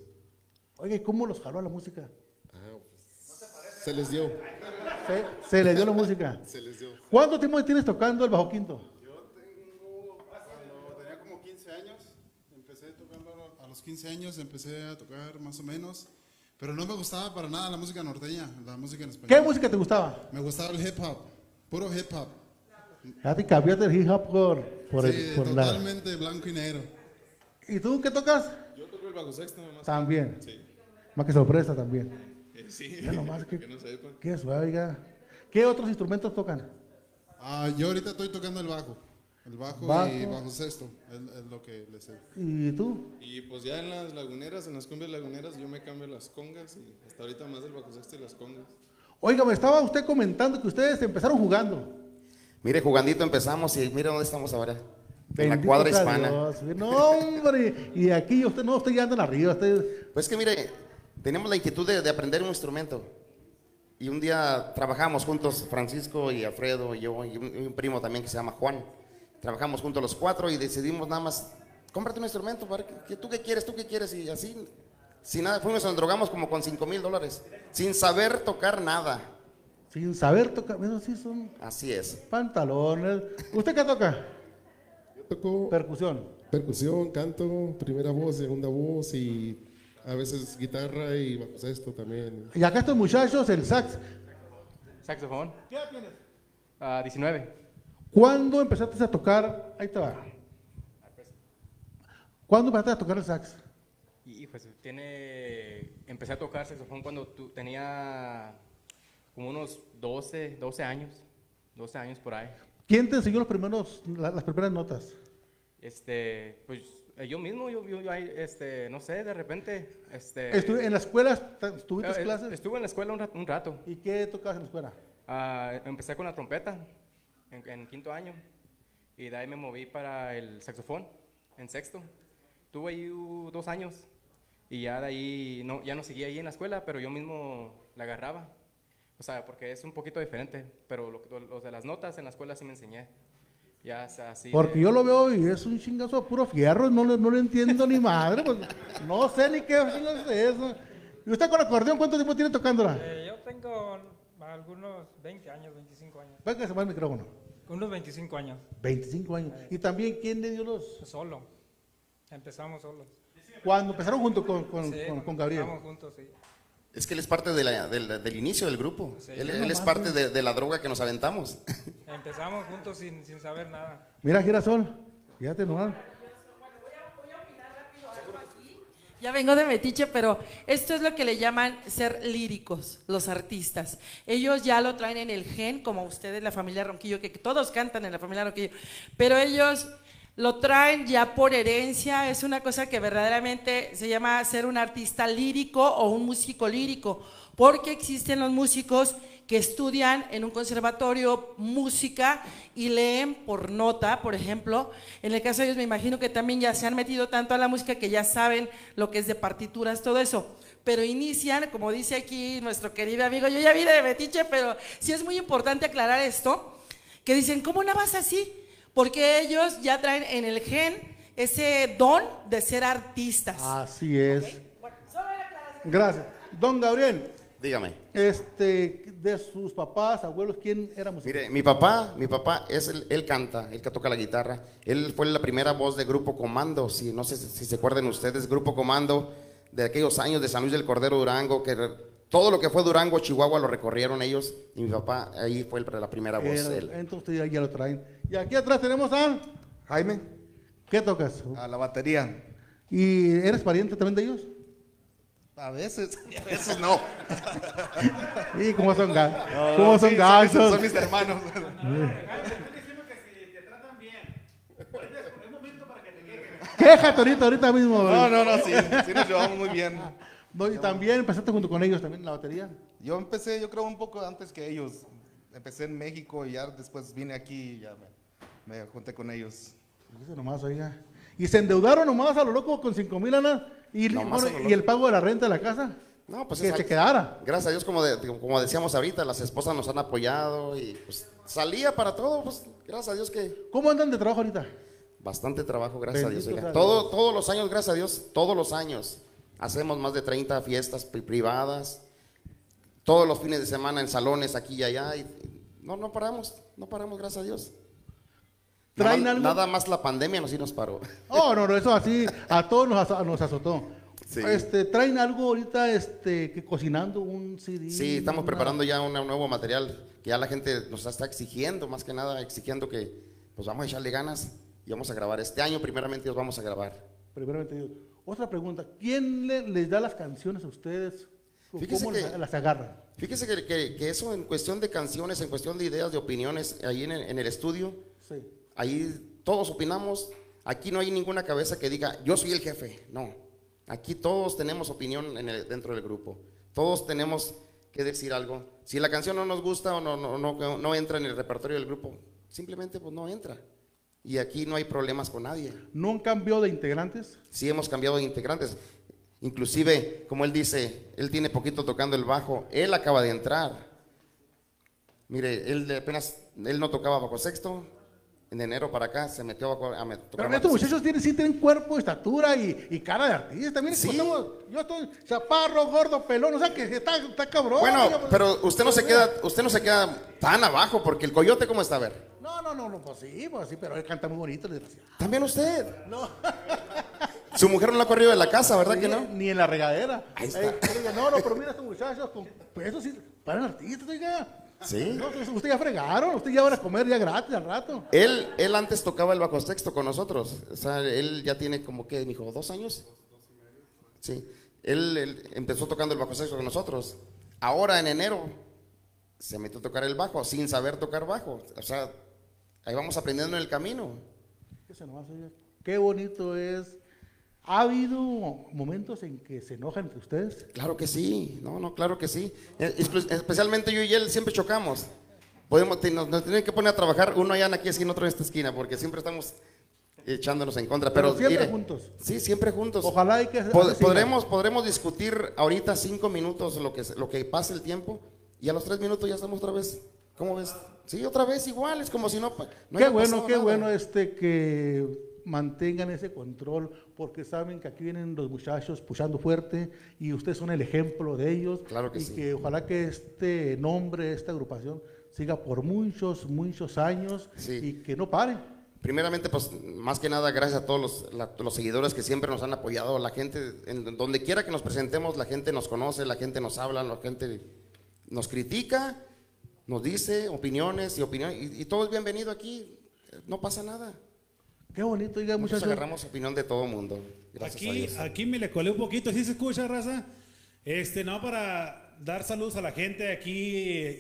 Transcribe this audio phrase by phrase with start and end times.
[0.77, 2.11] Oye, ¿cómo los jaló a la música?
[2.53, 2.77] Ah,
[3.83, 4.31] se les dio.
[5.09, 6.39] Se, se les dio la música.
[6.47, 6.91] Se les dio.
[7.11, 8.81] ¿Cuánto tiempo tienes tocando el bajo quinto?
[13.69, 16.09] a los 15 años empecé a tocar más o menos,
[16.59, 19.29] pero no me gustaba para nada la música norteña, la música en español.
[19.29, 20.27] ¿Qué música te gustaba?
[20.33, 21.19] Me gustaba el hip hop,
[21.69, 22.29] puro hip hop.
[23.23, 26.81] Ya te cambiaste el hip hop por, por, sí, por totalmente blanco y negro.
[27.69, 28.51] ¿Y tú qué tocas?
[28.75, 29.85] Yo toco el bajo sexto nomás.
[29.85, 30.39] También.
[30.41, 30.59] Sí.
[31.15, 32.28] Más que sorpresa también.
[32.69, 33.01] Sí.
[33.03, 34.09] Ya nomás que, que no sepa.
[34.21, 34.97] Qué suave,
[35.51, 36.71] ¿Qué otros instrumentos tocan?
[37.41, 38.97] Ah, yo ahorita estoy tocando el bajo.
[39.47, 42.21] El bajo, y bajo sexto, es, lo que le sé.
[42.37, 43.17] ¿Y tú?
[43.19, 46.77] Y pues ya en las laguneras, en las cumbias laguneras, yo me cambio las congas
[46.77, 48.67] y hasta ahorita más el bajo sexto y las congas.
[49.21, 51.83] Oiga, me estaba usted comentando que ustedes empezaron jugando.
[52.63, 54.77] Mire, jugandito empezamos y mire dónde estamos ahora.
[55.39, 56.31] en la cuadra hispana.
[56.77, 59.55] No, hombre, y aquí usted no, usted ya andan arriba.
[59.55, 60.13] Usted...
[60.13, 60.69] Pues que mire,
[61.23, 63.03] tenemos la inquietud de, de aprender un instrumento.
[64.01, 68.31] Y un día trabajamos juntos, Francisco y Alfredo y yo, y un primo también que
[68.31, 68.85] se llama Juan.
[69.41, 71.53] Trabajamos juntos los cuatro y decidimos nada más,
[71.93, 73.65] cómprate un instrumento, para que, ¿tú qué quieres?
[73.65, 74.15] ¿Tú qué quieres?
[74.15, 74.69] Y así,
[75.23, 77.43] sin nada, fuimos, nos drogamos como con 5 mil dólares,
[77.73, 79.21] sin saber tocar nada.
[79.93, 81.51] Sin saber tocar, eso sí son...
[81.61, 82.15] Así es.
[82.31, 83.23] Pantalones.
[83.53, 84.27] ¿Usted qué toca?
[85.17, 85.71] Yo toco...
[85.71, 86.25] Percusión.
[86.51, 89.59] Percusión, canto, primera voz, segunda voz y
[90.09, 92.51] a veces guitarra y bajo sexto también.
[92.55, 93.99] Y acá estos muchachos, el sax.
[95.03, 95.53] Saxofón.
[95.69, 96.13] ¿Qué edad tienes?
[96.81, 97.55] Uh, 19.
[98.11, 99.77] ¿Cuándo empezaste a tocar?
[99.79, 100.17] Ahí te va.
[102.47, 103.57] ¿Cuándo empezaste a tocar el sax?
[104.25, 108.55] Y pues tiene, empecé a tocar saxofón cuando tenía
[109.35, 111.23] como unos 12, 12 años,
[111.75, 112.49] 12 años por ahí.
[112.87, 115.15] ¿Quién te enseñó los primeros, las primeras notas?
[115.83, 120.57] Este, pues yo mismo, yo, yo, este, no sé, de repente, este...
[120.57, 122.53] Estuve en la escuela, ¿tuviste eh, clases?
[122.53, 123.81] Estuve en la escuela un rato.
[123.87, 124.93] ¿Y qué tocabas en la escuela?
[125.29, 126.79] Uh, empecé con la trompeta
[127.51, 128.35] en, quinto año
[129.17, 131.07] y de ahí me moví para el saxofón
[131.57, 132.03] en sexto.
[132.71, 133.07] Tuve ahí
[133.53, 134.07] dos años
[134.71, 137.91] y ya de ahí, no, ya no seguí ahí en la escuela, pero yo mismo
[137.97, 138.49] la agarraba.
[139.19, 142.55] O sea, porque es un poquito diferente, pero los de las notas en la escuela
[142.55, 143.09] sí me enseñé.
[143.83, 147.39] Ya, así porque yo lo veo y es un chingazo puro fierro, no, no le
[147.39, 148.59] entiendo ni madre, pues,
[149.07, 150.75] no sé ni qué es eso.
[151.25, 152.99] ¿Y usted con acordeón cuánto tiempo tiene tocándola?
[153.01, 153.99] Eh, yo tengo
[154.41, 156.41] algunos 20 años, 25 años.
[156.45, 157.27] Venga, se va el micrófono.
[157.69, 158.59] Unos 25 años.
[158.83, 159.53] 25 años.
[159.71, 161.01] ¿Y también quién le dio los...?
[161.05, 161.43] Solo.
[162.31, 163.07] Empezamos solos.
[163.63, 165.63] Cuando empezaron junto con, con, con, Gabriel.
[165.63, 166.29] Empezamos juntos, sí.
[166.95, 169.17] Es que él es parte de la, del inicio del grupo.
[169.29, 171.59] Él, es parte de, de, la droga que nos aventamos.
[172.07, 174.09] Empezamos juntos sin, sin saber nada.
[174.23, 174.97] Mira, Girasol,
[175.39, 175.95] fíjate nomás.
[179.21, 183.99] Ya vengo de Metiche, pero esto es lo que le llaman ser líricos, los artistas.
[184.27, 188.05] Ellos ya lo traen en el gen, como ustedes, la familia Ronquillo, que todos cantan
[188.05, 188.71] en la familia Ronquillo,
[189.17, 189.89] pero ellos
[190.39, 195.27] lo traen ya por herencia, es una cosa que verdaderamente se llama ser un artista
[195.27, 197.27] lírico o un músico lírico,
[197.57, 199.17] porque existen los músicos
[199.49, 202.45] que estudian en un conservatorio música
[202.77, 204.93] y leen por nota, por ejemplo.
[205.25, 207.59] En el caso de ellos me imagino que también ya se han metido tanto a
[207.59, 210.57] la música que ya saben lo que es de partituras, todo eso.
[210.85, 215.11] Pero inician, como dice aquí nuestro querido amigo, yo ya vine de Betiche, pero sí
[215.11, 216.79] es muy importante aclarar esto,
[217.25, 218.53] que dicen, ¿cómo no vas así?
[218.99, 221.01] Porque ellos ya traen en el gen
[221.37, 222.21] ese don
[222.51, 223.63] de ser artistas.
[223.63, 224.59] Así es.
[225.85, 226.27] Gracias.
[226.51, 227.31] Don Gabriel,
[227.63, 227.95] Dígame.
[228.13, 231.29] este, de sus papás, abuelos, ¿quién era músico?
[231.33, 234.65] Mire, mi papá, mi papá es el, él canta, él que toca la guitarra.
[234.85, 238.49] Él fue la primera voz de Grupo Comando, si no sé si se acuerdan ustedes,
[238.49, 239.33] Grupo Comando
[239.71, 241.77] de aquellos años de San Luis del Cordero Durango, que
[242.29, 245.87] todo lo que fue Durango, Chihuahua lo recorrieron ellos y mi papá ahí fue el-
[246.01, 246.49] la primera voz.
[246.49, 246.91] Era- él.
[246.95, 248.05] entonces ya, ya lo traen.
[248.31, 249.39] Y aquí atrás tenemos a
[249.87, 250.21] Jaime,
[250.91, 251.43] ¿Qué tocas?
[251.57, 252.45] a la batería.
[252.91, 254.47] ¿Y eres pariente también de ellos?
[255.57, 257.01] A veces, a veces no.
[258.61, 260.53] ¿Y cómo son, ga No, cómo no, son sí, gachos?
[260.53, 261.37] Son, son mis hermanos.
[266.77, 268.03] Quéjate ahorita, ahorita mismo.
[268.05, 268.73] No, no, no, sí,
[269.07, 270.01] sí nos llevamos muy bien.
[270.59, 272.69] No, y también empezaste junto con ellos también en la batería.
[273.01, 275.07] Yo empecé, yo creo, un poco antes que ellos.
[275.55, 277.95] Empecé en México y ya después vine aquí y ya
[278.67, 279.75] me, me junté con ellos.
[280.19, 280.97] Dice nomás, oiga.
[281.39, 284.61] Y se endeudaron nomás a lo loco con cinco mil anas y, Nomás bueno, a
[284.61, 285.97] lo y el pago de la renta de la casa.
[286.27, 287.41] No, pues que se quedara.
[287.47, 291.27] Gracias a Dios, como, de- como decíamos ahorita, las esposas nos han apoyado y pues
[291.47, 294.67] salía para todo, pues gracias a Dios que ¿Cómo andan de trabajo ahorita?
[295.21, 296.59] bastante trabajo, gracias a Bendito Dios.
[296.59, 296.73] oiga.
[296.73, 297.11] Todo, Dios.
[297.11, 299.23] todos los años, gracias a Dios, todos los años.
[299.59, 302.03] Hacemos más de 30 fiestas pri- privadas,
[303.03, 305.17] todos los fines de semana en salones aquí y allá.
[305.17, 305.27] Y,
[305.83, 307.73] no, no paramos, no paramos, gracias a Dios.
[308.97, 309.43] Nada, ¿Traen algo?
[309.43, 311.01] nada más la pandemia nos sí nos paró.
[311.29, 313.83] Oh, no, no, eso así a todos nos, nos azotó.
[314.29, 314.41] Sí.
[314.47, 317.91] Este, ¿Traen algo ahorita este, que cocinando un CD?
[317.91, 321.87] Sí, estamos una- preparando ya un nuevo material que ya la gente nos está exigiendo,
[321.89, 323.13] más que nada exigiendo que
[323.55, 324.53] pues vamos a echarle ganas
[324.85, 327.05] y vamos a grabar este año, primeramente Dios vamos a grabar.
[327.35, 327.91] Primeramente Dios.
[328.31, 331.27] Otra pregunta, ¿quién le- les da las canciones a ustedes?
[331.71, 332.95] ¿Cómo Fíjese que- las, las agarran?
[333.17, 336.79] Fíjese que, que- que eso en cuestión de canciones, en cuestión de ideas, de opiniones,
[336.85, 337.95] ahí en el, en el estudio,
[338.29, 338.35] Sí.
[338.77, 340.29] ahí todos opinamos,
[340.65, 343.35] aquí no hay ninguna cabeza que diga, yo soy el jefe, no,
[343.87, 346.39] aquí todos tenemos opinión en el- dentro del grupo,
[346.75, 347.55] todos tenemos
[347.93, 348.79] que decir algo.
[348.85, 351.79] Si la canción no nos gusta o no, no, no, no entra en el repertorio
[351.79, 352.15] del grupo,
[352.47, 353.59] simplemente pues no entra.
[354.29, 355.73] Y aquí no hay problemas con nadie.
[355.95, 357.39] ¿No han cambiado de integrantes?
[357.51, 358.77] Sí hemos cambiado de integrantes.
[359.41, 363.89] Inclusive, como él dice, él tiene poquito tocando el bajo, él acaba de entrar.
[365.29, 367.87] Mire, él apenas, él no tocaba bajo sexto,
[368.51, 371.55] en enero para acá se metió a, me- tocar Pero estos muchachos tienen, sí tienen
[371.59, 373.73] cuerpo, estatura y, y cara de artista.
[373.73, 374.15] También Sí.
[374.15, 377.81] yo estoy chaparro, gordo, pelón, o sea que está, está cabrón.
[377.81, 381.67] Bueno, pero usted no se queda, usted no se queda tan abajo, porque el coyote,
[381.67, 381.97] ¿cómo está?
[381.97, 382.29] A ver.
[382.49, 385.07] No, no, no, no, pues sí, pues sí, pero él canta muy bonito, desgraciado.
[385.19, 385.87] También usted.
[387.57, 389.21] Su mujer no la ha corrido de la casa, ¿verdad Sí, que no?
[389.33, 390.25] Ni en la regadera.
[390.35, 390.63] Ahí está.
[390.63, 394.49] Eh, no, no, pero mira estos muchachos, con, pues eso sí, paran artistas, oiga.
[394.81, 395.13] Sí.
[395.15, 398.05] No, pues, usted ya fregaron, usted ya van a comer ya gratis al rato.
[398.13, 400.57] Él, él antes tocaba el bajo sexto con nosotros.
[400.71, 403.05] O sea, él ya tiene como que, dijo, dos años.
[404.21, 404.49] Sí.
[404.83, 407.19] Él, él empezó tocando el bajo sexto con nosotros.
[407.61, 408.49] Ahora en enero
[409.39, 411.61] se metió a tocar el bajo sin saber tocar bajo.
[411.77, 412.11] O sea,
[412.89, 414.13] ahí vamos aprendiendo en el camino.
[415.85, 416.97] Qué bonito es.
[417.65, 418.19] ¿Ha habido
[418.73, 420.67] momentos en que se enojan entre ustedes?
[420.73, 422.51] Claro que sí, no, no, claro que sí.
[422.79, 425.05] Espe- Especialmente yo y él siempre chocamos.
[425.69, 428.29] Podemos, nos, nos tienen que poner a trabajar uno allá en aquí esquina, otro en
[428.29, 429.53] esta esquina, porque siempre estamos
[430.25, 431.13] echándonos en contra.
[431.13, 432.11] Pero, Pero siempre mire, juntos.
[432.23, 433.05] Sí, siempre juntos.
[433.05, 437.75] Ojalá y que Pod- podremos, podremos discutir ahorita cinco minutos lo que, lo que pase
[437.75, 438.19] el tiempo
[438.63, 440.01] y a los tres minutos ya estamos otra vez.
[440.39, 440.75] ¿Cómo ves?
[441.05, 442.53] Sí, otra vez igual, es como si no...
[442.91, 443.65] no qué bueno, qué nada.
[443.65, 445.07] bueno este que
[445.45, 450.71] mantengan ese control, porque saben que aquí vienen los muchachos puchando fuerte y ustedes son
[450.71, 451.81] el ejemplo de ellos.
[451.89, 452.35] Claro que y sí.
[452.35, 457.81] que ojalá que este nombre, esta agrupación, siga por muchos, muchos años Sí.
[457.83, 458.57] y que no pare.
[459.01, 462.63] Primeramente, pues más que nada, gracias a todos los, la- los seguidores que siempre nos
[462.63, 463.19] han apoyado.
[463.19, 466.77] La gente, en donde quiera que nos presentemos, la gente nos conoce, la gente nos
[466.79, 467.61] habla, la gente
[468.29, 469.25] nos critica,
[469.89, 472.97] nos dice opiniones y opiniones, y, y todo es bienvenido aquí.
[473.47, 474.15] No pasa nada.
[474.95, 475.83] Qué bonito, Nosotros muchachos.
[475.85, 477.23] agarramos opinión de todo mundo.
[477.53, 478.19] Gracias a Aquí, Dios.
[478.19, 480.25] aquí me le colé un poquito, ¿sí se escucha, raza?
[480.85, 483.51] Este, no, para dar saludos a la gente aquí.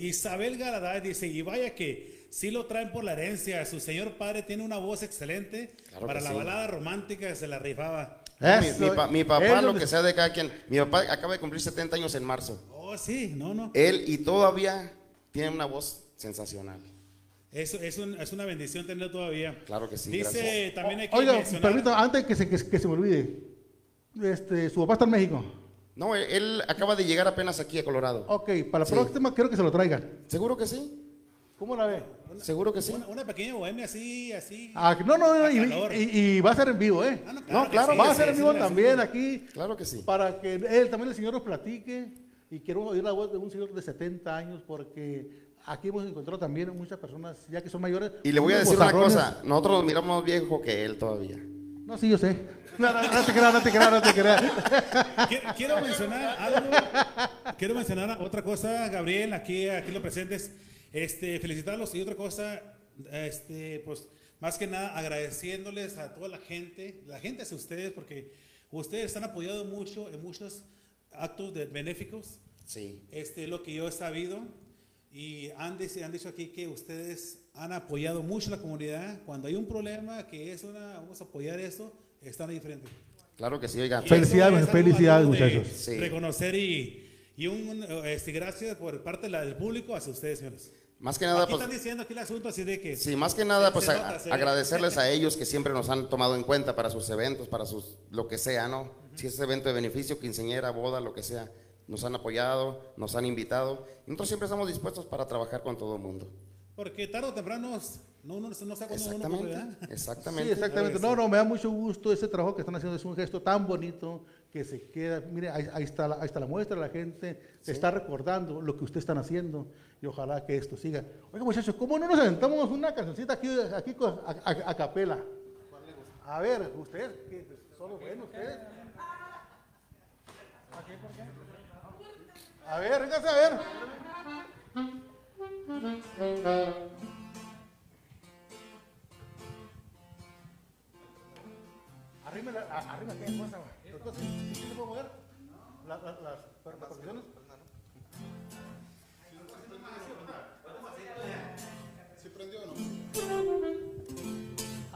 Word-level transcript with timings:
Isabel 0.01 0.57
Garaday 0.59 1.01
dice, 1.01 1.27
y 1.27 1.43
vaya 1.43 1.75
que 1.75 2.27
sí 2.31 2.51
lo 2.51 2.67
traen 2.67 2.91
por 2.93 3.05
la 3.05 3.13
herencia. 3.13 3.65
Su 3.67 3.81
señor 3.81 4.13
padre 4.19 4.43
tiene 4.43 4.65
una 4.65 4.79
voz 4.79 5.03
excelente. 5.03 5.75
Claro 5.89 6.07
Para 6.07 6.21
la 6.21 6.31
sí. 6.31 6.37
balada 6.37 6.67
romántica 6.67 7.35
se 7.35 7.47
la 7.49 7.59
rifaba. 7.59 8.23
Mi, 8.41 8.67
Eso, 8.69 8.79
mi 8.85 8.91
pa- 8.91 9.09
mi 9.09 9.25
papá, 9.25 9.61
lo 9.63 9.75
que 9.75 9.87
sea 9.87 10.01
de 10.03 10.15
cada 10.15 10.33
quien. 10.33 10.53
Mi 10.69 10.79
papá 10.79 11.11
acaba 11.13 11.33
de 11.33 11.41
cumplir 11.41 11.61
70 11.61 11.97
años 11.97 12.15
en 12.15 12.23
marzo. 12.25 12.63
Oh, 12.73 12.97
sí, 12.97 13.33
no, 13.37 13.53
no. 13.53 13.71
Él 13.75 14.05
y 14.07 14.19
todavía 14.19 14.93
tiene 15.31 15.51
una 15.51 15.67
voz 15.67 16.05
sensacional. 16.17 16.81
Eso 17.53 17.79
es, 17.79 17.97
un- 17.99 18.21
es 18.21 18.33
una 18.33 18.45
bendición 18.45 18.87
tenerlo 18.87 19.11
todavía. 19.11 19.63
Claro 19.65 19.89
que 19.89 19.97
sí, 19.97 20.11
Dice, 20.11 20.23
gracias. 20.23 20.75
también 20.75 21.01
hay 21.01 21.09
que 21.09 21.17
Oiga, 21.17 21.33
mencionar- 21.35 21.63
permítame, 21.63 21.97
antes 21.97 22.25
que 22.25 22.35
se, 22.37 22.49
que, 22.49 22.69
que 22.69 22.79
se 22.79 22.87
me 22.89 22.95
olvide. 22.95 23.39
Este, 24.23 24.69
su 24.71 24.81
papá 24.81 24.95
está 24.95 25.05
en 25.05 25.11
México. 25.13 25.45
No, 25.95 26.15
él, 26.15 26.25
él 26.31 26.63
acaba 26.69 26.95
de 26.95 27.05
llegar 27.05 27.27
apenas 27.27 27.59
aquí 27.61 27.79
a 27.79 27.85
Colorado. 27.85 28.25
Ok, 28.29 28.51
para 28.71 28.81
la 28.85 28.87
Sí. 28.87 28.93
próxima 28.95 29.35
quiero 29.35 29.49
que 29.51 29.57
se 29.57 29.63
lo 29.63 29.71
traigan. 29.73 30.21
¿Seguro 30.27 30.57
que 30.57 30.67
sí? 30.67 31.05
¿Cómo 31.59 31.75
la 31.75 31.87
ve? 31.87 32.03
¿Seguro 32.41 32.73
que 32.73 32.81
sí? 32.83 32.93
Una, 32.93 33.09
una 33.09 33.25
pequeña 33.27 33.55
bohemia 33.55 33.87
así, 33.87 34.33
así. 34.33 34.71
Ah, 34.77 34.97
no, 35.05 35.19
no, 35.19 35.39
no, 35.41 35.51
y, 35.51 35.59
y- 35.97 36.19
y 36.37 36.41
va 36.41 36.53
a 36.53 36.55
ser 36.55 36.69
en 36.69 36.79
vivo, 36.79 37.03
¿eh? 37.05 37.21
Ah, 37.27 37.33
no, 37.33 37.41
No, 37.41 37.65
que 37.65 37.71
claro, 37.71 37.93
sí, 37.95 37.99
Va 37.99 38.11
a 38.11 38.15
sí, 38.15 38.17
ser 38.21 38.29
en 38.29 38.35
sí, 38.37 38.41
vivo 38.41 38.53
sí, 38.53 38.59
también 38.61 39.01
aquí 39.01 39.41
Claro 39.53 39.77
que 39.77 39.85
sí. 39.85 40.03
para 40.05 40.41
que 40.41 40.55
él 40.55 40.89
también 40.91 41.09
el 41.09 41.17
Señor 41.17 41.33
nos 41.33 41.43
platique 41.43 42.13
y 42.51 42.61
quiero 42.61 42.85
oír 42.85 43.05
la 43.05 43.13
voz 43.13 43.31
de 43.31 43.39
un 43.39 43.51
señor 43.51 43.73
de 43.73 43.83
70 43.83 44.37
años 44.37 44.63
porque 44.67 45.49
aquí 45.67 45.89
hemos 45.89 46.07
encontrado 46.07 46.39
también 46.39 46.75
muchas 46.77 46.99
personas 46.99 47.47
ya 47.49 47.63
que 47.63 47.69
son 47.69 47.81
mayores. 47.81 48.13
Y 48.23 48.33
le 48.33 48.41
voy 48.41 48.55
a 48.55 48.59
decir 48.59 48.77
una 48.77 48.91
cosa. 48.91 49.41
Nosotros 49.45 49.79
nos 49.79 49.85
miramos 49.85 50.17
más 50.17 50.25
viejo 50.25 50.61
que 50.61 50.85
él 50.85 50.97
todavía. 50.97 51.37
No, 51.37 51.97
sí, 51.99 52.09
yo 52.09 52.19
sé. 52.19 52.37
No, 52.79 52.93
no, 52.93 53.03
no 53.03 53.25
te 53.25 53.33
creas, 53.33 53.55
no 53.55 53.63
te 53.63 53.71
creas, 53.71 53.91
no 53.91 54.03
te 54.03 54.13
creas. 54.13 54.43
Quiero, 55.57 55.81
mencionar 55.81 56.39
algo. 56.39 56.71
Quiero 57.59 57.75
mencionar 57.75 58.23
otra 58.23 58.43
cosa, 58.43 58.89
Gabriel, 58.89 59.33
aquí, 59.33 59.69
aquí 59.69 59.91
lo 59.91 60.01
presentes. 60.01 60.53
Este, 60.93 61.39
felicitarlos 61.41 61.95
y 61.95 62.01
otra 62.01 62.15
cosa, 62.15 62.63
este, 63.11 63.83
pues 63.85 64.09
más 64.41 64.57
que 64.57 64.67
nada 64.67 64.97
agradeciéndoles 64.97 65.99
a 65.99 66.15
toda 66.15 66.29
la 66.29 66.39
gente, 66.39 67.03
la 67.07 67.19
gente 67.19 67.43
es 67.43 67.53
ustedes, 67.53 67.93
porque 67.93 68.33
ustedes 68.71 69.17
han 69.17 69.25
apoyado 69.25 69.65
mucho 69.65 70.09
en 70.09 70.23
muchos 70.23 70.65
actos 71.19 71.55
de 71.55 71.67
benéficos. 71.67 72.41
Sí. 72.65 73.03
Este 73.11 73.45
es 73.45 73.49
lo 73.49 73.63
que 73.63 73.75
yo 73.75 73.89
he 73.89 73.93
sabido. 73.93 74.41
Y 75.11 75.51
han, 75.57 75.79
han 76.05 76.13
dicho 76.13 76.29
aquí 76.29 76.49
que 76.49 76.69
ustedes 76.69 77.39
han 77.55 77.73
apoyado 77.73 78.23
mucho 78.23 78.49
a 78.49 78.57
la 78.57 78.63
comunidad. 78.63 79.23
Cuando 79.25 79.49
hay 79.49 79.55
un 79.55 79.67
problema, 79.67 80.27
que 80.27 80.53
es 80.53 80.65
una, 80.65 80.95
vamos 80.95 81.21
a 81.21 81.25
apoyar 81.25 81.59
eso, 81.61 81.93
están 82.23 82.51
ahí 82.51 82.61
frente. 82.61 82.89
Claro 83.37 83.61
que 83.61 83.69
sí, 83.69 83.79
Felicidades, 84.07 84.65
es 84.65 84.71
felicidades, 84.71 85.27
muchachos. 85.27 85.69
Sí. 85.69 85.97
Reconocer 85.97 86.55
y, 86.57 87.07
y 87.37 87.47
un 87.47 87.85
este, 88.05 88.33
gracias 88.33 88.77
por 88.77 89.01
parte 89.03 89.29
del 89.29 89.55
público 89.55 89.95
hacia 89.95 90.13
ustedes, 90.13 90.41
señores. 90.41 90.73
Más 91.01 91.17
que 91.19 91.27
nada, 91.27 91.45
aquí 91.45 91.53
pues, 91.53 91.63
están 91.63 91.77
diciendo 91.77 92.03
aquí 92.03 92.13
el 92.13 92.19
asunto 92.19 92.49
así 92.49 92.65
de 92.65 92.81
que 92.81 92.97
sí, 92.97 93.15
más 93.15 93.33
que 93.35 93.45
nada, 93.45 93.73
pues 93.73 93.89
a- 93.89 93.95
nota, 94.19 94.35
agradecerles 94.35 94.99
a 94.99 95.09
ellos 95.09 95.37
que 95.37 95.47
siempre 95.47 95.73
nos 95.73 95.89
han 95.91 96.09
tomado 96.09 96.35
en 96.35 96.43
cuenta 96.43 96.75
para 96.75 96.91
sus 96.91 97.09
eventos, 97.11 97.47
para 97.47 97.67
sus, 97.67 97.97
lo 98.11 98.27
que 98.27 98.37
sea, 98.37 98.67
¿no? 98.67 98.91
Si 99.15 99.29
es 99.29 99.39
evento 99.39 99.69
de 99.69 99.75
beneficio, 99.77 100.19
quinceñera, 100.19 100.71
boda, 100.71 101.01
lo 101.01 101.13
que 101.13 101.23
sea, 101.23 101.53
nos 101.87 102.03
han 102.03 102.17
apoyado, 102.17 102.93
nos 102.97 103.15
han 103.15 103.27
invitado. 103.27 103.87
Y 104.07 104.11
nosotros 104.11 104.29
siempre 104.29 104.47
estamos 104.47 104.67
dispuestos 104.67 105.07
para 105.07 105.27
trabajar 105.29 105.63
con 105.63 105.79
todo 105.79 105.95
el 105.97 106.03
mundo. 106.03 106.29
Porque 106.79 107.09
tarde 107.09 107.27
o 107.27 107.35
temprano 107.35 107.75
no, 108.23 108.35
uno, 108.37 108.51
no 108.51 108.77
sabe 108.77 108.95
cuándo 108.97 109.27
uno. 109.27 109.49
Exactamente, 109.49 109.83
Sí, 109.89 109.93
exactamente. 109.93 110.53
exactamente. 110.53 110.99
No, 111.01 111.17
no, 111.17 111.29
me 111.29 111.37
da 111.37 111.43
mucho 111.43 111.71
gusto 111.71 112.13
ese 112.13 112.29
trabajo 112.29 112.55
que 112.55 112.63
están 112.63 112.77
haciendo. 112.77 112.95
Es 112.97 113.05
un 113.05 113.17
gesto 113.17 113.43
tan 113.43 113.67
bonito 113.67 114.25
que 114.53 114.63
se 114.63 114.83
queda. 114.89 115.21
Mire, 115.21 115.51
ahí, 115.51 115.67
ahí 115.73 115.83
está, 115.83 116.07
la, 116.07 116.15
ahí 116.21 116.27
está 116.27 116.39
la 116.39 116.47
muestra. 116.47 116.79
La 116.79 116.89
gente 116.89 117.41
se 117.63 117.73
está 117.73 117.91
recordando 117.91 118.63
lo 118.63 118.77
que 118.77 118.85
ustedes 118.85 119.03
están 119.03 119.19
haciendo 119.19 119.67
y 120.01 120.07
ojalá 120.07 120.47
que 120.47 120.57
esto 120.57 120.77
siga. 120.77 121.03
Oiga, 121.33 121.45
muchachos, 121.45 121.75
¿cómo 121.75 121.99
no 121.99 122.07
nos 122.07 122.21
aventamos 122.21 122.71
una 122.71 122.95
cancioncita 122.95 123.33
aquí, 123.33 123.49
aquí 123.75 123.97
a, 124.01 124.31
a- 124.49 124.71
a 124.71 124.75
capela? 124.77 125.19
A 126.27 126.41
ver, 126.41 126.71
ustedes, 126.77 127.11
que 127.29 127.45
son 127.77 127.91
los 127.91 127.99
buenos, 128.01 128.27
ustedes. 128.27 128.57
A 132.69 132.79
ver, 132.79 133.01
véngase 133.01 133.29
a 133.29 133.33
ver. 133.33 133.53
Arriba, 142.25 142.53
la- 142.53 142.61
a- 142.73 142.93
arriba, 142.95 143.15
¿qué 143.15 143.27
¿sí 144.55 144.55
se 144.55 144.75
puede 144.75 144.87
mover? 144.87 145.11
La- 145.87 145.97
la- 145.99 146.21
las 146.21 146.39
percusiones. 146.65 147.25
¿Sí 152.23 152.29
prendió 152.31 152.61
o 152.63 152.67
no? 152.67 152.73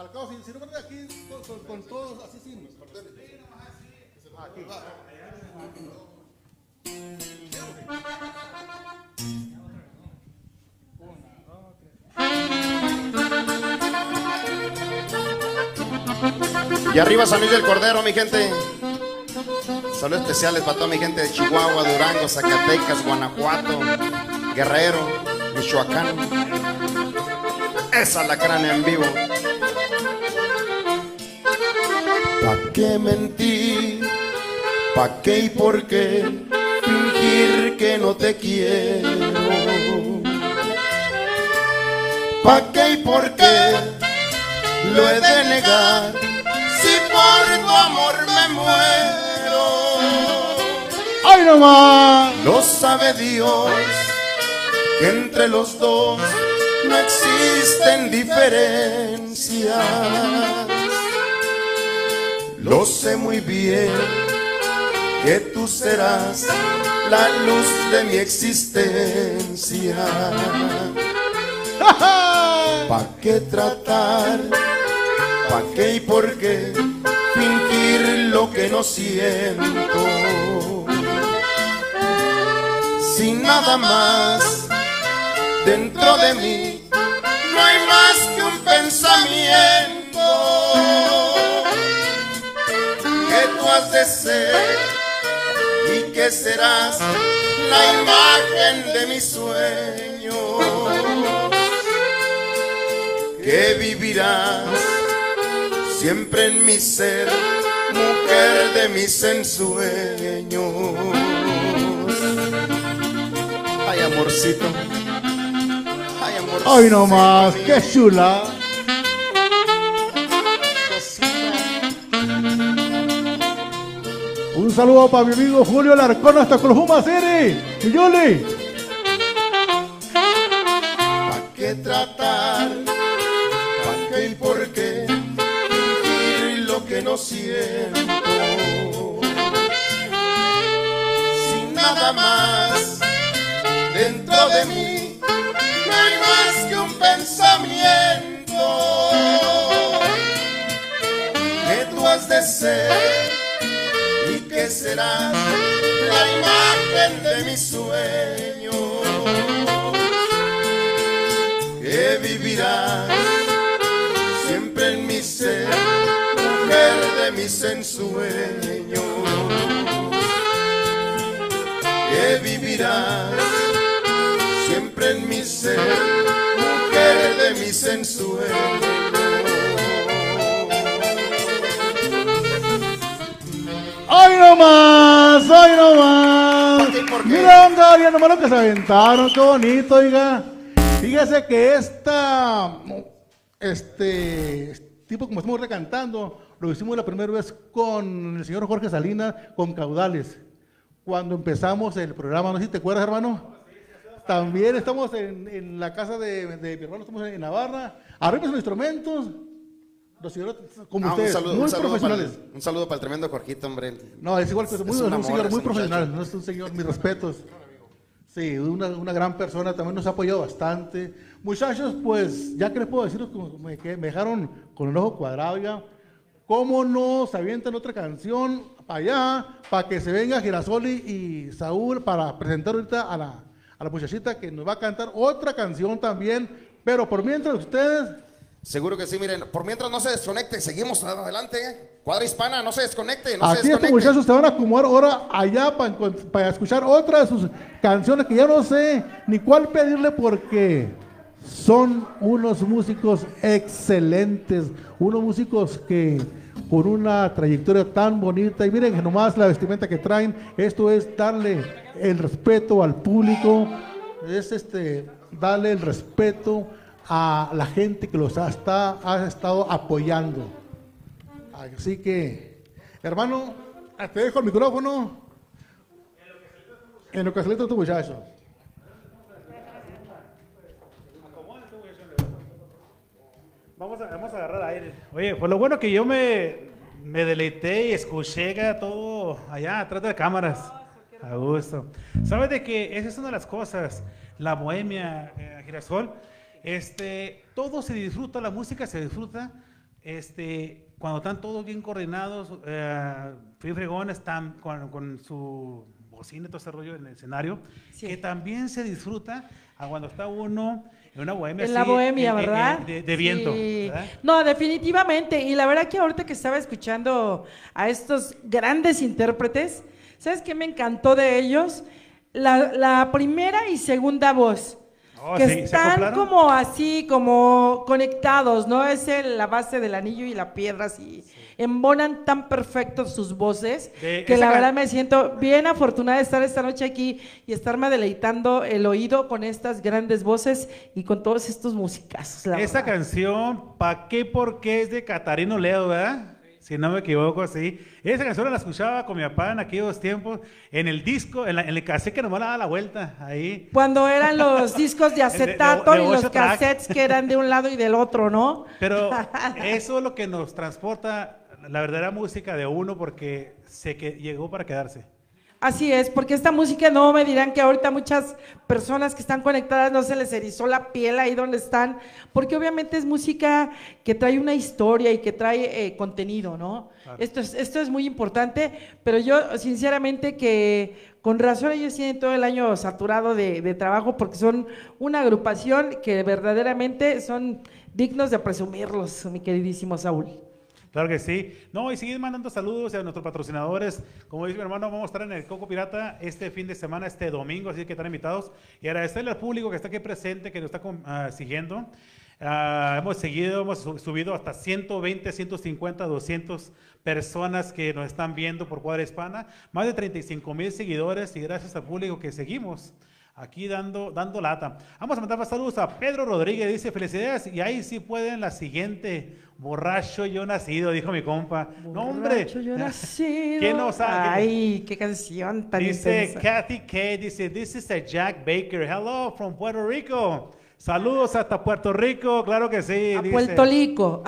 Al 0.01 0.11
cabo, 0.13 0.31
si, 0.31 0.53
no 0.53 0.59
prende 0.59 0.79
aquí, 0.79 1.07
con, 1.67 1.83
todos, 1.85 2.25
así 2.25 2.41
sin. 2.41 2.69
Aquí. 4.39 4.63
Y 16.95 16.99
arriba 16.99 17.25
San 17.25 17.41
Luis 17.41 17.51
del 17.51 17.63
Cordero, 17.63 18.03
mi 18.03 18.13
gente. 18.13 18.51
Saludos 19.99 20.23
especiales 20.23 20.63
para 20.63 20.75
toda 20.75 20.89
mi 20.89 20.99
gente 20.99 21.23
de 21.23 21.31
Chihuahua, 21.33 21.85
Durango, 21.85 22.29
Zacatecas, 22.29 23.05
Guanajuato, 23.05 23.81
Guerrero, 24.55 25.09
Michoacán. 25.57 26.17
Esa 27.93 28.25
la 28.25 28.37
cránea 28.39 28.75
en 28.75 28.85
vivo. 28.85 29.05
¿Pa' 32.45 32.73
qué 32.75 32.99
mentir? 32.99 34.07
¿Pa' 34.95 35.23
qué 35.23 35.39
y 35.39 35.49
por 35.51 35.87
qué 35.87 36.25
fingir 36.83 37.77
que 37.79 37.99
no 37.99 38.17
te 38.17 38.37
quiero? 38.37 40.22
¿Pa' 42.45 42.73
qué 42.73 42.91
y 42.91 42.97
por 42.99 43.31
qué 43.37 43.77
lo 44.95 45.09
he 45.09 45.21
de 45.21 45.45
negar? 45.45 46.13
Si 46.81 46.99
por 47.13 47.45
tu 47.65 47.69
amor 47.71 48.15
me 48.27 48.49
muero. 48.55 49.65
¡Ay, 51.25 51.45
no 51.45 51.59
más! 51.59 52.35
Lo 52.45 52.61
sabe 52.61 53.13
Dios 53.15 53.71
que 54.99 55.09
entre 55.09 55.47
los 55.47 55.79
dos 55.79 56.21
no 56.89 56.99
existen 56.99 58.11
diferencias. 58.11 59.77
Lo 62.59 62.85
sé 62.85 63.17
muy 63.17 63.39
bien 63.41 63.93
que 65.25 65.39
tú 65.55 65.69
serás 65.69 66.47
la 67.09 67.29
luz 67.47 67.67
de 67.93 68.05
mi 68.05 68.17
existencia. 68.17 69.97
¿Pa' 72.93 73.09
qué 73.23 73.41
tratar? 73.41 74.39
¿Pa' 75.49 75.63
qué 75.75 75.95
y 75.95 76.01
por 76.01 76.39
qué 76.39 76.75
fingir 77.33 78.29
lo 78.35 78.51
que 78.51 78.69
no 78.69 78.83
siento? 78.83 80.05
Sin 83.17 83.43
nada 83.43 83.79
más 83.79 84.69
dentro 85.65 86.19
de 86.19 86.35
mí, 86.35 86.91
no 86.93 87.65
hay 87.65 87.79
más 87.87 88.19
que 88.37 88.43
un 88.43 88.59
pensamiento 88.59 90.27
que 93.31 93.59
tú 93.59 93.69
has 93.71 93.91
de 93.91 94.05
ser 94.05 94.79
y 95.97 96.13
que 96.13 96.31
serás 96.31 96.99
la 97.71 98.03
imagen 98.03 98.93
de 98.93 99.07
mis 99.07 99.25
sueños 99.25 100.82
que 103.43 103.75
vivirás 103.79 104.65
siempre 105.99 106.47
en 106.47 106.65
mi 106.65 106.79
ser, 106.79 107.29
mujer 107.93 108.73
de 108.75 108.89
mis 108.91 109.23
ensueños. 109.25 110.63
Ay, 113.89 114.01
amorcito. 114.01 114.65
Ay, 116.23 116.37
amorcito. 116.39 116.73
¡Ay, 116.73 116.89
no 116.89 117.07
más! 117.09 117.55
¡Qué 117.67 117.83
chula! 117.93 118.45
Un 124.55 124.71
saludo 124.71 125.09
para 125.09 125.25
mi 125.25 125.33
amigo 125.33 125.65
Julio 125.65 125.97
Larcón 125.97 126.39
hasta 126.39 126.55
Oklahoma 126.57 127.03
City. 127.03 127.61
Y 127.83 127.91
Yuli. 127.91 128.47
¿Pa' 130.13 131.43
qué 131.57 131.75
tratar? 131.75 132.32
Siento? 137.23 139.21
Sin 141.49 141.75
más 141.75 142.99
dentro 143.95 144.49
de 144.49 144.65
mí. 144.67 145.21
No 145.87 145.95
hay 145.95 146.15
más 146.27 146.55
que 146.69 146.77
un 146.79 146.93
pensamiento 146.95 148.63
que 151.69 151.85
tú 151.91 152.07
has 152.07 152.29
de 152.29 152.43
ser 152.43 153.31
y 154.35 154.41
que 154.49 154.69
serás 154.69 155.33
la 156.13 156.23
imagen 156.39 157.23
de 157.23 157.45
mi 157.45 157.57
sueño 157.57 158.73
que 161.81 162.19
vivirás 162.23 163.42
mis 167.43 167.65
ensueños 167.65 169.03
que 172.09 172.39
vivirás 172.41 173.33
siempre 174.69 175.11
en 175.11 175.29
mi 175.29 175.43
ser 175.43 175.77
mujer 176.57 177.37
de 177.37 177.61
mis 177.61 177.85
ensueños 177.85 178.49
¡Ay, 184.09 184.37
no 184.39 184.55
más! 184.57 185.51
¡Ay, 185.51 185.77
no 185.77 185.95
más! 185.97 186.83
¿Por 186.83 186.93
qué? 186.93 187.01
¿Por 187.11 187.23
qué? 187.23 187.29
Mira, 187.29 187.67
onda, 187.67 187.99
ya 187.99 188.11
nomás 188.11 188.29
lo 188.29 188.39
que 188.39 188.49
se 188.49 188.55
aventaron, 188.55 189.33
qué 189.33 189.41
bonito, 189.41 189.95
oiga. 189.97 190.45
Fíjese 191.01 191.45
que 191.47 191.75
esta, 191.75 192.77
este 193.59 194.75
tipo 195.09 195.27
como 195.27 195.41
estamos 195.41 195.61
recantando, 195.61 196.41
lo 196.63 196.73
hicimos 196.73 196.97
la 196.97 197.05
primera 197.05 197.33
vez 197.33 197.53
con 197.73 198.37
el 198.37 198.45
señor 198.45 198.67
Jorge 198.67 198.89
Salinas, 198.89 199.35
con 199.57 199.73
Caudales. 199.75 200.39
Cuando 201.05 201.35
empezamos 201.35 201.97
el 201.97 202.15
programa, 202.15 202.53
no 202.53 202.59
sé 202.59 202.65
si 202.65 202.71
te 202.71 202.79
acuerdas, 202.79 203.05
hermano. 203.05 203.61
También 204.27 204.77
estamos 204.77 205.13
en, 205.15 205.49
en 205.49 205.81
la 205.81 205.93
casa 205.93 206.17
de, 206.19 206.57
de 206.59 206.77
mi 206.77 206.85
hermano, 206.85 207.03
estamos 207.03 207.27
en 207.27 207.41
Navarra. 207.41 207.97
Arriba 208.21 208.47
los 208.47 208.55
instrumentos. 208.55 209.31
Los 210.23 210.33
señores, 210.33 210.55
como 210.89 211.09
Ah, 211.09 211.11
ustedes, 211.11 211.33
saludo, 211.33 211.55
muy 211.55 211.65
un 211.65 211.69
saludo 211.69 211.89
para 211.99 212.15
el- 212.15 212.21
profesionales. 212.21 212.55
un 212.55 212.63
saludo 212.63 212.85
para 212.87 212.95
el 212.95 213.01
tremendo 213.01 213.29
Jorgito, 213.29 213.67
hombre. 213.67 213.99
No, 214.21 214.39
es 214.39 214.49
igual 214.53 214.69
que 214.69 214.77
Es 214.77 214.87
muy, 214.87 214.97
un 214.97 215.03
un, 215.07 215.13
amor 215.15 215.27
señor 215.27 215.51
muy 215.51 215.61
profesional, 215.63 216.15
no 216.15 216.23
es 216.23 216.33
un 216.33 216.43
señor, 216.45 216.73
mis 216.73 216.87
respetos. 216.87 217.39
Sí, 218.29 218.57
una, 218.57 218.87
una 218.87 219.13
gran 219.13 219.37
persona, 219.37 219.75
también 219.75 219.97
nos 219.97 220.07
ha 220.07 220.11
apoyado 220.11 220.39
bastante. 220.41 221.13
Muchachos, 221.43 221.97
pues, 222.05 222.57
ya 222.57 222.73
que 222.73 222.79
les 222.79 222.87
puedo 222.89 223.05
decir, 223.05 223.29
me, 223.59 223.77
me 223.77 224.07
dejaron 224.07 224.49
con 224.75 224.89
el 224.91 224.97
ojo 224.97 225.17
cuadrado 225.19 225.59
ya. 225.59 225.85
¿Cómo 226.53 226.85
no 226.85 227.27
se 227.27 227.39
avientan 227.39 227.75
otra 227.75 227.95
canción 227.95 228.65
para 228.87 228.99
allá, 228.99 229.47
para 229.71 229.89
que 229.89 230.03
se 230.03 230.13
venga 230.13 230.39
Girasoli 230.39 230.91
y 230.91 231.51
Saúl 231.51 232.03
para 232.03 232.39
presentar 232.39 232.75
ahorita 232.75 233.11
a 233.11 233.17
la, 233.17 233.43
a 233.79 233.85
la 233.85 233.89
muchachita 233.89 234.39
que 234.39 234.53
nos 234.53 234.69
va 234.69 234.73
a 234.73 234.79
cantar 234.79 235.11
otra 235.15 235.55
canción 235.55 235.99
también? 235.99 236.47
Pero 236.85 237.09
por 237.09 237.25
mientras 237.25 237.55
ustedes, 237.55 238.11
Seguro 238.63 238.99
que 238.99 239.07
sí, 239.07 239.19
miren, 239.19 239.45
por 239.51 239.65
mientras 239.65 239.91
no 239.91 239.99
se 239.99 240.11
desconecte, 240.11 240.61
seguimos 240.61 241.03
adelante. 241.03 241.57
¿eh? 241.59 242.01
Cuadra 242.05 242.27
hispana, 242.27 242.63
no 242.63 242.71
se 242.71 242.83
desconecte, 242.83 243.39
no 243.39 243.47
se 243.47 243.53
Aquí 243.53 243.55
estos 243.55 243.81
desconecte. 243.81 243.91
muchachos 243.93 244.27
se 244.27 244.33
van 244.33 244.45
a 244.45 244.49
acomodar 244.49 244.85
ahora 244.85 245.29
allá 245.33 245.75
para, 245.75 245.97
para 245.97 246.49
escuchar 246.51 246.85
otra 246.85 247.21
de 247.21 247.29
sus 247.29 247.49
canciones 247.81 248.27
que 248.27 248.35
ya 248.35 248.47
no 248.47 248.63
sé 248.63 249.03
ni 249.27 249.39
cuál 249.39 249.69
pedirle 249.69 250.11
porque 250.11 250.91
son 251.49 252.07
unos 252.21 252.61
músicos 252.61 253.23
excelentes, 253.41 254.67
unos 254.99 255.23
músicos 255.23 255.79
que 255.89 256.21
con 256.73 256.87
una 256.87 257.35
trayectoria 257.35 257.85
tan 257.93 258.19
bonita 258.19 258.65
y 258.65 258.71
miren 258.71 259.05
nomás 259.05 259.37
la 259.37 259.47
vestimenta 259.47 259.87
que 259.87 259.99
traen, 259.99 260.35
esto 260.57 260.91
es 260.91 261.15
darle 261.19 261.63
el 262.01 262.17
respeto 262.17 262.83
al 262.83 262.95
público, 262.95 263.69
es 264.27 264.53
este 264.53 265.05
darle 265.39 265.73
el 265.73 265.81
respeto 265.83 266.67
a 267.07 267.51
la 267.53 267.67
gente 267.67 268.09
que 268.09 268.17
los 268.17 268.39
ha, 268.39 268.47
ha 269.05 269.27
estado 269.27 269.71
apoyando. 269.71 270.49
Así 271.53 271.99
que, 271.99 272.65
hermano, 273.03 273.53
te 274.15 274.21
dejo 274.21 274.39
el 274.39 274.47
micrófono. 274.47 275.21
En 277.13 277.27
lo 277.27 277.35
que 277.35 277.43
se 277.43 277.51
le 277.51 277.57
tu 277.57 277.77
muchacho. 277.77 278.23
Vamos 283.83 284.01
a, 284.01 284.05
vamos 284.07 284.33
a 284.33 284.37
agarrar 284.37 284.63
aire. 284.63 284.95
Oye, 285.13 285.35
pues 285.35 285.51
lo 285.51 285.59
bueno 285.59 285.77
que 285.81 285.91
yo 285.91 286.05
me, 286.05 286.69
me 287.03 287.25
deleité 287.25 287.89
y 287.89 287.93
escuché 287.93 288.55
todo 288.75 289.41
allá 289.51 289.81
atrás 289.81 290.01
de 290.05 290.15
cámaras. 290.15 290.73
A 291.21 291.35
gusto. 291.35 291.91
¿Sabes 292.23 292.49
de 292.51 292.63
que 292.63 292.97
esa 292.97 293.09
es 293.09 293.19
una 293.19 293.27
de 293.27 293.33
las 293.33 293.45
cosas? 293.45 294.05
La 294.39 294.55
bohemia, 294.55 295.33
eh, 295.37 295.63
Girasol, 295.65 296.13
este, 296.63 297.45
todo 297.57 297.83
se 297.83 297.95
disfruta, 297.95 298.41
la 298.41 298.53
música 298.53 298.87
se 298.87 299.01
disfruta, 299.01 299.51
este, 300.03 300.87
cuando 301.01 301.19
están 301.19 301.41
todos 301.41 301.65
bien 301.65 301.83
coordinados, 301.83 302.53
eh, 302.65 303.35
Fregón 303.59 304.11
están 304.11 304.53
con, 304.61 304.91
con 304.91 305.19
su 305.19 305.89
bocina 306.09 306.47
y 306.47 306.49
todo 306.51 306.59
ese 306.59 306.71
rollo 306.71 306.95
en 306.95 307.05
el 307.09 307.15
escenario, 307.15 307.59
Sí. 307.91 308.07
que 308.07 308.17
también 308.17 308.69
se 308.69 308.85
disfruta 308.85 309.49
a 309.77 309.89
cuando 309.89 310.07
está 310.07 310.29
uno 310.29 310.85
en 311.15 311.21
una 311.21 311.33
bohemia 311.35 311.65
En 311.67 311.75
la 311.75 311.85
bohemia, 311.85 312.31
en- 312.31 312.39
en- 312.39 312.47
¿verdad? 312.47 312.79
de, 312.81 313.03
de 313.03 313.17
viento. 313.17 313.53
Sí. 313.53 313.89
¿verdad? 313.89 314.07
No, 314.23 314.45
definitivamente. 314.45 315.41
Y 315.43 315.55
la 315.55 315.67
verdad 315.67 315.89
que 315.89 315.99
ahorita 315.99 316.25
que 316.25 316.33
estaba 316.33 316.57
escuchando 316.59 317.45
a 317.75 317.89
estos 317.89 318.35
grandes 318.45 319.03
intérpretes, 319.03 319.83
¿sabes 320.19 320.41
qué 320.43 320.55
me 320.55 320.65
encantó 320.65 321.15
de 321.15 321.39
ellos? 321.39 321.85
La, 322.33 322.73
la 322.73 323.11
primera 323.13 323.69
y 323.69 323.77
segunda 323.77 324.33
voz. 324.33 324.79
Oh, 325.25 325.35
que 325.37 325.47
sí, 325.47 325.53
¿se 325.55 325.61
están 325.65 326.15
como 326.15 326.51
así, 326.51 327.07
como 327.09 327.85
conectados, 327.87 328.67
¿no? 328.67 328.85
Es 328.85 329.07
el- 329.07 329.37
la 329.39 329.47
base 329.47 329.79
del 329.79 329.95
anillo 329.95 330.25
y 330.25 330.35
la 330.35 330.53
piedra, 330.55 330.87
así. 330.87 331.23
Embonan 331.59 332.25
tan 332.25 332.49
perfectos 332.49 333.15
sus 333.15 333.37
voces 333.37 333.93
De 334.01 334.25
que 334.25 334.37
la 334.37 334.47
can- 334.47 334.55
verdad 334.55 334.73
me 334.73 334.87
siento 334.87 335.37
bien 335.37 335.67
afortunada 335.67 336.19
de 336.19 336.25
estar 336.25 336.43
esta 336.43 336.63
noche 336.63 336.85
aquí 336.85 337.21
y 337.47 337.53
estarme 337.53 337.91
deleitando 337.91 338.65
el 338.65 338.87
oído 338.87 339.29
con 339.29 339.45
estas 339.45 339.83
grandes 339.83 340.25
voces 340.25 340.69
y 340.95 341.05
con 341.05 341.23
todos 341.23 341.49
estos 341.49 341.75
musicazos. 341.75 342.47
la 342.47 342.61
Esta 342.61 342.81
verdad. 342.83 342.95
canción, 342.95 343.77
¿pa' 343.79 344.09
qué? 344.09 344.25
Porque 344.25 344.83
es 344.83 344.91
de 344.91 345.05
Catarino 345.05 345.59
Leo, 345.59 345.89
¿verdad? 345.89 346.29
Si 346.61 346.79
no 346.79 346.91
me 346.91 347.01
equivoco, 347.01 347.45
sí. 347.49 347.81
Esa 348.05 348.25
canción 348.25 348.49
la 348.49 348.57
escuchaba 348.57 349.05
con 349.05 349.17
mi 349.17 349.25
papá 349.25 349.51
en 349.51 349.59
aquellos 349.59 349.99
tiempos, 349.99 350.39
en 350.71 350.87
el 350.87 351.03
disco, 351.03 351.45
en, 351.45 351.57
la- 351.57 351.63
en 351.63 351.71
el 351.71 351.83
cassette 351.83 352.15
que 352.15 352.23
nomás 352.23 352.39
le 352.39 352.45
daba 352.47 352.59
la 352.59 352.67
vuelta, 352.67 353.17
ahí. 353.19 353.69
Cuando 353.73 354.09
eran 354.09 354.39
los 354.39 354.77
discos 354.77 355.13
de 355.17 355.25
acetato 355.25 355.91
de 355.91 356.05
y 356.05 356.09
los 356.09 356.21
track. 356.21 356.33
cassettes 356.33 356.87
que 356.87 357.03
eran 357.03 357.27
de 357.27 357.37
un 357.37 357.51
lado 357.51 357.69
y 357.69 357.75
del 357.75 357.97
otro, 357.97 358.31
¿no? 358.31 358.67
Pero 358.79 359.11
eso 359.65 359.99
es 359.99 360.05
lo 360.05 360.15
que 360.15 360.29
nos 360.29 360.55
transporta 360.55 361.41
la 361.69 361.81
verdadera 361.81 362.11
música 362.11 362.57
de 362.57 362.67
uno 362.67 362.97
porque 362.97 363.55
se 363.67 363.97
que 363.97 364.13
llegó 364.13 364.51
para 364.51 364.65
quedarse. 364.67 365.05
Así 365.63 365.93
es, 365.93 366.11
porque 366.11 366.35
esta 366.35 366.51
música 366.51 366.91
no 366.91 367.13
me 367.13 367.25
dirán 367.25 367.53
que 367.53 367.61
ahorita 367.61 367.93
muchas 367.93 368.35
personas 368.67 369.15
que 369.15 369.21
están 369.21 369.43
conectadas 369.43 369.93
no 369.93 370.03
se 370.03 370.17
les 370.17 370.33
erizó 370.33 370.67
la 370.67 370.91
piel 370.91 371.21
ahí 371.21 371.37
donde 371.37 371.57
están, 371.57 372.01
porque 372.33 372.57
obviamente 372.57 372.97
es 372.97 373.05
música 373.05 373.71
que 374.03 374.17
trae 374.17 374.41
una 374.41 374.55
historia 374.55 375.13
y 375.13 375.19
que 375.19 375.31
trae 375.31 375.87
eh, 375.87 375.97
contenido, 375.97 376.59
¿no? 376.59 376.89
Esto, 377.19 377.39
es, 377.39 377.55
esto 377.55 377.81
es 377.81 377.91
muy 377.91 378.07
importante, 378.07 378.73
pero 379.05 379.19
yo 379.19 379.57
sinceramente 379.57 380.37
que 380.37 380.97
con 381.23 381.39
razón 381.39 381.71
ellos 381.71 381.95
tienen 381.95 382.19
todo 382.19 382.35
el 382.35 382.43
año 382.43 382.77
saturado 382.77 383.37
de, 383.37 383.63
de 383.63 383.75
trabajo 383.75 384.17
porque 384.17 384.35
son 384.35 384.67
una 384.99 385.21
agrupación 385.21 385.99
que 386.03 386.25
verdaderamente 386.25 387.21
son 387.21 387.61
dignos 387.95 388.33
de 388.33 388.41
presumirlos, 388.41 389.27
mi 389.27 389.39
queridísimo 389.39 389.97
Saúl. 389.97 390.41
Claro 390.93 391.09
que 391.09 391.19
sí. 391.19 391.59
No, 391.73 391.91
y 391.91 391.97
seguir 391.97 392.19
mandando 392.19 392.51
saludos 392.51 392.95
a 392.95 393.03
nuestros 393.03 393.25
patrocinadores. 393.25 394.03
Como 394.29 394.47
dice 394.47 394.59
mi 394.59 394.63
hermano, 394.63 394.91
vamos 394.91 395.03
a 395.03 395.07
estar 395.07 395.23
en 395.23 395.33
el 395.33 395.47
Coco 395.47 395.67
Pirata 395.67 396.19
este 396.21 396.51
fin 396.51 396.67
de 396.67 396.75
semana, 396.75 397.07
este 397.07 397.31
domingo, 397.31 397.71
así 397.71 397.87
que 397.87 397.95
están 397.95 398.07
invitados. 398.07 398.53
Y 398.83 398.89
agradecerle 398.89 399.31
al 399.31 399.39
público 399.39 399.71
que 399.71 399.77
está 399.77 399.89
aquí 399.89 400.01
presente, 400.01 400.53
que 400.53 400.61
nos 400.61 400.71
está 400.73 400.83
ah, 401.07 401.31
siguiendo. 401.33 401.89
Ah, 402.41 402.97
hemos 403.01 403.17
seguido, 403.17 403.63
hemos 403.63 403.79
su- 403.79 403.99
subido 403.99 404.35
hasta 404.35 404.53
120, 404.53 405.33
150, 405.33 406.05
200 406.05 406.73
personas 407.03 407.73
que 407.73 407.95
nos 407.95 408.07
están 408.07 408.35
viendo 408.35 408.69
por 408.69 408.83
Cuadra 408.83 409.03
Hispana. 409.03 409.47
Más 409.73 409.87
de 409.87 409.95
35 409.95 410.53
mil 410.53 410.71
seguidores 410.73 411.35
y 411.37 411.41
gracias 411.41 411.75
al 411.75 411.85
público 411.85 412.19
que 412.19 412.33
seguimos 412.33 412.93
aquí 413.35 413.67
dando, 413.69 414.11
dando 414.11 414.41
lata. 414.41 414.79
Vamos 415.01 415.17
a 415.17 415.21
mandar 415.21 415.39
más 415.39 415.49
saludos 415.49 415.79
a 415.79 415.89
Pedro 415.99 416.25
Rodríguez, 416.25 416.69
dice 416.69 416.93
felicidades 416.93 417.47
y 417.47 417.61
ahí 417.61 417.83
sí 417.83 418.01
pueden 418.01 418.41
la 418.41 418.51
siguiente. 418.51 419.39
Borracho 419.59 420.27
yo 420.27 420.45
nacido, 420.45 420.91
dijo 420.91 421.13
mi 421.13 421.23
compa. 421.23 421.69
no, 421.85 422.03
hombre. 422.09 422.45
Borracho 422.45 422.61
yo 422.61 422.77
nacido. 422.77 423.61
¿Quién 423.61 423.77
no 423.77 423.93
sabe? 423.93 424.29
Ay, 424.29 424.85
qué 424.87 424.99
canción 424.99 425.71
tan 425.71 425.81
Dice 425.81 426.25
intensa. 426.25 426.41
Kathy 426.41 426.81
K, 426.81 427.17
dice, 427.19 427.49
this 427.49 427.77
is 427.77 427.91
a 427.91 427.99
Jack 428.05 428.45
Baker. 428.45 428.83
Hello 428.83 429.33
from 429.37 429.55
Puerto 429.57 429.87
Rico. 429.87 430.53
Saludos 430.77 431.37
hasta 431.37 431.63
Puerto 431.63 431.93
Rico, 431.93 432.43
claro 432.45 432.69
que 432.69 432.83
sí. 432.83 433.15
A 433.15 433.23
dice 433.23 433.33
Puerto 433.33 433.65
Rico. 433.65 434.25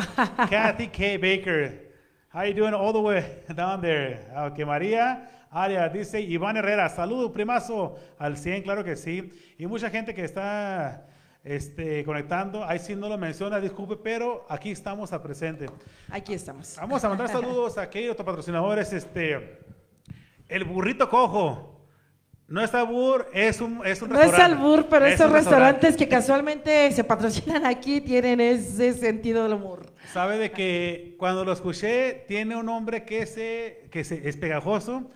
Kathy 0.49 0.87
K. 0.87 1.19
Baker. 1.19 1.91
How 2.33 2.45
you 2.45 2.55
doing 2.55 2.75
all 2.75 2.93
the 2.93 3.01
way 3.01 3.25
down 3.57 3.81
there? 3.81 4.21
Ok, 4.37 4.65
María 4.65 5.31
Aria 5.55 5.89
dice 5.89 6.21
Iván 6.21 6.57
Herrera, 6.57 6.89
saludos 6.89 7.31
primazo 7.31 7.97
al 8.19 8.37
100, 8.37 8.63
claro 8.65 8.83
que 8.83 8.97
sí. 8.97 9.31
Y 9.57 9.67
mucha 9.67 9.89
gente 9.89 10.13
que 10.13 10.25
está 10.25 11.07
este, 11.45 12.05
conectando. 12.05 12.65
Ahí 12.65 12.81
sí 12.81 12.97
no 12.97 13.09
lo 13.09 13.17
menciona, 13.17 13.61
disculpe, 13.61 13.97
pero 13.97 14.45
aquí 14.49 14.73
estamos 14.73 15.13
a 15.13 15.23
presente. 15.23 15.67
Aquí 16.11 16.35
estamos. 16.35 16.75
Vamos 16.77 17.05
a 17.05 17.09
mandar 17.09 17.29
saludos 17.29 17.79
a 17.79 17.83
aquellos 17.83 18.17
patrocinadores. 18.17 18.93
Este, 18.93 19.61
el 20.49 20.65
burrito 20.65 21.09
cojo. 21.09 21.71
No 22.47 22.63
es 22.63 22.75
albur, 22.75 23.27
es 23.33 23.61
un, 23.63 23.81
es 23.87 24.03
un 24.03 24.11
No 24.11 24.17
es 24.17 24.27
restaurante. 24.27 24.57
albur, 24.57 24.87
pero 24.91 25.07
Es 25.07 25.13
estos 25.13 25.33
restaurantes 25.33 25.97
que 25.97 26.07
casualmente 26.09 26.93
se 26.93 27.03
patrocinan 27.03 27.65
aquí 27.65 28.03
tienen 28.03 28.39
ese 28.41 28.93
sentido 28.93 29.45
del 29.45 29.55
humor. 29.55 29.87
Sabe 30.13 30.37
de 30.37 30.51
que 30.51 31.15
cuando 31.19 31.45
lo 31.45 31.53
escuché 31.53 32.25
tiene 32.29 32.55
un 32.55 32.67
nombre 32.67 33.05
que, 33.05 33.25
se, 33.25 33.89
que 33.91 34.05
se, 34.05 34.29
es 34.29 34.37
pegajoso, 34.37 35.11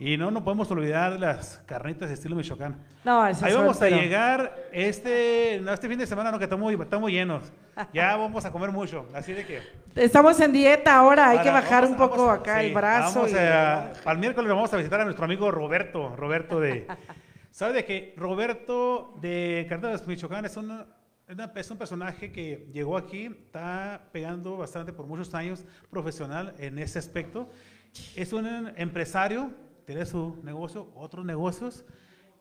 Y 0.05 0.17
no 0.17 0.33
nos 0.33 0.43
podemos 0.43 0.69
olvidar 0.73 1.13
de 1.13 1.21
las 1.21 1.63
carnitas 1.65 2.09
de 2.09 2.15
estilo 2.17 2.35
Michoacán. 2.35 2.77
No, 3.05 3.25
esas 3.25 3.45
Ahí 3.45 3.55
vamos 3.55 3.77
a 3.77 3.81
pero- 3.81 3.97
llegar 3.99 4.53
este, 4.73 5.61
no, 5.63 5.73
este 5.73 5.89
fin 5.89 5.97
de 5.97 6.09
semana, 6.09 6.33
no, 6.33 6.39
que 6.39 6.45
estamos, 6.45 6.73
estamos 6.73 7.09
llenos. 7.09 7.53
Ya 7.95 8.17
vamos 8.17 8.45
a 8.45 8.51
comer 8.51 8.73
mucho, 8.73 9.07
así 9.15 9.33
de 9.33 9.47
que... 9.47 9.61
Estamos 9.95 10.41
en 10.41 10.51
dieta 10.53 10.97
ahora, 10.97 11.31
hay 11.31 11.39
que 11.39 11.51
bajar 11.51 11.85
vamos- 11.85 11.91
un 11.91 11.97
poco 11.99 12.27
vamos- 12.27 12.41
acá 12.41 12.59
sí, 12.61 12.67
el 12.67 12.75
brazo. 12.75 13.21
Vamos 13.21 13.33
y- 13.33 13.37
a, 13.39 13.93
al 14.05 14.19
miércoles 14.19 14.51
vamos 14.51 14.75
a 14.75 14.77
visitar 14.77 15.01
a 15.03 15.05
nuestro 15.05 15.25
amigo 15.25 15.49
Roberto, 15.53 16.17
Roberto 16.17 16.59
de... 16.59 16.85
¿Sabe 17.53 17.73
de 17.75 17.85
que 17.85 18.13
Roberto 18.17 19.15
de 19.21 19.67
Cartas 19.69 20.05
Michoacán 20.05 20.45
es, 20.47 20.57
una- 20.57 20.85
es 21.55 21.71
un 21.71 21.79
personaje 21.79 22.33
que 22.33 22.67
llegó 22.73 22.97
aquí, 22.97 23.27
está 23.27 24.09
pegando 24.11 24.57
bastante 24.57 24.93
por 24.93 25.07
muchos 25.07 25.33
años, 25.33 25.65
profesional 25.91 26.55
en 26.59 26.81
ese 26.81 26.99
aspecto. 26.99 27.49
Es 28.17 28.33
un 28.33 28.73
empresario, 28.77 29.53
tiene 29.85 30.07
su 30.07 30.39
negocio, 30.43 30.89
otros 30.95 31.25
negocios, 31.25 31.85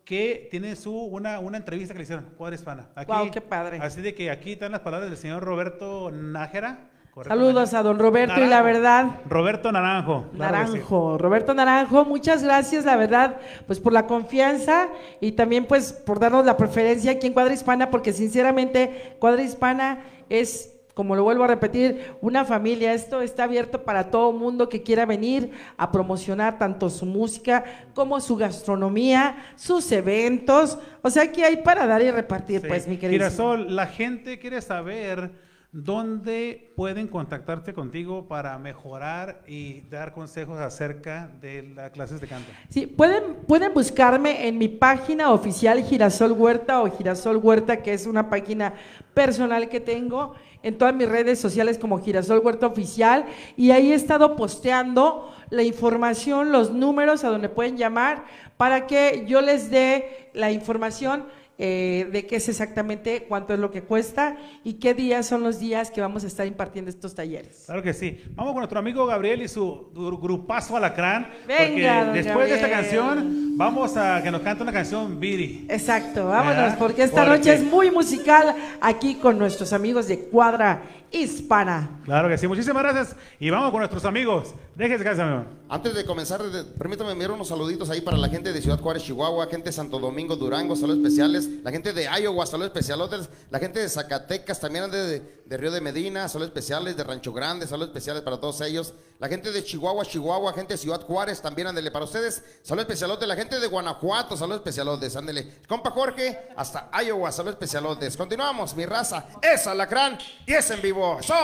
que 0.06 0.48
tiene 0.52 0.76
su, 0.76 0.94
una, 0.94 1.40
una 1.40 1.58
entrevista 1.58 1.94
que 1.94 2.00
le 2.00 2.04
hicieron, 2.04 2.26
Cuadra 2.38 2.56
Hispana. 2.56 2.90
Aquí, 2.96 3.30
qué 3.32 3.42
padre. 3.42 3.80
Así 3.82 4.02
de 4.02 4.14
que 4.14 4.32
aquí 4.32 4.54
están 4.54 4.72
las 4.72 4.82
palabras 4.82 5.10
del 5.10 5.18
señor 5.18 5.44
Roberto 5.44 6.12
Nájera. 6.12 6.90
¿correcto, 7.12 7.36
Saludos 7.36 7.74
a 7.74 7.84
don 7.84 8.00
Roberto 8.00 8.40
y 8.42 8.48
la 8.48 8.62
verdad, 8.62 9.20
Roberto 9.28 9.72
Naranjo. 9.72 10.30
claro 10.36 10.58
que 10.58 10.66
sí. 10.66 10.74
Naranjo, 10.74 11.18
Roberto 11.18 11.54
Naranjo, 11.54 12.06
muchas 12.06 12.44
gracias, 12.44 12.86
la 12.86 12.96
verdad, 12.96 13.38
pues 13.68 13.80
por 13.80 13.94
la 13.94 14.08
confianza 14.08 14.88
y 15.20 15.34
también 15.34 15.66
pues 15.66 15.94
por 15.94 16.20
darnos 16.20 16.46
la 16.46 16.58
preferencia 16.58 17.12
aquí 17.12 17.28
en 17.28 17.34
Cuadra 17.34 17.54
Hispana, 17.54 17.92
porque 17.92 18.14
sinceramente 18.14 19.18
Cuadra 19.20 19.44
Hispana 19.44 20.04
es, 20.30 20.74
como 20.94 21.16
lo 21.16 21.24
vuelvo 21.24 21.44
a 21.44 21.48
repetir, 21.48 22.14
una 22.22 22.46
familia. 22.46 22.94
Esto 22.94 23.22
está 23.22 23.44
abierto 23.46 23.84
para 23.84 24.10
todo 24.12 24.32
mundo 24.32 24.70
que 24.70 24.84
quiera 24.84 25.06
venir 25.06 25.52
a 25.78 25.92
promocionar 25.92 26.58
tanto 26.58 26.90
su 26.90 27.06
música 27.06 27.64
como 27.94 28.20
su 28.20 28.36
gastronomía, 28.38 29.38
sus 29.56 29.92
eventos. 29.92 30.78
O 31.02 31.10
sea 31.10 31.32
que 31.32 31.44
hay 31.46 31.58
para 31.58 31.86
dar 31.88 32.02
y 32.02 32.12
repartir, 32.12 32.62
Sí. 32.62 32.68
pues, 32.68 32.88
mi 32.88 32.98
querido. 32.98 33.20
Girasol, 33.24 33.76
la 33.76 33.88
gente 33.88 34.38
quiere 34.40 34.62
saber 34.62 35.32
dónde 35.72 36.74
pueden 36.76 37.08
contactarte 37.08 37.74
contigo 37.74 38.28
para 38.28 38.58
mejorar 38.58 39.42
y 39.48 39.82
dar 39.82 40.14
consejos 40.14 40.60
acerca 40.60 41.32
de 41.40 41.64
las 41.64 41.92
clases 41.92 42.20
de 42.20 42.28
canto. 42.28 42.52
Sí, 42.70 42.88
pueden, 42.88 43.36
pueden 43.48 43.74
buscarme 43.74 44.48
en 44.48 44.58
mi 44.58 44.68
página 44.68 45.32
oficial 45.32 45.82
Girasol 45.84 46.34
Huerta 46.34 46.82
o 46.82 46.92
Girasol 46.92 47.38
Huerta, 47.38 47.82
que 47.82 47.94
es 47.94 48.06
una 48.06 48.30
página 48.30 48.74
personal 49.14 49.70
que 49.70 49.80
tengo 49.80 50.36
en 50.62 50.78
todas 50.78 50.94
mis 50.94 51.08
redes 51.08 51.40
sociales 51.40 51.78
como 51.78 52.02
Girasol 52.02 52.40
Huerta 52.40 52.68
Oficial. 52.68 53.26
Y 53.56 53.72
ahí 53.72 53.94
he 53.94 53.96
estado 53.96 54.36
posteando 54.36 55.34
la 55.50 55.64
información, 55.64 56.52
los 56.52 56.72
números 56.72 57.24
a 57.24 57.30
donde 57.30 57.48
pueden 57.48 57.78
llamar 57.78 58.26
para 58.58 58.88
que 58.88 59.26
yo 59.26 59.42
les 59.42 59.72
dé 59.72 60.30
la 60.34 60.52
información 60.52 61.26
eh, 61.64 62.10
de 62.12 62.26
qué 62.26 62.38
es 62.38 62.50
exactamente, 62.50 63.26
cuánto 63.30 63.54
es 63.54 63.60
lo 63.60 63.70
que 63.70 63.84
cuesta 63.84 64.36
y 64.64 64.74
qué 64.80 64.96
días 64.96 65.28
son 65.28 65.44
los 65.44 65.60
días 65.60 65.92
que 65.92 66.02
vamos 66.02 66.24
a 66.24 66.28
estar 66.28 66.48
impartiendo 66.48 66.90
estos 66.90 67.14
talleres. 67.14 67.64
Claro 67.68 67.84
que 67.84 67.94
sí. 67.94 68.20
Vamos 68.32 68.54
con 68.54 68.62
nuestro 68.62 68.80
amigo 68.80 69.06
Gabriel 69.06 69.44
y 69.44 69.48
su 69.48 69.92
gru- 69.94 70.20
grupazo 70.20 70.76
Alacrán. 70.76 71.28
Venga, 71.48 72.06
porque 72.06 72.24
después 72.24 72.50
de 72.50 72.56
esta 72.56 72.70
canción, 72.70 73.58
vamos 73.58 73.96
a 73.96 74.24
que 74.24 74.32
nos 74.32 74.42
cante 74.42 74.64
una 74.64 74.74
canción 74.74 75.20
Viri. 75.20 75.68
Exacto, 75.70 76.26
vámonos, 76.30 76.56
¿Verdad? 76.58 76.78
porque 76.80 77.04
esta 77.04 77.26
Porque- 77.26 77.38
noche 77.38 77.54
es 77.54 77.64
muy 77.64 77.92
musical 77.92 78.56
aquí 78.82 79.16
con 79.16 79.38
nuestros 79.38 79.72
amigos 79.72 80.08
de 80.08 80.18
Cuadra 80.20 80.82
Hispana. 81.12 82.00
Claro 82.06 82.30
que 82.30 82.38
sí. 82.38 82.48
Muchísimas 82.48 82.82
gracias. 82.84 83.16
Y 83.40 83.50
vamos 83.50 83.72
con 83.72 83.80
nuestros 83.80 84.06
amigos. 84.06 84.54
Déjese 84.76 85.04
casa, 85.04 85.24
amigo. 85.24 85.50
Antes 85.68 85.94
de 85.94 86.06
comenzar, 86.06 86.42
permítame 86.78 87.12
enviar 87.12 87.32
unos 87.32 87.50
saluditos 87.50 87.90
ahí 87.90 88.02
para 88.02 88.18
la 88.18 88.30
gente 88.30 88.54
de 88.54 88.62
Ciudad 88.62 88.80
Juárez, 88.80 89.04
Chihuahua, 89.04 89.48
gente 89.48 89.70
de 89.70 89.74
Santo 89.74 90.00
Domingo, 90.00 90.36
Durango, 90.36 90.76
saludos 90.76 90.98
especiales, 91.04 91.50
la 91.64 91.72
gente 91.72 91.94
de 91.94 92.08
Iowa, 92.22 92.46
saludos 92.46 92.70
especiales, 92.74 93.30
la 93.50 93.60
gente 93.60 93.80
de 93.80 93.90
Zacatecas, 93.90 94.60
también 94.60 94.90
de, 94.90 95.20
de 95.46 95.58
Río 95.58 95.72
de 95.72 95.82
Medina, 95.82 96.28
saludos 96.28 96.50
especiales, 96.50 96.96
de 96.96 97.04
Rancho 97.04 97.34
Grande, 97.34 97.68
saludos 97.68 97.90
especiales 97.90 98.22
para 98.24 98.40
todos 98.40 98.62
ellos, 98.62 98.94
la 99.22 99.28
gente 99.28 99.52
de 99.52 99.64
Chihuahua, 99.64 100.04
Chihuahua, 100.04 100.52
gente 100.52 100.74
de 100.74 100.80
Ciudad 100.80 101.00
Juárez, 101.02 101.40
también 101.44 101.68
ándele 101.68 101.92
para 101.92 102.06
ustedes, 102.06 102.42
saludos 102.64 102.86
especialotes, 102.88 103.28
la 103.28 103.36
gente 103.36 103.60
de 103.60 103.68
Guanajuato, 103.68 104.36
saludos 104.36 104.62
especialotes, 104.62 105.16
ándele, 105.16 105.60
compa 105.68 105.92
Jorge, 105.92 106.50
hasta 106.58 106.90
Iowa, 107.06 107.32
saludos 107.32 107.54
especialotes. 107.54 108.18
Continuamos, 108.18 108.76
mi 108.76 108.88
raza, 108.88 109.28
es 109.40 109.68
Alacrán 109.68 110.18
y 110.48 110.54
es 110.54 110.72
en 110.72 110.82
vivo. 110.82 111.20
¡So! 111.22 111.36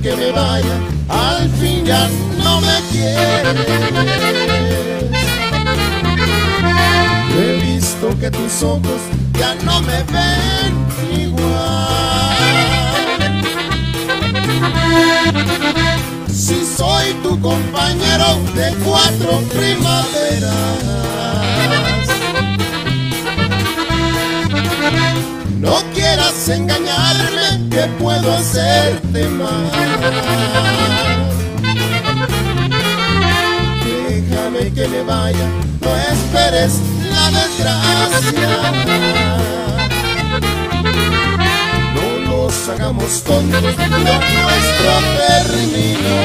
Que 0.00 0.16
me 0.16 0.32
vaya, 0.32 0.80
al 1.08 1.48
fin 1.60 1.84
ya 1.84 2.08
no 2.42 2.60
me 2.60 2.80
quieres. 2.90 3.54
He 7.36 7.60
visto 7.62 8.18
que 8.18 8.30
tus 8.30 8.62
ojos 8.64 9.00
ya 9.38 9.54
no 9.64 9.80
me 9.82 10.02
ven 10.12 10.72
igual. 11.20 11.52
Si 16.28 16.64
soy 16.64 17.12
tu 17.22 17.40
compañero 17.40 18.40
de 18.56 18.74
cuatro 18.84 19.40
primaveras. 19.52 20.52
No 25.60 25.78
quieras 26.12 26.48
engañarme, 26.48 27.70
que 27.70 27.86
puedo 27.98 28.32
hacerte 28.34 29.28
mal. 29.28 29.70
Déjame 34.08 34.72
que 34.74 34.88
me 34.88 35.02
vaya, 35.02 35.46
no 35.80 35.96
esperes 36.12 36.72
la 37.10 37.30
desgracia. 37.40 38.50
No 41.94 42.06
nos 42.28 42.68
hagamos 42.68 43.22
tontos, 43.24 43.62
lo 43.62 44.14
nuestro 44.44 44.92
terminó. 45.18 46.16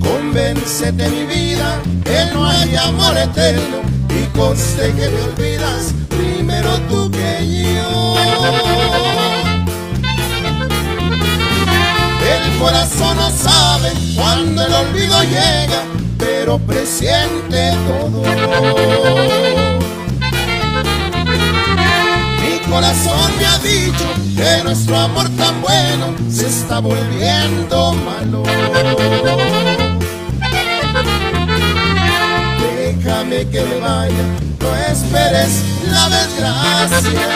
Convéncete 0.00 1.08
mi 1.08 1.24
vida, 1.26 1.80
que 2.04 2.26
no 2.32 2.46
hay 2.46 2.76
amor 2.76 3.16
eterno 3.16 3.96
conste 4.36 4.92
que 4.92 5.08
me 5.08 5.22
olvidas 5.22 5.94
primero 6.08 6.78
tú 6.88 7.10
que 7.10 7.64
yo. 7.74 8.14
El 12.34 12.58
corazón 12.58 13.16
no 13.16 13.30
sabe 13.30 13.92
cuando 14.14 14.66
el 14.66 14.72
olvido 14.72 15.22
llega, 15.22 15.82
pero 16.18 16.58
presiente 16.58 17.72
todo. 17.86 18.22
Mi 22.42 22.58
corazón 22.70 23.30
me 23.38 23.46
ha 23.46 23.58
dicho 23.58 24.04
que 24.36 24.64
nuestro 24.64 24.98
amor 24.98 25.28
tan 25.36 25.62
bueno 25.62 26.14
se 26.30 26.46
está 26.46 26.80
volviendo 26.80 27.92
malo. 27.92 28.42
Déjame 33.06 33.48
que 33.50 33.60
me 33.60 33.78
vaya, 33.78 34.24
no 34.58 34.74
esperes 34.90 35.62
la 35.92 36.08
desgracia. 36.08 37.28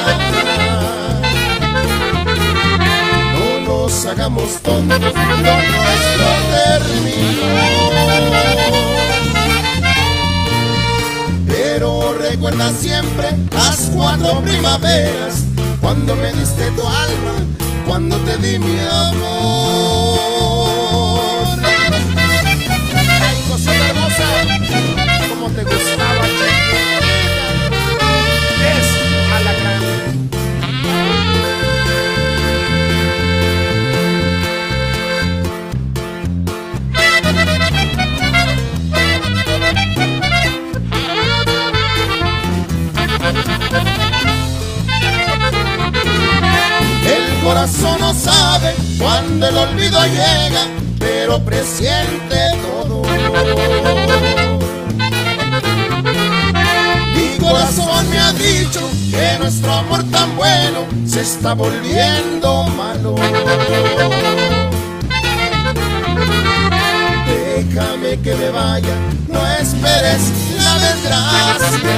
No 3.39 3.61
nos 3.61 4.05
hagamos 4.05 4.61
tontos, 4.63 4.99
lo 4.99 5.55
nuestro 5.71 6.29
terminó. 6.51 7.53
Pero 11.47 12.15
recuerda 12.15 12.73
siempre 12.73 13.29
las 13.53 13.91
cuatro 13.95 14.41
primaveras, 14.41 15.45
cuando 15.81 16.17
me 16.17 16.33
diste 16.33 16.69
tu 16.73 16.83
alma, 16.83 17.47
cuando 17.87 18.17
te 18.17 18.37
di 18.39 18.59
mi 18.59 18.77
amor. 18.81 19.90
Te 25.65 25.75
gustaba. 25.75 26.25
Es. 28.65 28.87
El 47.07 47.45
corazón 47.45 48.01
no 48.01 48.15
sabe 48.15 48.75
cuando 48.99 49.49
el 49.49 49.57
olvido 49.57 50.01
llega, 50.07 50.67
pero 50.99 51.39
presiente 51.45 52.37
todo. 52.63 54.00
Que 58.73 59.39
nuestro 59.39 59.73
amor 59.73 60.05
tan 60.11 60.37
bueno 60.37 60.87
se 61.05 61.23
está 61.23 61.55
volviendo 61.55 62.65
malo. 62.77 63.15
Déjame 67.27 68.21
que 68.21 68.35
me 68.35 68.51
vaya, 68.51 68.95
no 69.29 69.47
esperes 69.59 70.23
la 70.63 70.79
desgracia. 70.79 71.97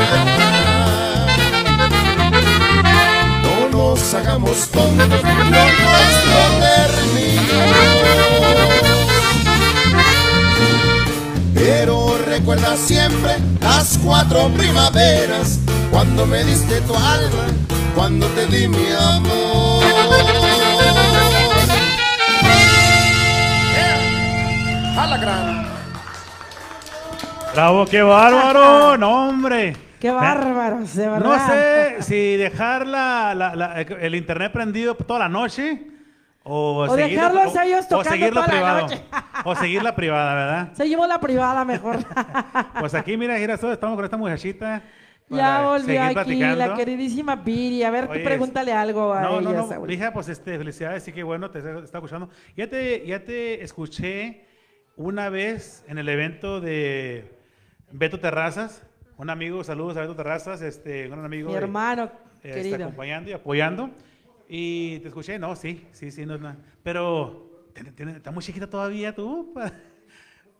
No 3.43 3.69
nos 3.71 4.15
hagamos 4.15 4.69
tontos, 4.69 5.09
lo 5.09 5.65
nuestro 5.83 6.39
terminó. 6.61 7.61
Pero 11.55 12.19
recuerda 12.27 12.77
siempre 12.77 13.37
las 13.61 13.99
cuatro 14.03 14.49
primaveras, 14.57 15.59
cuando 16.03 16.27
me 16.27 16.43
diste 16.43 16.81
tu 16.81 16.95
alma, 16.97 17.47
cuando 17.95 18.27
te 18.35 18.47
di 18.47 18.67
mi 18.67 18.87
amor. 18.91 19.83
Alacrán. 24.99 25.67
Bravo, 27.55 27.87
qué 27.87 28.03
bárbaro, 28.03 28.97
no 28.97 29.29
hombre. 29.29 29.77
Qué 30.01 30.11
bárbaros, 30.11 30.95
de 30.95 31.09
verdad. 31.09 31.27
No 31.29 31.47
sé 31.47 32.03
si 32.03 32.37
dejar 32.37 32.87
la- 32.87 33.35
la- 33.35 33.55
la- 33.55 33.81
el 33.81 34.15
internet 34.15 34.53
prendido 34.53 34.95
toda 34.97 35.21
la 35.21 35.29
noche 35.29 35.83
o, 36.45 36.79
O 36.89 36.97
dejarlos 36.97 37.55
a 37.57 37.65
ellos 37.65 37.85
o 37.87 37.89
tocando 37.89 38.11
seguirlo 38.11 38.41
toda 38.43 38.47
la 38.47 38.53
privado. 38.53 38.81
noche. 38.83 39.05
O 39.45 39.55
seguirla 39.55 39.95
privada, 39.95 40.35
¿verdad? 40.35 40.69
Se 40.77 40.89
llevó 40.89 41.07
la 41.07 41.21
privada 41.21 41.65
mejor. 41.65 41.99
Pues 42.81 42.95
aquí, 42.95 43.17
mira, 43.17 43.37
Girasol, 43.39 43.73
estamos 43.73 43.95
con 43.97 44.05
esta 44.05 44.17
muchachita. 44.17 44.83
Ya 45.37 45.57
para 45.57 45.69
volvió 45.69 46.03
aquí 46.03 46.15
platicando. 46.15 46.57
la 46.57 46.75
queridísima 46.75 47.45
Piri. 47.45 47.83
A 47.85 47.91
ver, 47.91 48.07
tú 48.07 48.13
Oye, 48.13 48.25
pregúntale 48.25 48.73
algo 48.73 49.13
a 49.13 49.21
No, 49.23 49.41
ella, 49.41 49.53
no, 49.53 49.67
no, 49.87 49.93
hija, 49.93 50.13
pues 50.13 50.29
este, 50.29 50.59
felicidades, 50.59 51.03
sí 51.03 51.13
que 51.13 51.23
bueno, 51.23 51.51
te 51.51 51.59
está 51.59 51.79
está 51.81 51.99
escuchando. 51.99 52.29
Ya 52.57 52.69
te, 52.69 53.07
ya 53.07 53.25
te 53.25 53.63
escuché 53.63 54.47
una 54.97 55.29
vez 55.31 55.85
en 55.89 55.99
el 55.99 56.09
evento 56.09 56.61
de 56.61 57.39
Beto 57.91 58.21
Terrazas, 58.21 58.87
un 59.17 59.31
amigo, 59.31 59.63
saludos 59.65 59.97
a 59.97 60.01
Beto 60.03 60.17
Terrazas, 60.17 60.63
este, 60.63 61.09
un 61.11 61.25
amigo. 61.25 61.51
Mi 61.51 61.57
hermano 61.57 62.05
eh, 62.05 62.49
está 62.49 62.55
querido. 62.63 62.85
acompañando 62.85 63.31
y 63.31 63.33
apoyando. 63.33 63.91
Y 64.49 64.99
te 64.99 65.09
escuché, 65.09 65.39
no, 65.39 65.57
sí, 65.57 65.87
sí, 65.93 66.11
sí, 66.11 66.27
no, 66.27 66.37
no. 66.37 66.55
Pero, 66.83 67.65
¿tiene- 67.75 67.93
tiene- 67.93 68.17
¿estás 68.17 68.35
muy 68.35 68.43
chiquita 68.43 68.69
todavía 68.69 69.15
tú? 69.15 69.53
Pa- 69.55 69.73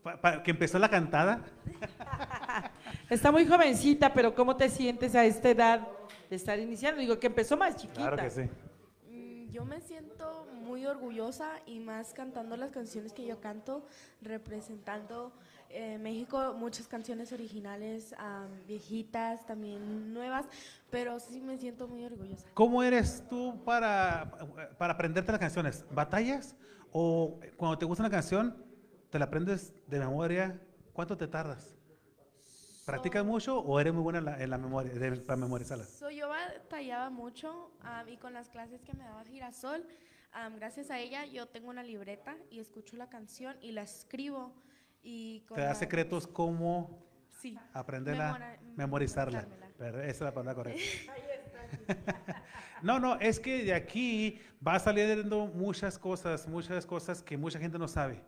pa- 0.03 0.19
pa- 0.21 0.43
que 0.43 0.51
empezó 0.51 0.79
la 0.79 0.89
cantada. 0.89 1.39
Está 3.09 3.31
muy 3.31 3.45
jovencita, 3.45 4.13
pero 4.13 4.33
¿cómo 4.33 4.55
te 4.55 4.69
sientes 4.69 5.13
a 5.15 5.25
esta 5.25 5.49
edad 5.49 5.87
de 6.29 6.35
estar 6.35 6.57
iniciando? 6.59 7.01
Digo, 7.01 7.19
que 7.19 7.27
empezó 7.27 7.57
más 7.57 7.75
chiquita. 7.75 8.01
Claro 8.01 8.17
que 8.17 8.29
sí. 8.29 8.41
Mm, 9.09 9.51
Yo 9.51 9.65
me 9.65 9.81
siento 9.81 10.47
muy 10.53 10.85
orgullosa 10.85 11.51
y 11.65 11.79
más 11.79 12.13
cantando 12.13 12.55
las 12.57 12.71
canciones 12.71 13.13
que 13.13 13.25
yo 13.25 13.39
canto, 13.39 13.85
representando 14.21 15.33
eh, 15.69 15.97
México, 15.97 16.53
muchas 16.57 16.87
canciones 16.87 17.31
originales, 17.33 18.13
am, 18.17 18.47
viejitas, 18.67 19.45
también 19.45 20.13
nuevas, 20.13 20.45
pero 20.89 21.19
sí 21.19 21.41
me 21.41 21.57
siento 21.57 21.87
muy 21.87 22.05
orgullosa. 22.05 22.47
¿Cómo 22.53 22.83
eres 22.83 23.23
tú 23.29 23.59
para, 23.65 24.31
para 24.77 24.93
aprenderte 24.93 25.31
las 25.31 25.39
canciones? 25.41 25.85
¿Batallas? 25.91 26.55
¿O 26.91 27.39
cuando 27.57 27.77
te 27.77 27.85
gusta 27.85 28.03
una 28.03 28.11
canción, 28.11 28.55
te 29.09 29.19
la 29.19 29.25
aprendes 29.25 29.73
de 29.87 29.99
memoria? 29.99 30.59
¿Cuánto 30.93 31.17
te 31.17 31.27
tardas? 31.27 31.72
¿Practicas 32.85 33.23
mucho 33.25 33.59
o 33.59 33.79
eres 33.79 33.93
muy 33.93 34.03
buena 34.03 34.19
en 34.19 34.25
la, 34.25 34.43
en 34.43 34.49
la 34.49 34.57
memoria, 34.57 34.91
de- 34.93 35.21
para 35.21 35.37
memorizarlas? 35.37 35.89
So, 35.89 36.09
yo 36.09 36.27
batallaba 36.29 37.09
mucho 37.09 37.71
am, 37.81 38.09
y 38.09 38.17
con 38.17 38.33
las 38.33 38.49
clases 38.49 38.81
que 38.81 38.93
me 38.93 39.03
daba 39.03 39.23
Girasol, 39.23 39.87
am, 40.33 40.55
gracias 40.57 40.91
a 40.91 40.99
ella 40.99 41.25
yo 41.25 41.47
tengo 41.47 41.69
una 41.69 41.81
libreta 41.83 42.35
y 42.49 42.59
escucho 42.59 42.97
la 42.97 43.07
canción 43.09 43.55
y 43.61 43.71
la 43.71 43.83
escribo. 43.83 44.53
Y 45.01 45.41
con 45.47 45.55
¿Te 45.55 45.61
da 45.61 45.69
la- 45.69 45.75
secretos 45.75 46.27
cómo 46.27 47.01
Sí. 47.29 47.57
aprenderla, 47.73 48.57
memorizarla? 48.75 49.47
Pero 49.77 49.99
esa 50.01 50.09
es 50.09 50.21
la 50.21 50.33
palabra 50.33 50.55
correcta. 50.55 50.81
No, 52.81 52.99
no, 52.99 53.15
es 53.21 53.39
que 53.39 53.63
de 53.63 53.73
aquí 53.73 54.41
va 54.65 54.77
saliendo 54.77 55.45
muchas 55.47 55.97
cosas, 55.97 56.45
muchas 56.49 56.85
cosas 56.85 57.23
que 57.23 57.37
mucha 57.37 57.57
gente 57.57 57.79
no 57.79 57.87
sabe, 57.87 58.21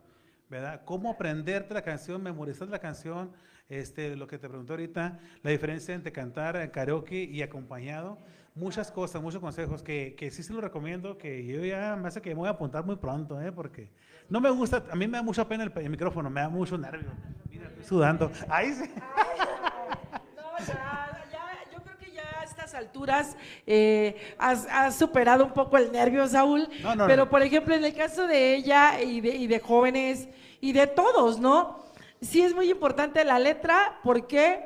¿verdad? 0.48 0.80
Cómo 0.86 1.10
aprenderte 1.10 1.74
la 1.74 1.82
canción, 1.82 2.22
memorizar 2.22 2.66
la 2.68 2.78
canción, 2.78 3.32
este, 3.68 4.16
lo 4.16 4.26
que 4.26 4.38
te 4.38 4.48
pregunté 4.48 4.72
ahorita, 4.72 5.18
la 5.42 5.50
diferencia 5.50 5.94
entre 5.94 6.12
cantar 6.12 6.56
en 6.56 6.70
karaoke 6.70 7.24
y 7.24 7.42
acompañado, 7.42 8.18
muchas 8.54 8.90
cosas, 8.90 9.20
muchos 9.20 9.40
consejos 9.40 9.82
que, 9.82 10.14
que 10.16 10.30
sí 10.30 10.42
se 10.42 10.52
los 10.52 10.62
recomiendo, 10.62 11.18
que 11.18 11.44
yo 11.44 11.64
ya 11.64 11.96
me 11.96 12.08
hace 12.08 12.22
que 12.22 12.30
me 12.30 12.36
voy 12.36 12.48
a 12.48 12.52
apuntar 12.52 12.84
muy 12.84 12.96
pronto, 12.96 13.40
¿eh? 13.40 13.52
Porque 13.52 13.90
no 14.28 14.40
me 14.40 14.50
gusta, 14.50 14.84
a 14.90 14.96
mí 14.96 15.06
me 15.06 15.18
da 15.18 15.22
mucha 15.22 15.46
pena 15.46 15.64
el, 15.64 15.72
el 15.76 15.90
micrófono, 15.90 16.30
me 16.30 16.40
da 16.40 16.48
mucho 16.48 16.78
nervio. 16.78 17.10
Mira, 17.50 17.66
estoy 17.68 17.84
sudando. 17.84 18.30
Ahí 18.48 18.72
sí. 18.72 18.90
No, 20.36 20.66
ya, 20.66 21.22
ya, 21.30 21.70
yo 21.70 21.82
creo 21.82 21.98
que 21.98 22.10
ya 22.12 22.40
a 22.40 22.44
estas 22.44 22.74
alturas 22.74 23.36
eh, 23.66 24.16
has, 24.38 24.66
has 24.70 24.96
superado 24.96 25.44
un 25.44 25.52
poco 25.52 25.76
el 25.76 25.92
nervio, 25.92 26.26
Saúl. 26.26 26.66
No, 26.82 26.94
no, 26.94 27.06
pero, 27.06 27.28
por 27.28 27.42
ejemplo, 27.42 27.74
en 27.74 27.84
el 27.84 27.94
caso 27.94 28.26
de 28.26 28.54
ella 28.54 29.02
y 29.02 29.20
de, 29.20 29.36
y 29.36 29.46
de 29.46 29.60
jóvenes 29.60 30.28
y 30.62 30.72
de 30.72 30.86
todos, 30.86 31.38
¿no? 31.38 31.85
Sí 32.20 32.42
es 32.42 32.54
muy 32.54 32.70
importante 32.70 33.24
la 33.24 33.38
letra. 33.38 33.98
¿Por 34.02 34.26
qué? 34.26 34.64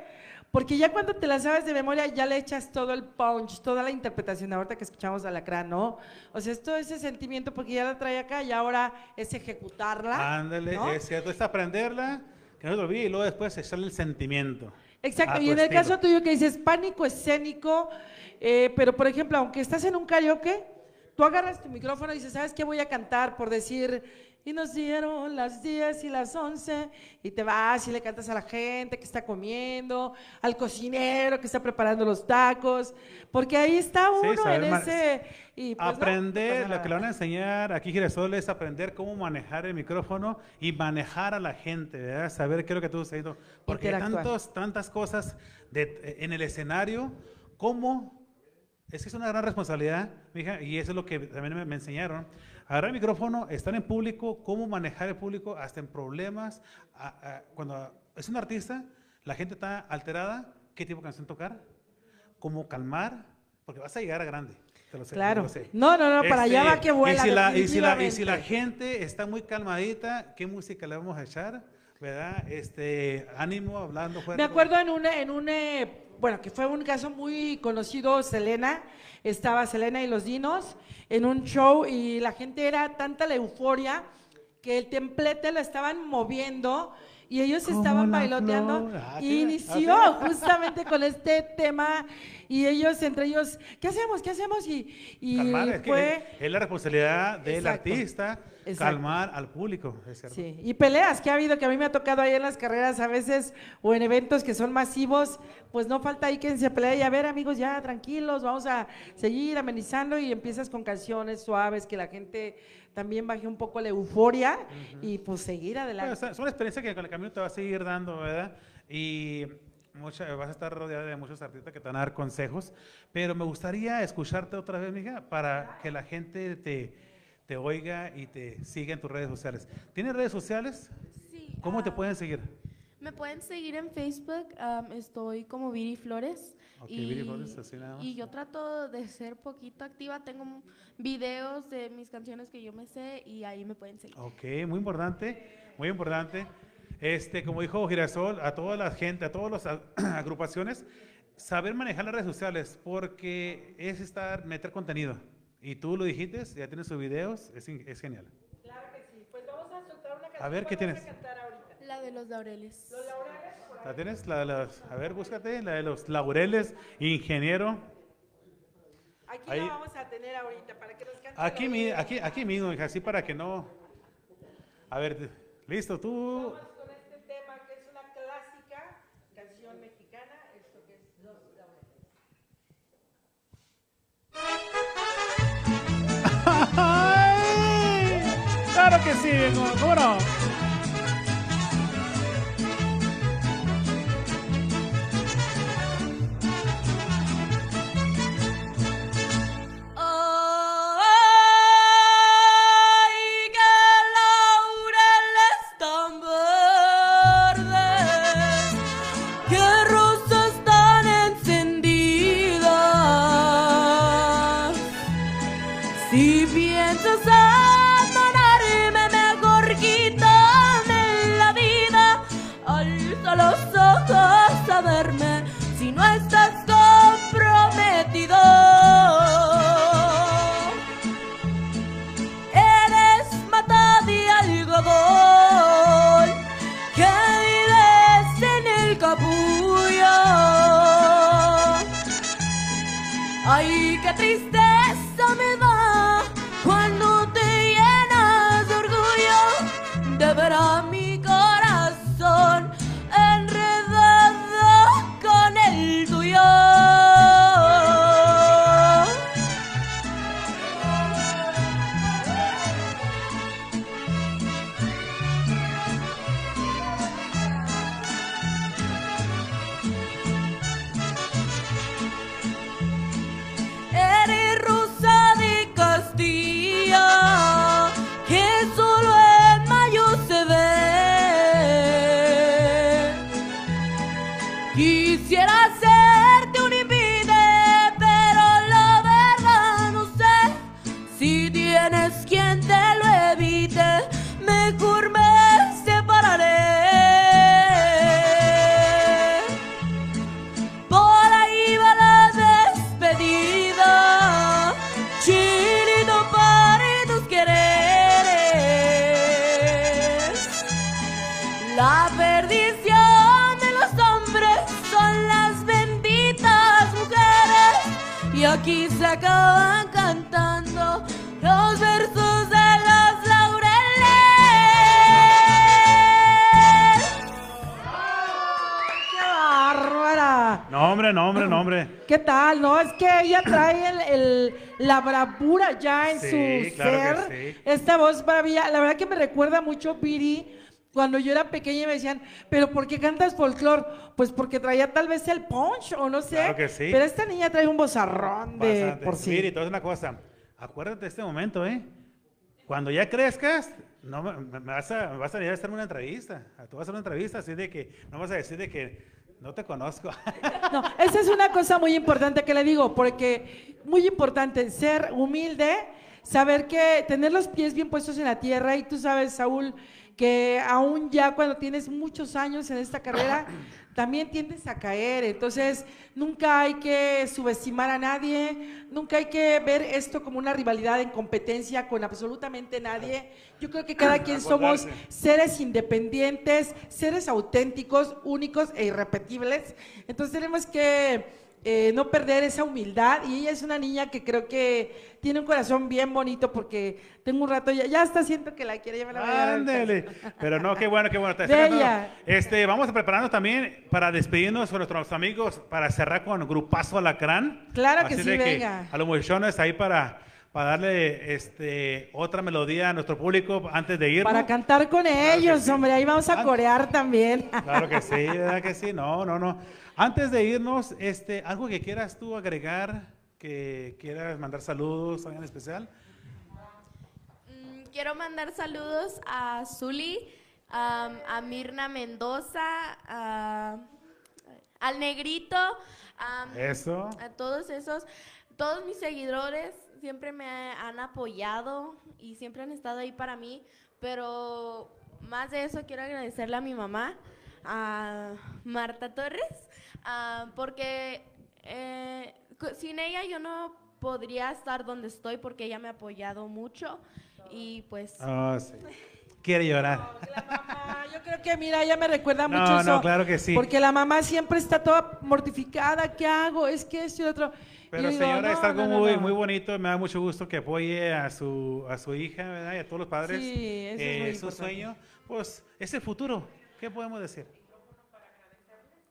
Porque 0.51 0.77
ya 0.77 0.90
cuando 0.90 1.14
te 1.14 1.28
la 1.28 1.39
sabes 1.39 1.64
de 1.64 1.72
memoria, 1.72 2.06
ya 2.06 2.27
le 2.27 2.36
echas 2.36 2.72
todo 2.72 2.93
el 2.93 3.05
punch, 3.05 3.60
toda 3.60 3.82
la 3.85 3.90
interpretación. 3.90 4.52
Ahorita 4.52 4.77
que 4.77 4.82
escuchamos 4.82 5.24
a 5.24 5.31
Lacrán, 5.31 5.70
¿no? 5.70 5.98
O 6.32 6.40
sea, 6.40 6.52
es 6.52 6.62
todo 6.62 6.77
ese 6.77 6.98
sentimiento, 6.98 7.55
porque 7.55 7.74
ya 7.74 7.85
la 7.85 7.98
trae 7.98 8.18
acá 8.18 8.43
y 8.43 8.51
ahora 8.51 8.93
es 9.16 9.32
ejecutarla. 9.32 10.39
Ándale, 10.39 10.74
¿no? 10.74 10.90
es 10.90 11.06
cierto, 11.06 11.31
es 11.31 11.40
aprenderla, 11.40 12.22
que 12.59 12.66
no 12.66 12.72
se 12.72 12.78
te 12.78 12.85
olvide, 12.85 13.05
y 13.05 13.09
luego 13.09 13.24
después 13.24 13.56
echarle 13.59 13.86
el 13.86 13.93
sentimiento. 13.93 14.72
Exacto, 15.02 15.40
y 15.40 15.51
en 15.51 15.59
el 15.59 15.64
estilo. 15.66 15.81
caso 15.81 16.01
tuyo 16.01 16.20
que 16.20 16.31
dices 16.31 16.59
pánico 16.59 17.06
escénico, 17.06 17.89
eh, 18.40 18.72
pero 18.74 18.94
por 18.94 19.06
ejemplo, 19.06 19.39
aunque 19.39 19.60
estás 19.60 19.85
en 19.85 19.94
un 19.94 20.05
karaoke, 20.05 20.64
tú 21.14 21.22
agarras 21.24 21.62
tu 21.62 21.68
micrófono 21.68 22.12
y 22.12 22.16
dices, 22.16 22.32
¿sabes 22.32 22.52
qué 22.52 22.64
voy 22.64 22.81
a 22.81 22.89
cantar? 22.89 23.36
Por 23.36 23.51
decir, 23.51 24.02
y 24.44 24.52
nos 24.52 24.72
dieron 24.74 25.36
las 25.36 25.62
10 25.62 26.04
y 26.04 26.08
las 26.08 26.34
11 26.34 26.88
y 27.22 27.30
te 27.30 27.42
vas 27.42 27.86
y 27.88 27.92
le 27.92 28.00
cantas 28.00 28.28
a 28.28 28.34
la 28.34 28.42
gente 28.42 28.98
que 28.98 29.04
está 29.04 29.24
comiendo, 29.24 30.14
al 30.40 30.56
cocinero 30.56 31.38
que 31.38 31.46
está 31.46 31.62
preparando 31.62 32.04
los 32.04 32.26
tacos, 32.26 32.94
porque 33.30 33.56
ahí 33.56 33.76
está 33.76 34.08
Sí, 34.20 34.28
uno 34.28 34.42
saber 34.42 34.64
en 34.64 34.74
ese... 34.74 35.22
Y 35.56 35.74
pues 35.74 35.88
aprender, 35.88 36.66
no 36.68 36.74
lo 36.76 36.82
que 36.82 36.88
le 36.88 36.94
van 36.94 37.04
a 37.04 37.08
enseñar 37.08 37.72
aquí 37.74 37.92
Girasol 37.92 38.32
es 38.32 38.48
aprender 38.48 38.94
cómo 38.94 39.14
manejar 39.14 39.66
el 39.66 39.74
micrófono 39.74 40.38
y 40.58 40.72
manejar 40.72 41.34
a 41.34 41.40
la 41.40 41.52
gente, 41.52 41.98
¿verdad? 41.98 42.30
Saber 42.30 42.64
qué 42.64 42.72
es 42.72 42.74
lo 42.76 42.80
que 42.80 42.88
tú 42.88 43.02
estás 43.02 43.12
haciendo. 43.18 43.36
Porque 43.66 43.88
hay 43.94 44.00
tantos, 44.00 44.54
tantas 44.54 44.88
cosas 44.88 45.36
de- 45.70 46.16
en 46.20 46.32
el 46.32 46.40
escenario, 46.40 47.12
cómo 47.58 48.18
es 48.90 49.02
que 49.02 49.08
es 49.08 49.14
una 49.14 49.28
gran 49.28 49.44
responsabilidad, 49.44 50.08
mija, 50.32 50.62
y 50.62 50.78
eso 50.78 50.92
es 50.92 50.96
lo 50.96 51.04
que 51.04 51.18
también 51.18 51.54
me, 51.54 51.64
me 51.66 51.74
enseñaron. 51.74 52.26
Agarrar 52.70 52.90
el 52.90 52.94
micrófono, 52.94 53.48
estar 53.48 53.74
en 53.74 53.82
público, 53.82 54.44
cómo 54.44 54.68
manejar 54.68 55.09
el 55.09 55.16
público, 55.16 55.56
hasta 55.56 55.80
en 55.80 55.88
problemas. 55.88 56.62
a- 56.94 57.09
a- 57.09 57.42
cuando 57.55 57.92
es 58.14 58.28
un 58.28 58.36
artista, 58.36 58.84
la 59.24 59.34
gente 59.34 59.55
está 59.55 59.80
alterada, 59.80 60.55
qué 60.74 60.84
tipo 60.86 61.01
de 61.01 61.05
canción 61.05 61.26
tocar, 61.26 61.59
cómo 62.38 62.68
calmar, 62.68 63.24
porque 63.64 63.80
vas 63.80 63.97
a 63.97 64.01
llegar 64.01 64.20
a 64.20 64.24
grande. 64.24 64.55
te 64.90 64.98
lo 64.98 65.05
sé, 65.05 65.14
Claro. 65.14 65.42
te 65.42 65.48
lo 65.60 65.64
sé. 65.64 65.70
No, 65.72 65.97
no, 65.97 66.22
no, 66.22 66.28
para 66.28 66.42
allá 66.42 66.62
va 66.64 66.80
que 66.80 66.90
vuela, 66.92 67.22
Y 67.24 67.28
si, 67.28 67.34
la, 67.34 67.56
y, 67.56 67.68
si 67.68 67.80
la, 67.80 68.02
y 68.02 68.10
si 68.10 68.24
la 68.24 68.38
gente 68.38 69.02
está 69.05 69.24
muy 69.26 69.42
calmadita, 69.42 70.34
¿qué 70.36 70.47
música 70.48 70.86
le 70.86 70.97
vamos 70.97 71.16
a 71.16 71.22
echar? 71.22 71.64
¿Verdad? 72.01 72.48
Este, 72.51 73.27
ánimo, 73.36 73.77
hablando 73.77 74.22
fuerte. 74.22 74.43
Me 74.43 74.48
acuerdo 74.48 74.78
en 74.81 74.89
un, 74.89 75.05
en 75.05 75.31
un 75.31 75.51
bueno, 76.18 76.40
que 76.40 76.51
fue 76.51 76.66
un 76.66 76.82
caso 76.82 77.10
muy 77.10 77.59
conocido, 77.59 78.22
Selena, 78.22 78.82
estaba 79.22 79.66
Selena 79.66 80.02
y 80.02 80.06
los 80.06 80.24
Dinos 80.24 80.77
en 81.10 81.27
un 81.27 81.44
show 81.44 81.85
y 81.85 82.20
la 82.20 82.32
gente 82.32 82.66
era 82.66 82.97
tanta 82.97 83.27
la 83.27 83.35
euforia 83.35 84.02
que 84.62 84.78
el 84.78 84.86
templete 84.89 85.52
lo 85.52 85.60
estaban 85.60 86.06
moviendo 86.09 86.93
y 87.28 87.43
ellos 87.43 87.64
Como 87.64 87.78
estaban. 87.81 88.14
Ah, 88.14 89.18
y 89.20 89.24
sí, 89.28 89.40
inició 89.43 89.94
ah, 89.94 90.18
justamente 90.27 90.85
con 90.86 91.02
este 91.02 91.43
tema 91.56 92.06
y 92.48 92.66
ellos 92.66 93.01
entre 93.02 93.27
ellos, 93.27 93.59
¿qué 93.78 93.89
hacemos? 93.89 94.22
¿Qué 94.22 94.31
hacemos? 94.31 94.66
Y, 94.66 95.18
y 95.20 95.36
Calmar, 95.36 95.68
es, 95.68 95.81
que 95.82 95.90
fue... 95.90 96.14
es- 96.16 96.43
es 96.43 96.51
la 96.51 96.59
responsabilidad 96.60 97.39
del 97.40 97.56
Exacto. 97.56 97.90
artista 97.90 98.39
Exacto. 98.72 98.94
calmar 98.94 99.30
al 99.34 99.48
público. 99.48 99.97
es 100.06 100.18
cierto. 100.20 100.34
Sí, 100.34 100.59
y 100.62 100.74
peleas 100.74 101.20
que 101.20 101.30
ha 101.30 101.34
habido, 101.34 101.59
que 101.59 101.64
a 101.64 101.68
mí 101.68 101.76
me 101.76 101.84
ha 101.84 101.92
tocado 101.92 102.22
ahí 102.22 102.32
en 102.34 102.42
las 102.42 102.56
carreras 102.56 102.98
a 103.01 103.06
veces 103.06 103.55
o 103.82 103.94
en 103.94 104.02
eventos 104.02 104.42
que 104.44 104.55
son 104.55 104.72
masivos, 104.72 105.38
pues 105.72 105.86
no 105.86 106.01
falta 106.01 106.26
ahí 106.26 106.38
quien 106.38 106.59
se 106.59 106.70
pelea 106.70 106.94
y 106.97 107.02
a 107.02 107.10
ver 107.10 107.26
amigos, 107.26 107.59
ya 107.59 107.80
tranquilos, 107.82 108.42
vamos 108.42 108.66
a 108.66 108.86
seguir 109.14 109.56
amenizando 109.59 110.18
y 110.18 110.32
empiezas 110.32 110.68
con 110.68 110.82
canciones 110.82 111.42
suaves 111.42 111.86
que 111.86 111.97
la 111.97 112.09
gente 112.09 112.56
también 112.94 113.26
baje 113.26 113.47
un 113.47 113.56
poco 113.56 113.80
la 113.80 113.88
euforia 113.88 114.59
y 115.01 115.18
pues 115.18 115.40
seguir 115.42 115.78
adelante. 115.78 116.26
es 116.30 116.38
una 116.38 116.48
experiencia 116.51 116.82
que 116.82 116.94
con 116.94 117.05
el 117.05 117.10
camino 117.10 117.30
te 117.30 117.40
va 117.40 117.47
a 117.47 117.51
seguir 117.51 117.84
dando, 117.84 118.18
¿verdad? 118.18 118.56
Y 118.88 119.47
mucha- 119.94 120.34
vas 120.34 120.48
a 120.48 120.51
estar 120.52 120.72
rodeada 120.74 121.05
de 121.05 121.14
muchos 121.16 121.40
artistas 121.42 121.72
que 121.72 121.78
te 121.80 121.86
van 121.88 121.97
a 121.97 122.01
dar 122.01 122.14
consejos, 122.14 122.72
pero 123.12 123.34
me 123.34 123.44
gustaría 123.44 124.02
escucharte 124.02 124.56
otra 124.56 124.78
vez, 124.80 124.92
mija, 124.92 125.28
para 125.28 125.78
que 125.82 125.90
la 125.92 126.02
gente 126.02 126.56
te, 126.56 126.92
te 127.51 127.56
oiga 127.56 128.12
y 128.14 128.28
te 128.28 128.64
siga 128.64 128.93
en 128.93 129.01
tus 129.01 129.10
redes 129.10 129.28
sociales. 129.28 129.66
¿Tienes 129.93 130.14
redes 130.14 130.31
sociales? 130.31 130.89
Sí, 131.32 131.59
¿Cómo 131.60 131.82
te 131.82 131.90
ah, 131.90 131.97
pueden 131.97 132.14
seguir? 132.14 132.39
Me 133.01 133.12
pueden 133.12 133.43
seguir 133.43 133.74
en 133.74 133.90
Facebook, 133.90 134.55
estoy 134.93 135.43
como 135.47 135.72
Viri 135.72 135.97
Flores. 135.97 136.56
Y, 136.86 137.09
Viri 137.09 137.24
Flores, 137.24 137.59
así 137.59 137.77
nada 137.77 137.97
más. 137.97 138.05
y 138.05 138.14
yo 138.14 138.28
trato 138.28 138.86
de 138.86 139.09
ser 139.09 139.35
poquito 139.35 139.82
activa, 139.82 140.22
tengo 140.22 140.62
videos 140.97 141.68
de 141.70 141.90
mis 141.90 142.09
canciones 142.09 142.48
que 142.51 142.62
yo 142.62 142.72
me 142.72 142.86
sé 142.86 143.24
y 143.27 143.43
ahí 143.43 143.64
me 143.64 143.74
pueden 143.74 143.98
seguir. 143.98 144.16
Ok, 144.16 144.44
muy 144.68 144.78
importante, 144.78 145.72
muy 145.77 145.89
importante. 145.89 146.47
Este, 147.01 147.43
como 147.43 147.62
dijo 147.62 147.89
Girasol, 147.89 148.39
a 148.43 148.55
toda 148.55 148.77
la 148.77 148.93
gente, 148.93 149.24
a 149.24 149.32
todas 149.32 149.51
las 149.64 149.81
agrupaciones, 149.97 150.86
saber 151.36 151.74
manejar 151.74 152.05
las 152.05 152.14
redes 152.14 152.28
sociales, 152.28 152.78
porque 152.85 153.74
es 153.77 154.01
estar, 154.01 154.47
meter 154.47 154.70
contenido. 154.70 155.18
Y 155.62 155.76
tú 155.76 155.96
lo 155.96 156.04
dijiste, 156.04 156.42
ya 156.44 156.66
tienes 156.68 156.86
sus 156.86 156.98
videos, 156.98 157.50
es, 157.54 157.68
es 157.68 158.00
genial. 158.00 158.26
Claro 158.62 158.80
que 158.92 159.02
sí, 159.12 159.26
pues 159.30 159.44
vamos 159.46 159.72
a 159.72 159.86
soltar 159.86 160.16
una 160.18 160.28
A 160.44 160.48
ver, 160.48 160.66
¿qué 160.66 160.76
tienes? 160.76 161.04
La 161.82 162.00
de 162.00 162.12
los 162.12 162.28
laureles. 162.28 162.94
¿La 163.84 163.94
tienes? 163.94 164.26
La 164.26 164.38
de 164.40 164.44
las, 164.46 164.82
a 164.90 164.96
ver, 164.96 165.12
búscate, 165.12 165.62
la 165.62 165.72
de 165.72 165.82
los 165.82 166.08
laureles, 166.08 166.74
ingeniero. 166.98 167.78
Aquí 169.26 169.42
Ahí- 169.50 169.60
la 169.60 169.66
vamos 169.68 169.94
a 169.96 170.08
tener 170.08 170.34
ahorita 170.36 170.78
para 170.78 170.96
que 170.96 171.04
nos 171.04 171.14
cante 171.18 171.40
Aquí, 171.40 171.68
mi- 171.68 171.90
aquí, 171.90 172.18
aquí 172.18 172.44
mismo, 172.44 172.72
hija, 172.72 172.84
así 172.86 173.00
para 173.00 173.22
que 173.24 173.34
no... 173.34 173.66
A 174.88 174.98
ver, 174.98 175.30
listo, 175.66 175.98
tú... 176.00 176.54
¡Claro 188.72 189.02
que 189.02 189.14
sí, 189.14 189.30
viejo! 189.30 189.64
¿Cómo 189.80 189.94
no? 189.94 190.18
Ay, 244.18 244.69
acaban 319.10 319.88
cantando 319.88 321.04
los 321.42 321.80
versos 321.80 322.50
de 322.50 322.68
los 322.86 323.28
laureles. 323.28 323.70
¡Qué 329.10 329.26
bárbara! 329.26 330.64
No, 330.70 330.92
hombre, 330.92 331.12
no, 331.12 331.28
hombre, 331.28 331.46
no, 331.48 331.60
hombre. 331.60 331.88
¿Qué 332.06 332.18
tal? 332.18 332.60
No, 332.60 332.78
es 332.78 332.92
que 332.92 333.08
ella 333.24 333.42
trae 333.42 334.54
la 334.78 335.00
bravura 335.00 335.78
ya 335.78 336.12
en 336.12 336.20
su 336.20 336.76
ser. 336.76 337.56
Esta 337.64 337.96
voz 337.96 338.24
maravilla, 338.24 338.70
la 338.70 338.80
verdad 338.80 338.96
que 338.96 339.06
me 339.06 339.16
recuerda 339.16 339.60
mucho, 339.60 339.98
Piri 339.98 340.56
cuando 340.92 341.18
yo 341.18 341.32
era 341.32 341.50
pequeña 341.50 341.82
y 341.82 341.86
me 341.86 341.92
decían, 341.94 342.20
¿pero 342.48 342.70
por 342.70 342.86
qué 342.86 342.98
cantas 342.98 343.34
folclore? 343.34 343.84
Pues 344.16 344.32
porque 344.32 344.58
traía 344.58 344.92
tal 344.92 345.06
vez 345.08 345.26
el 345.28 345.44
punch 345.44 345.92
o 345.96 346.08
no 346.10 346.20
sé. 346.22 346.36
Claro 346.36 346.56
que 346.56 346.68
sí. 346.68 346.88
Pero 346.90 347.04
esta 347.04 347.24
niña 347.26 347.48
trae 347.50 347.66
un 347.68 347.76
vozarrón 347.76 348.58
de 348.58 348.82
Bastante. 348.82 349.04
por 349.04 349.16
sí. 349.16 349.30
Mire, 349.30 349.50
te 349.50 349.54
voy 349.54 349.60
a 349.60 349.64
decir 349.66 349.72
una 349.72 349.82
cosa. 349.82 350.18
Acuérdate 350.58 351.00
de 351.02 351.06
este 351.08 351.22
momento, 351.22 351.64
¿eh? 351.64 351.82
Cuando 352.66 352.90
ya 352.90 353.08
crezcas, 353.08 353.74
no 354.02 354.22
me, 354.22 354.32
me- 354.32 354.60
me 354.60 354.72
vas 354.72 354.90
a, 354.90 355.08
me 355.10 355.16
vas 355.18 355.34
a 355.34 355.38
venir 355.38 355.50
a 355.50 355.54
hacerme 355.54 355.74
una 355.74 355.84
entrevista. 355.84 356.46
Tú 356.70 356.76
vas 356.76 356.80
a 356.80 356.82
hacer 356.82 356.90
una 356.94 356.98
entrevista 356.98 357.38
así 357.38 357.54
de 357.54 357.70
que 357.70 357.92
no 358.10 358.18
vas 358.18 358.30
a 358.30 358.34
decir 358.34 358.56
de 358.58 358.68
que 358.68 359.08
no 359.40 359.54
te 359.54 359.64
conozco. 359.64 360.10
No, 360.72 360.84
esa 361.00 361.18
es 361.20 361.26
una 361.28 361.50
cosa 361.50 361.78
muy 361.80 361.94
importante 361.96 362.44
que 362.44 362.54
le 362.54 362.62
digo, 362.62 362.94
porque 362.94 363.76
muy 363.84 364.06
importante 364.06 364.70
ser 364.70 365.08
humilde, 365.12 365.76
saber 366.22 366.68
que 366.68 367.04
tener 367.08 367.32
los 367.32 367.48
pies 367.48 367.74
bien 367.74 367.90
puestos 367.90 368.16
en 368.18 368.24
la 368.24 368.38
tierra 368.38 368.76
y 368.76 368.84
tú 368.84 368.96
sabes, 368.98 369.32
Saúl, 369.32 369.74
que 370.16 370.60
aún 370.66 371.10
ya 371.10 371.34
cuando 371.34 371.56
tienes 371.56 371.88
muchos 371.88 372.36
años 372.36 372.70
en 372.70 372.78
esta 372.78 373.00
carrera, 373.00 373.46
también 373.94 374.30
tiendes 374.30 374.66
a 374.66 374.76
caer. 374.76 375.24
Entonces, 375.24 375.84
nunca 376.14 376.60
hay 376.60 376.74
que 376.74 377.26
subestimar 377.26 377.90
a 377.90 377.98
nadie, 377.98 378.86
nunca 378.90 379.16
hay 379.16 379.26
que 379.26 379.58
ver 379.60 379.82
esto 379.82 380.22
como 380.22 380.38
una 380.38 380.52
rivalidad 380.52 381.00
en 381.00 381.10
competencia 381.10 381.88
con 381.88 382.04
absolutamente 382.04 382.80
nadie. 382.80 383.30
Yo 383.60 383.70
creo 383.70 383.84
que 383.84 383.96
cada 383.96 384.18
quien 384.22 384.40
somos 384.40 384.86
seres 385.08 385.60
independientes, 385.60 386.74
seres 386.88 387.28
auténticos, 387.28 388.16
únicos 388.24 388.70
e 388.74 388.86
irrepetibles. 388.86 389.74
Entonces 390.06 390.32
tenemos 390.32 390.66
que 390.66 391.40
eh, 391.62 391.92
no 391.94 392.10
perder 392.10 392.42
esa 392.44 392.64
humildad 392.64 393.18
y 393.28 393.40
ella 393.40 393.50
es 393.50 393.62
una 393.62 393.78
niña 393.78 394.10
que 394.10 394.24
creo 394.24 394.48
que 394.48 395.18
tiene 395.20 395.40
un 395.40 395.46
corazón 395.46 395.90
bien 395.90 396.12
bonito 396.14 396.50
porque 396.50 396.98
tengo 397.22 397.44
un 397.44 397.50
rato 397.50 397.70
ya, 397.70 397.84
ya 397.86 398.00
hasta 398.00 398.22
siento 398.22 398.54
que 398.54 398.64
la 398.64 398.78
quiere, 398.78 398.98
ya 398.98 399.06
me 399.06 399.12
la 399.12 399.20
voy 399.20 399.30
a. 399.30 399.54
Ándele. 399.54 400.06
Pero 400.40 400.58
no, 400.58 400.74
qué 400.74 400.86
bueno, 400.86 401.10
qué 401.10 401.18
bueno. 401.18 401.34
Bella. 401.36 402.14
Este, 402.24 402.64
vamos 402.64 402.88
a 402.88 402.94
prepararnos 402.94 403.30
también 403.30 403.84
para 403.90 404.10
despedirnos 404.10 404.70
con 404.70 404.78
nuestros 404.78 405.12
amigos, 405.12 405.60
para 405.68 405.90
cerrar 405.90 406.24
con 406.24 406.48
Grupazo 406.48 406.96
Alacrán. 406.96 407.66
Claro 407.74 408.08
que 408.08 408.14
Así 408.14 408.22
sí, 408.22 408.30
de 408.30 408.38
venga. 408.38 408.86
a 408.90 408.96
los 408.96 409.06
muchachones 409.06 409.60
ahí 409.60 409.74
para, 409.74 410.20
para 410.52 410.70
darle 410.70 411.34
este, 411.34 412.08
otra 412.14 412.40
melodía 412.40 412.88
a 412.88 412.92
nuestro 412.94 413.18
público 413.18 413.68
antes 413.70 413.98
de 413.98 414.08
irnos. 414.10 414.32
Para 414.32 414.46
cantar 414.46 414.88
con 414.88 415.06
ellos, 415.06 415.68
hombre, 415.68 415.92
ahí 415.92 416.06
vamos 416.06 416.28
a 416.30 416.42
corear 416.42 416.88
también. 416.88 417.50
Claro 417.64 417.86
que 417.86 418.00
sí, 418.00 418.14
¿verdad 418.26 418.62
que 418.62 418.72
sí? 418.72 418.94
No, 418.94 419.26
no, 419.26 419.38
no. 419.38 419.58
Antes 420.02 420.31
de 420.31 420.43
irnos, 420.44 420.94
este, 420.98 421.43
algo 421.44 421.68
que 421.68 421.78
quieras 421.82 422.18
tú 422.18 422.35
agregar, 422.35 423.12
que 423.39 423.98
quieras 424.01 424.39
mandar 424.39 424.62
saludos, 424.62 425.27
algo 425.27 425.36
en 425.36 425.44
especial. 425.44 425.90
Mm, 427.47 427.82
Quiero 427.93 428.14
mandar 428.14 428.51
saludos 428.55 429.20
a 429.27 429.62
Zuli, 429.66 430.27
a 430.70 431.43
Mirna 431.44 431.90
Mendoza, 431.90 432.62
a- 433.06 433.77
al 434.81 434.98
Negrito, 434.98 435.56
Eso. 436.56 437.10
a 437.20 437.28
todos 437.28 437.68
esos, 437.68 438.06
todos 438.56 438.86
mis 438.86 438.98
seguidores 438.98 439.74
siempre 440.01 440.32
me 440.32 440.48
han 440.48 440.98
apoyado 440.98 441.97
y 442.16 442.36
siempre 442.36 442.62
han 442.62 442.72
estado 442.72 443.01
ahí 443.01 443.12
para 443.12 443.36
mí, 443.36 443.66
pero 443.98 444.90
más 445.20 445.51
de 445.51 445.64
eso 445.64 445.85
quiero 445.86 446.05
agradecerle 446.05 446.56
a 446.56 446.62
mi 446.62 446.72
mamá, 446.72 447.18
a 447.64 448.32
Marta 448.64 449.14
Torres, 449.14 449.68
ah, 450.05 450.47
porque 450.56 451.22
eh, 451.62 452.35
sin 452.78 452.98
ella 452.98 453.24
yo 453.24 453.39
no 453.39 453.74
podría 454.01 454.51
estar 454.51 454.85
donde 454.85 455.09
estoy 455.09 455.36
porque 455.36 455.64
ella 455.64 455.78
me 455.78 455.89
ha 455.89 455.93
apoyado 455.93 456.48
mucho 456.48 456.98
y 457.51 457.82
pues... 457.89 458.16
Ah, 458.20 458.59
sí. 458.60 458.74
Quiere 459.43 459.66
llorar. 459.66 459.98
Ah, 460.36 461.05
Yo 461.12 461.22
creo 461.22 461.40
que, 461.40 461.56
mira, 461.56 461.82
ella 461.82 461.97
me 461.97 462.06
recuerda 462.09 462.47
No, 462.47 462.59
mucho 462.59 462.72
no, 462.74 462.81
eso. 462.81 463.01
claro 463.01 463.24
que 463.24 463.39
sí. 463.39 463.55
Porque 463.55 463.81
la 463.81 463.90
mamá 463.90 464.22
siempre 464.22 464.59
está 464.59 464.82
toda 464.82 465.18
mortificada. 465.22 466.14
¿Qué 466.14 466.27
hago? 466.27 466.68
Es 466.68 466.85
que 466.85 467.05
esto 467.06 467.22
y 467.22 467.24
otro. 467.27 467.51
Y 467.85 467.89
Pero 467.89 468.02
yo 468.02 468.09
digo, 468.10 468.20
señora, 468.22 468.40
no, 468.43 468.59
es 468.59 468.62
algo 468.64 468.82
no, 468.82 468.89
no, 468.89 468.98
muy, 468.98 469.12
no. 469.14 469.20
muy 469.22 469.32
bonito. 469.32 469.78
Me 469.78 469.89
da 469.89 469.97
mucho 469.97 470.20
gusto 470.20 470.47
que 470.47 470.59
apoye 470.59 471.14
a 471.14 471.31
su, 471.31 471.86
a 471.89 471.97
su 471.97 472.14
hija, 472.14 472.43
¿verdad? 472.47 472.74
Y 472.74 472.78
a 472.81 472.85
todos 472.86 473.01
los 473.01 473.09
padres. 473.09 473.40
Sí, 473.40 473.86
eso 473.86 473.94
es 473.94 474.01
Eh, 474.02 474.18
muy 474.20 474.31
su 474.35 474.47
importante. 474.47 474.56
sueño, 474.74 474.97
pues, 475.27 475.64
es 475.78 475.94
el 475.94 476.02
futuro. 476.02 476.47
¿Qué 476.78 476.90
podemos 476.90 477.18
decir? 477.18 477.47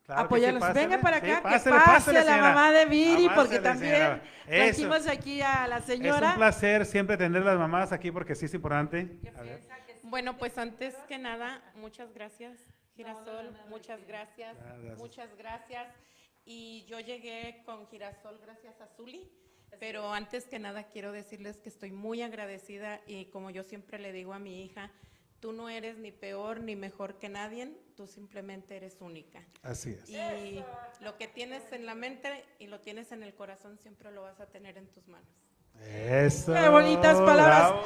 Claro 0.09 0.21
sí, 0.21 0.25
Apoyarlos. 0.25 0.61
pásele. 0.61 0.87
Venga 0.87 1.01
para 1.03 1.19
Sí, 1.19 1.29
acá, 1.29 1.43
pásele, 1.43 1.75
que 1.75 1.81
pase 1.85 1.91
pásele, 2.11 2.23
la 2.25 2.37
mamá 2.37 2.71
de 2.71 2.85
Viri, 2.85 3.29
porque 3.35 3.59
también 3.59 4.19
trajimos 4.47 5.07
aquí 5.07 5.39
a 5.43 5.67
la 5.67 5.77
Es 5.77 5.85
señora. 5.85 6.29
un 6.31 6.35
placer 6.37 6.85
siempre 6.87 7.15
tener 7.15 7.43
las 7.45 7.59
mamás 7.59 7.91
aquí 7.91 8.09
porque 8.11 8.33
sí 8.33 8.45
es 8.45 8.53
importante. 8.55 9.19
A 9.37 9.43
ver. 9.43 9.61
Bueno, 10.01 10.35
pues 10.35 10.57
antes 10.57 10.95
que 11.07 11.19
nada, 11.19 11.61
muchas 11.75 12.11
gracias, 12.11 12.57
Girasol, 12.95 13.55
muchas 13.69 13.99
gracias, 14.07 14.57
gracias. 14.57 14.97
muchas 14.97 15.29
gracias. 15.37 15.87
Y 16.43 16.85
yo 16.87 16.99
llegué 16.99 17.61
con 17.63 17.87
Girasol 17.89 18.39
gracias 18.39 18.81
a 18.81 18.87
Zuli, 18.87 19.31
pero 19.79 20.11
antes 20.11 20.47
que 20.47 20.57
nada 20.57 20.85
quiero 20.85 21.11
decirles 21.11 21.57
que 21.61 21.69
estoy 21.69 21.91
muy 21.91 22.23
agradecida 22.23 22.99
y 23.05 23.25
como 23.25 23.51
yo 23.51 23.61
siempre 23.63 23.99
le 23.99 24.11
digo 24.11 24.33
a 24.33 24.39
mi 24.39 24.63
hija, 24.63 24.89
tú 25.39 25.51
no 25.53 25.69
eres 25.69 25.97
ni 25.97 26.11
peor 26.11 26.59
ni 26.61 26.75
mejor 26.75 27.15
que 27.15 27.29
nadie, 27.29 27.71
tú 27.95 28.07
simplemente 28.07 28.75
eres 28.77 28.97
única. 28.99 29.41
Así 29.63 29.91
es. 29.91 30.09
Y 30.09 30.63
lo 31.01 31.17
que 31.17 31.27
tienes 31.27 31.63
en 31.71 31.85
la 31.85 31.95
mente 31.95 32.45
y 32.59 32.67
lo 32.67 32.79
tienes 32.79 33.11
en 33.11 33.23
el 33.23 33.33
corazón 33.33 33.77
siempre 33.81 34.11
lo 34.11 34.21
vas 34.23 34.39
a 34.39 34.45
tener 34.47 34.77
en 34.77 34.87
tus 34.87 35.07
manos. 35.07 35.27
Eso. 35.87 36.53
Qué 36.53 36.67
bonitas 36.67 37.15
palabras. 37.21 37.69
bravo. 37.71 37.81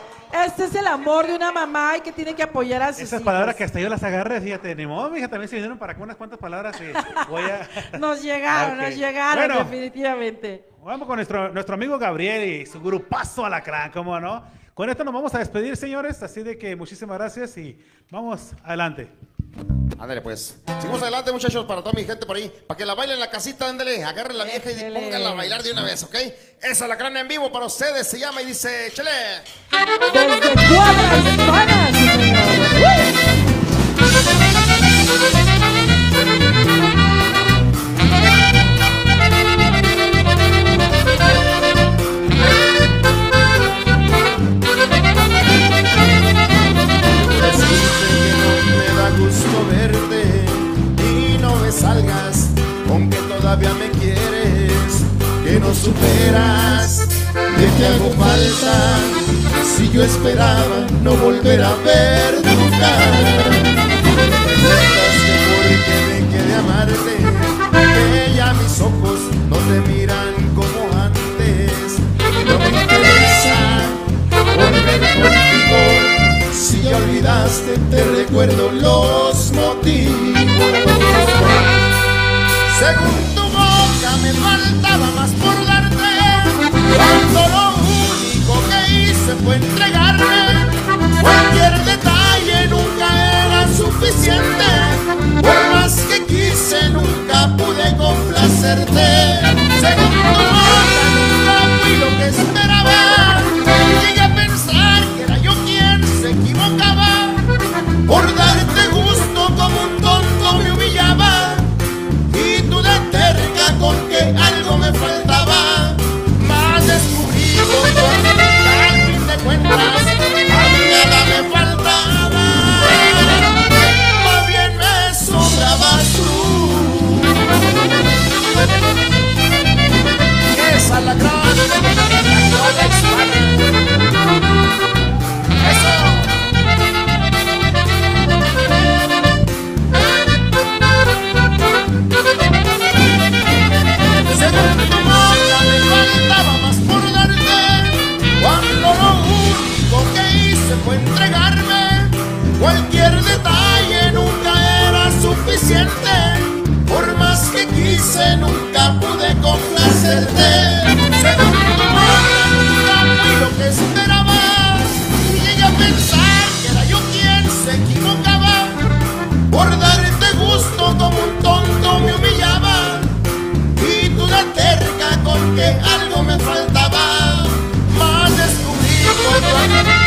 Este 0.45 0.63
es 0.65 0.73
el 0.75 0.87
amor 0.87 1.27
de 1.27 1.35
una 1.35 1.51
mamá 1.51 1.97
y 1.97 2.01
que 2.01 2.11
tiene 2.11 2.33
que 2.33 2.41
apoyar 2.41 2.81
a 2.81 2.87
sus 2.91 3.03
Esas 3.03 3.19
hijos. 3.19 3.25
palabras 3.25 3.55
que 3.55 3.63
hasta 3.65 3.79
yo 3.79 3.87
las 3.87 4.01
agarré, 4.03 4.41
fíjate, 4.41 4.73
ni 4.75 4.87
modo, 4.87 5.11
mija, 5.11 5.27
también 5.27 5.47
se 5.47 5.55
vinieron 5.57 5.77
para 5.77 5.93
acá 5.93 6.01
unas 6.01 6.15
cuantas 6.15 6.39
palabras 6.39 6.75
y 6.81 6.85
voy 7.29 7.43
a... 7.43 7.69
Nos 7.99 8.23
llegaron, 8.23 8.79
Ok. 8.79 8.85
nos 8.85 8.95
llegaron, 8.95 9.45
Bueno. 9.47 9.63
definitivamente. 9.69 10.67
Vamos 10.83 11.07
con 11.07 11.17
nuestro, 11.17 11.49
nuestro 11.53 11.75
amigo 11.75 11.99
Gabriel 11.99 12.61
y 12.61 12.65
su 12.65 12.81
grupazo 12.81 13.45
alacrán, 13.45 13.91
¿cómo 13.91 14.19
no? 14.19 14.43
Con 14.73 14.89
esto 14.89 15.03
nos 15.03 15.13
vamos 15.13 15.33
a 15.35 15.39
despedir, 15.39 15.77
señores, 15.77 16.23
así 16.23 16.41
de 16.41 16.57
que 16.57 16.75
muchísimas 16.75 17.17
gracias 17.19 17.55
y 17.57 17.77
vamos 18.09 18.53
adelante. 18.63 19.07
Ándale, 19.99 20.21
pues. 20.21 20.57
Seguimos 20.79 20.99
adelante, 20.99 21.31
muchachos, 21.31 21.63
para 21.65 21.81
toda 21.81 21.93
mi 21.93 22.03
gente 22.03 22.25
por 22.25 22.35
ahí. 22.35 22.51
Para 22.65 22.75
que 22.75 22.83
la 22.83 22.95
bailen 22.95 23.13
en 23.15 23.19
la 23.19 23.29
casita, 23.29 23.69
ándale, 23.69 24.03
agarren 24.03 24.35
la 24.35 24.45
vieja 24.45 24.71
y 24.71 24.91
pónganla 24.91 25.29
a 25.29 25.33
bailar 25.35 25.61
de 25.61 25.73
una 25.73 25.83
vez, 25.83 26.01
¿ok? 26.01 26.15
Esa 26.59 26.87
la 26.87 26.97
crana 26.97 27.19
en 27.19 27.27
vivo 27.27 27.51
para 27.51 27.67
ustedes 27.67 28.07
se 28.07 28.17
llama 28.19 28.41
y 28.41 28.47
dice, 28.47 28.91
chele. 28.95 29.11
Desde 30.11 31.45
Cuadra 31.45 31.91
yo 59.93 60.03
esperaba 60.03 60.87
no 61.03 61.11
volver 61.17 61.61
a 61.61 61.75
ver 61.75 62.41
tu 62.41 62.69
cara, 62.79 63.43
que 65.23 65.35
porque 65.51 65.97
me 66.09 66.17
quedé 66.31 66.55
amarte, 66.55 67.15
que 67.71 68.33
ya 68.35 68.53
mis 68.53 68.81
ojos 68.81 69.19
no 69.51 69.57
te 69.57 69.79
miran 69.91 70.33
como 70.55 70.79
antes, 70.99 71.99
no 72.47 72.57
me 72.57 72.69
interesa 72.69 73.59
volver 74.33 74.99
contigo. 75.13 75.81
Si 76.51 76.81
ya 76.81 76.97
olvidaste, 76.97 77.77
te 77.91 78.03
recuerdo 78.03 78.71
los 78.71 79.51
motivos. 79.51 80.39
Según 82.79 83.35
tu 83.35 83.43
boca 83.43 84.17
me 84.23 84.33
faltaba 84.33 85.07
más 85.15 85.29
por 85.33 85.65
darte, 85.67 85.93
que 89.33 89.43
fue 89.43 89.55
entregarme. 89.55 90.23
Cualquier 91.21 91.85
detalle 91.85 92.67
nunca 92.67 93.45
era 93.45 93.67
suficiente, 93.67 94.69
por 95.41 95.71
más 95.71 95.93
que 96.09 96.25
quise 96.25 96.89
nunca 96.89 97.55
pude 97.57 97.95
complacerte. 97.97 99.39
Según 99.81 100.13
boca 100.33 100.85
nunca 101.15 101.55
fui 101.81 101.95
lo 101.97 102.09
que 102.17 102.27
esperaba, 102.27 103.41
llegué 104.01 104.21
a 104.21 104.35
pensar 104.35 105.03
que 105.15 105.23
era 105.23 105.37
yo 105.37 105.53
quien 105.65 106.03
se 106.21 106.31
equivocaba. 106.31 107.29
Por 108.07 108.35
darte 108.35 108.87
gusto 108.91 109.55
como 109.55 109.81
un 109.83 110.01
tonto 110.01 110.57
me 110.63 110.71
humillaba 110.71 111.55
y 112.33 112.61
tú 112.63 112.81
de 112.81 112.99
terca 113.11 113.43
supo 150.73 150.93
entregarme. 150.93 152.09
Cualquier 152.59 153.11
detalle 153.23 154.11
nunca 154.13 154.53
era 154.87 155.11
suficiente. 155.21 156.15
Por 156.87 157.17
más 157.17 157.39
que 157.49 157.67
quise, 157.67 158.37
nunca 158.37 158.99
pude 158.99 159.35
complacerte. 159.41 160.49
Mal, 162.87 163.07
fui 163.21 163.35
lo 163.41 163.49
que 163.57 163.67
esperabas. 163.69 164.81
Y 165.33 165.39
llegué 165.45 165.63
a 165.63 165.71
pensar 165.71 166.45
que 166.61 166.67
era 166.71 166.85
yo 166.85 166.99
quien 167.11 167.43
se 167.63 167.75
equivocaba. 167.75 168.67
Por 169.51 169.79
darte 169.79 170.27
gusto 170.37 170.97
como 170.97 171.17
un 171.19 171.39
tonto 171.41 171.99
me 171.99 172.13
humillaba. 172.15 172.99
Y 173.77 174.09
tú 174.09 174.27
la 174.27 174.43
terca 174.53 175.21
con 175.23 175.55
que 175.55 175.65
algo 175.65 176.23
me 176.23 176.37
faltaba. 176.39 177.45
Más 177.97 178.37
descubrí 178.37 180.02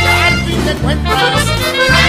fin 0.46 0.60
te 0.64 0.70
encuentras. 0.70 2.05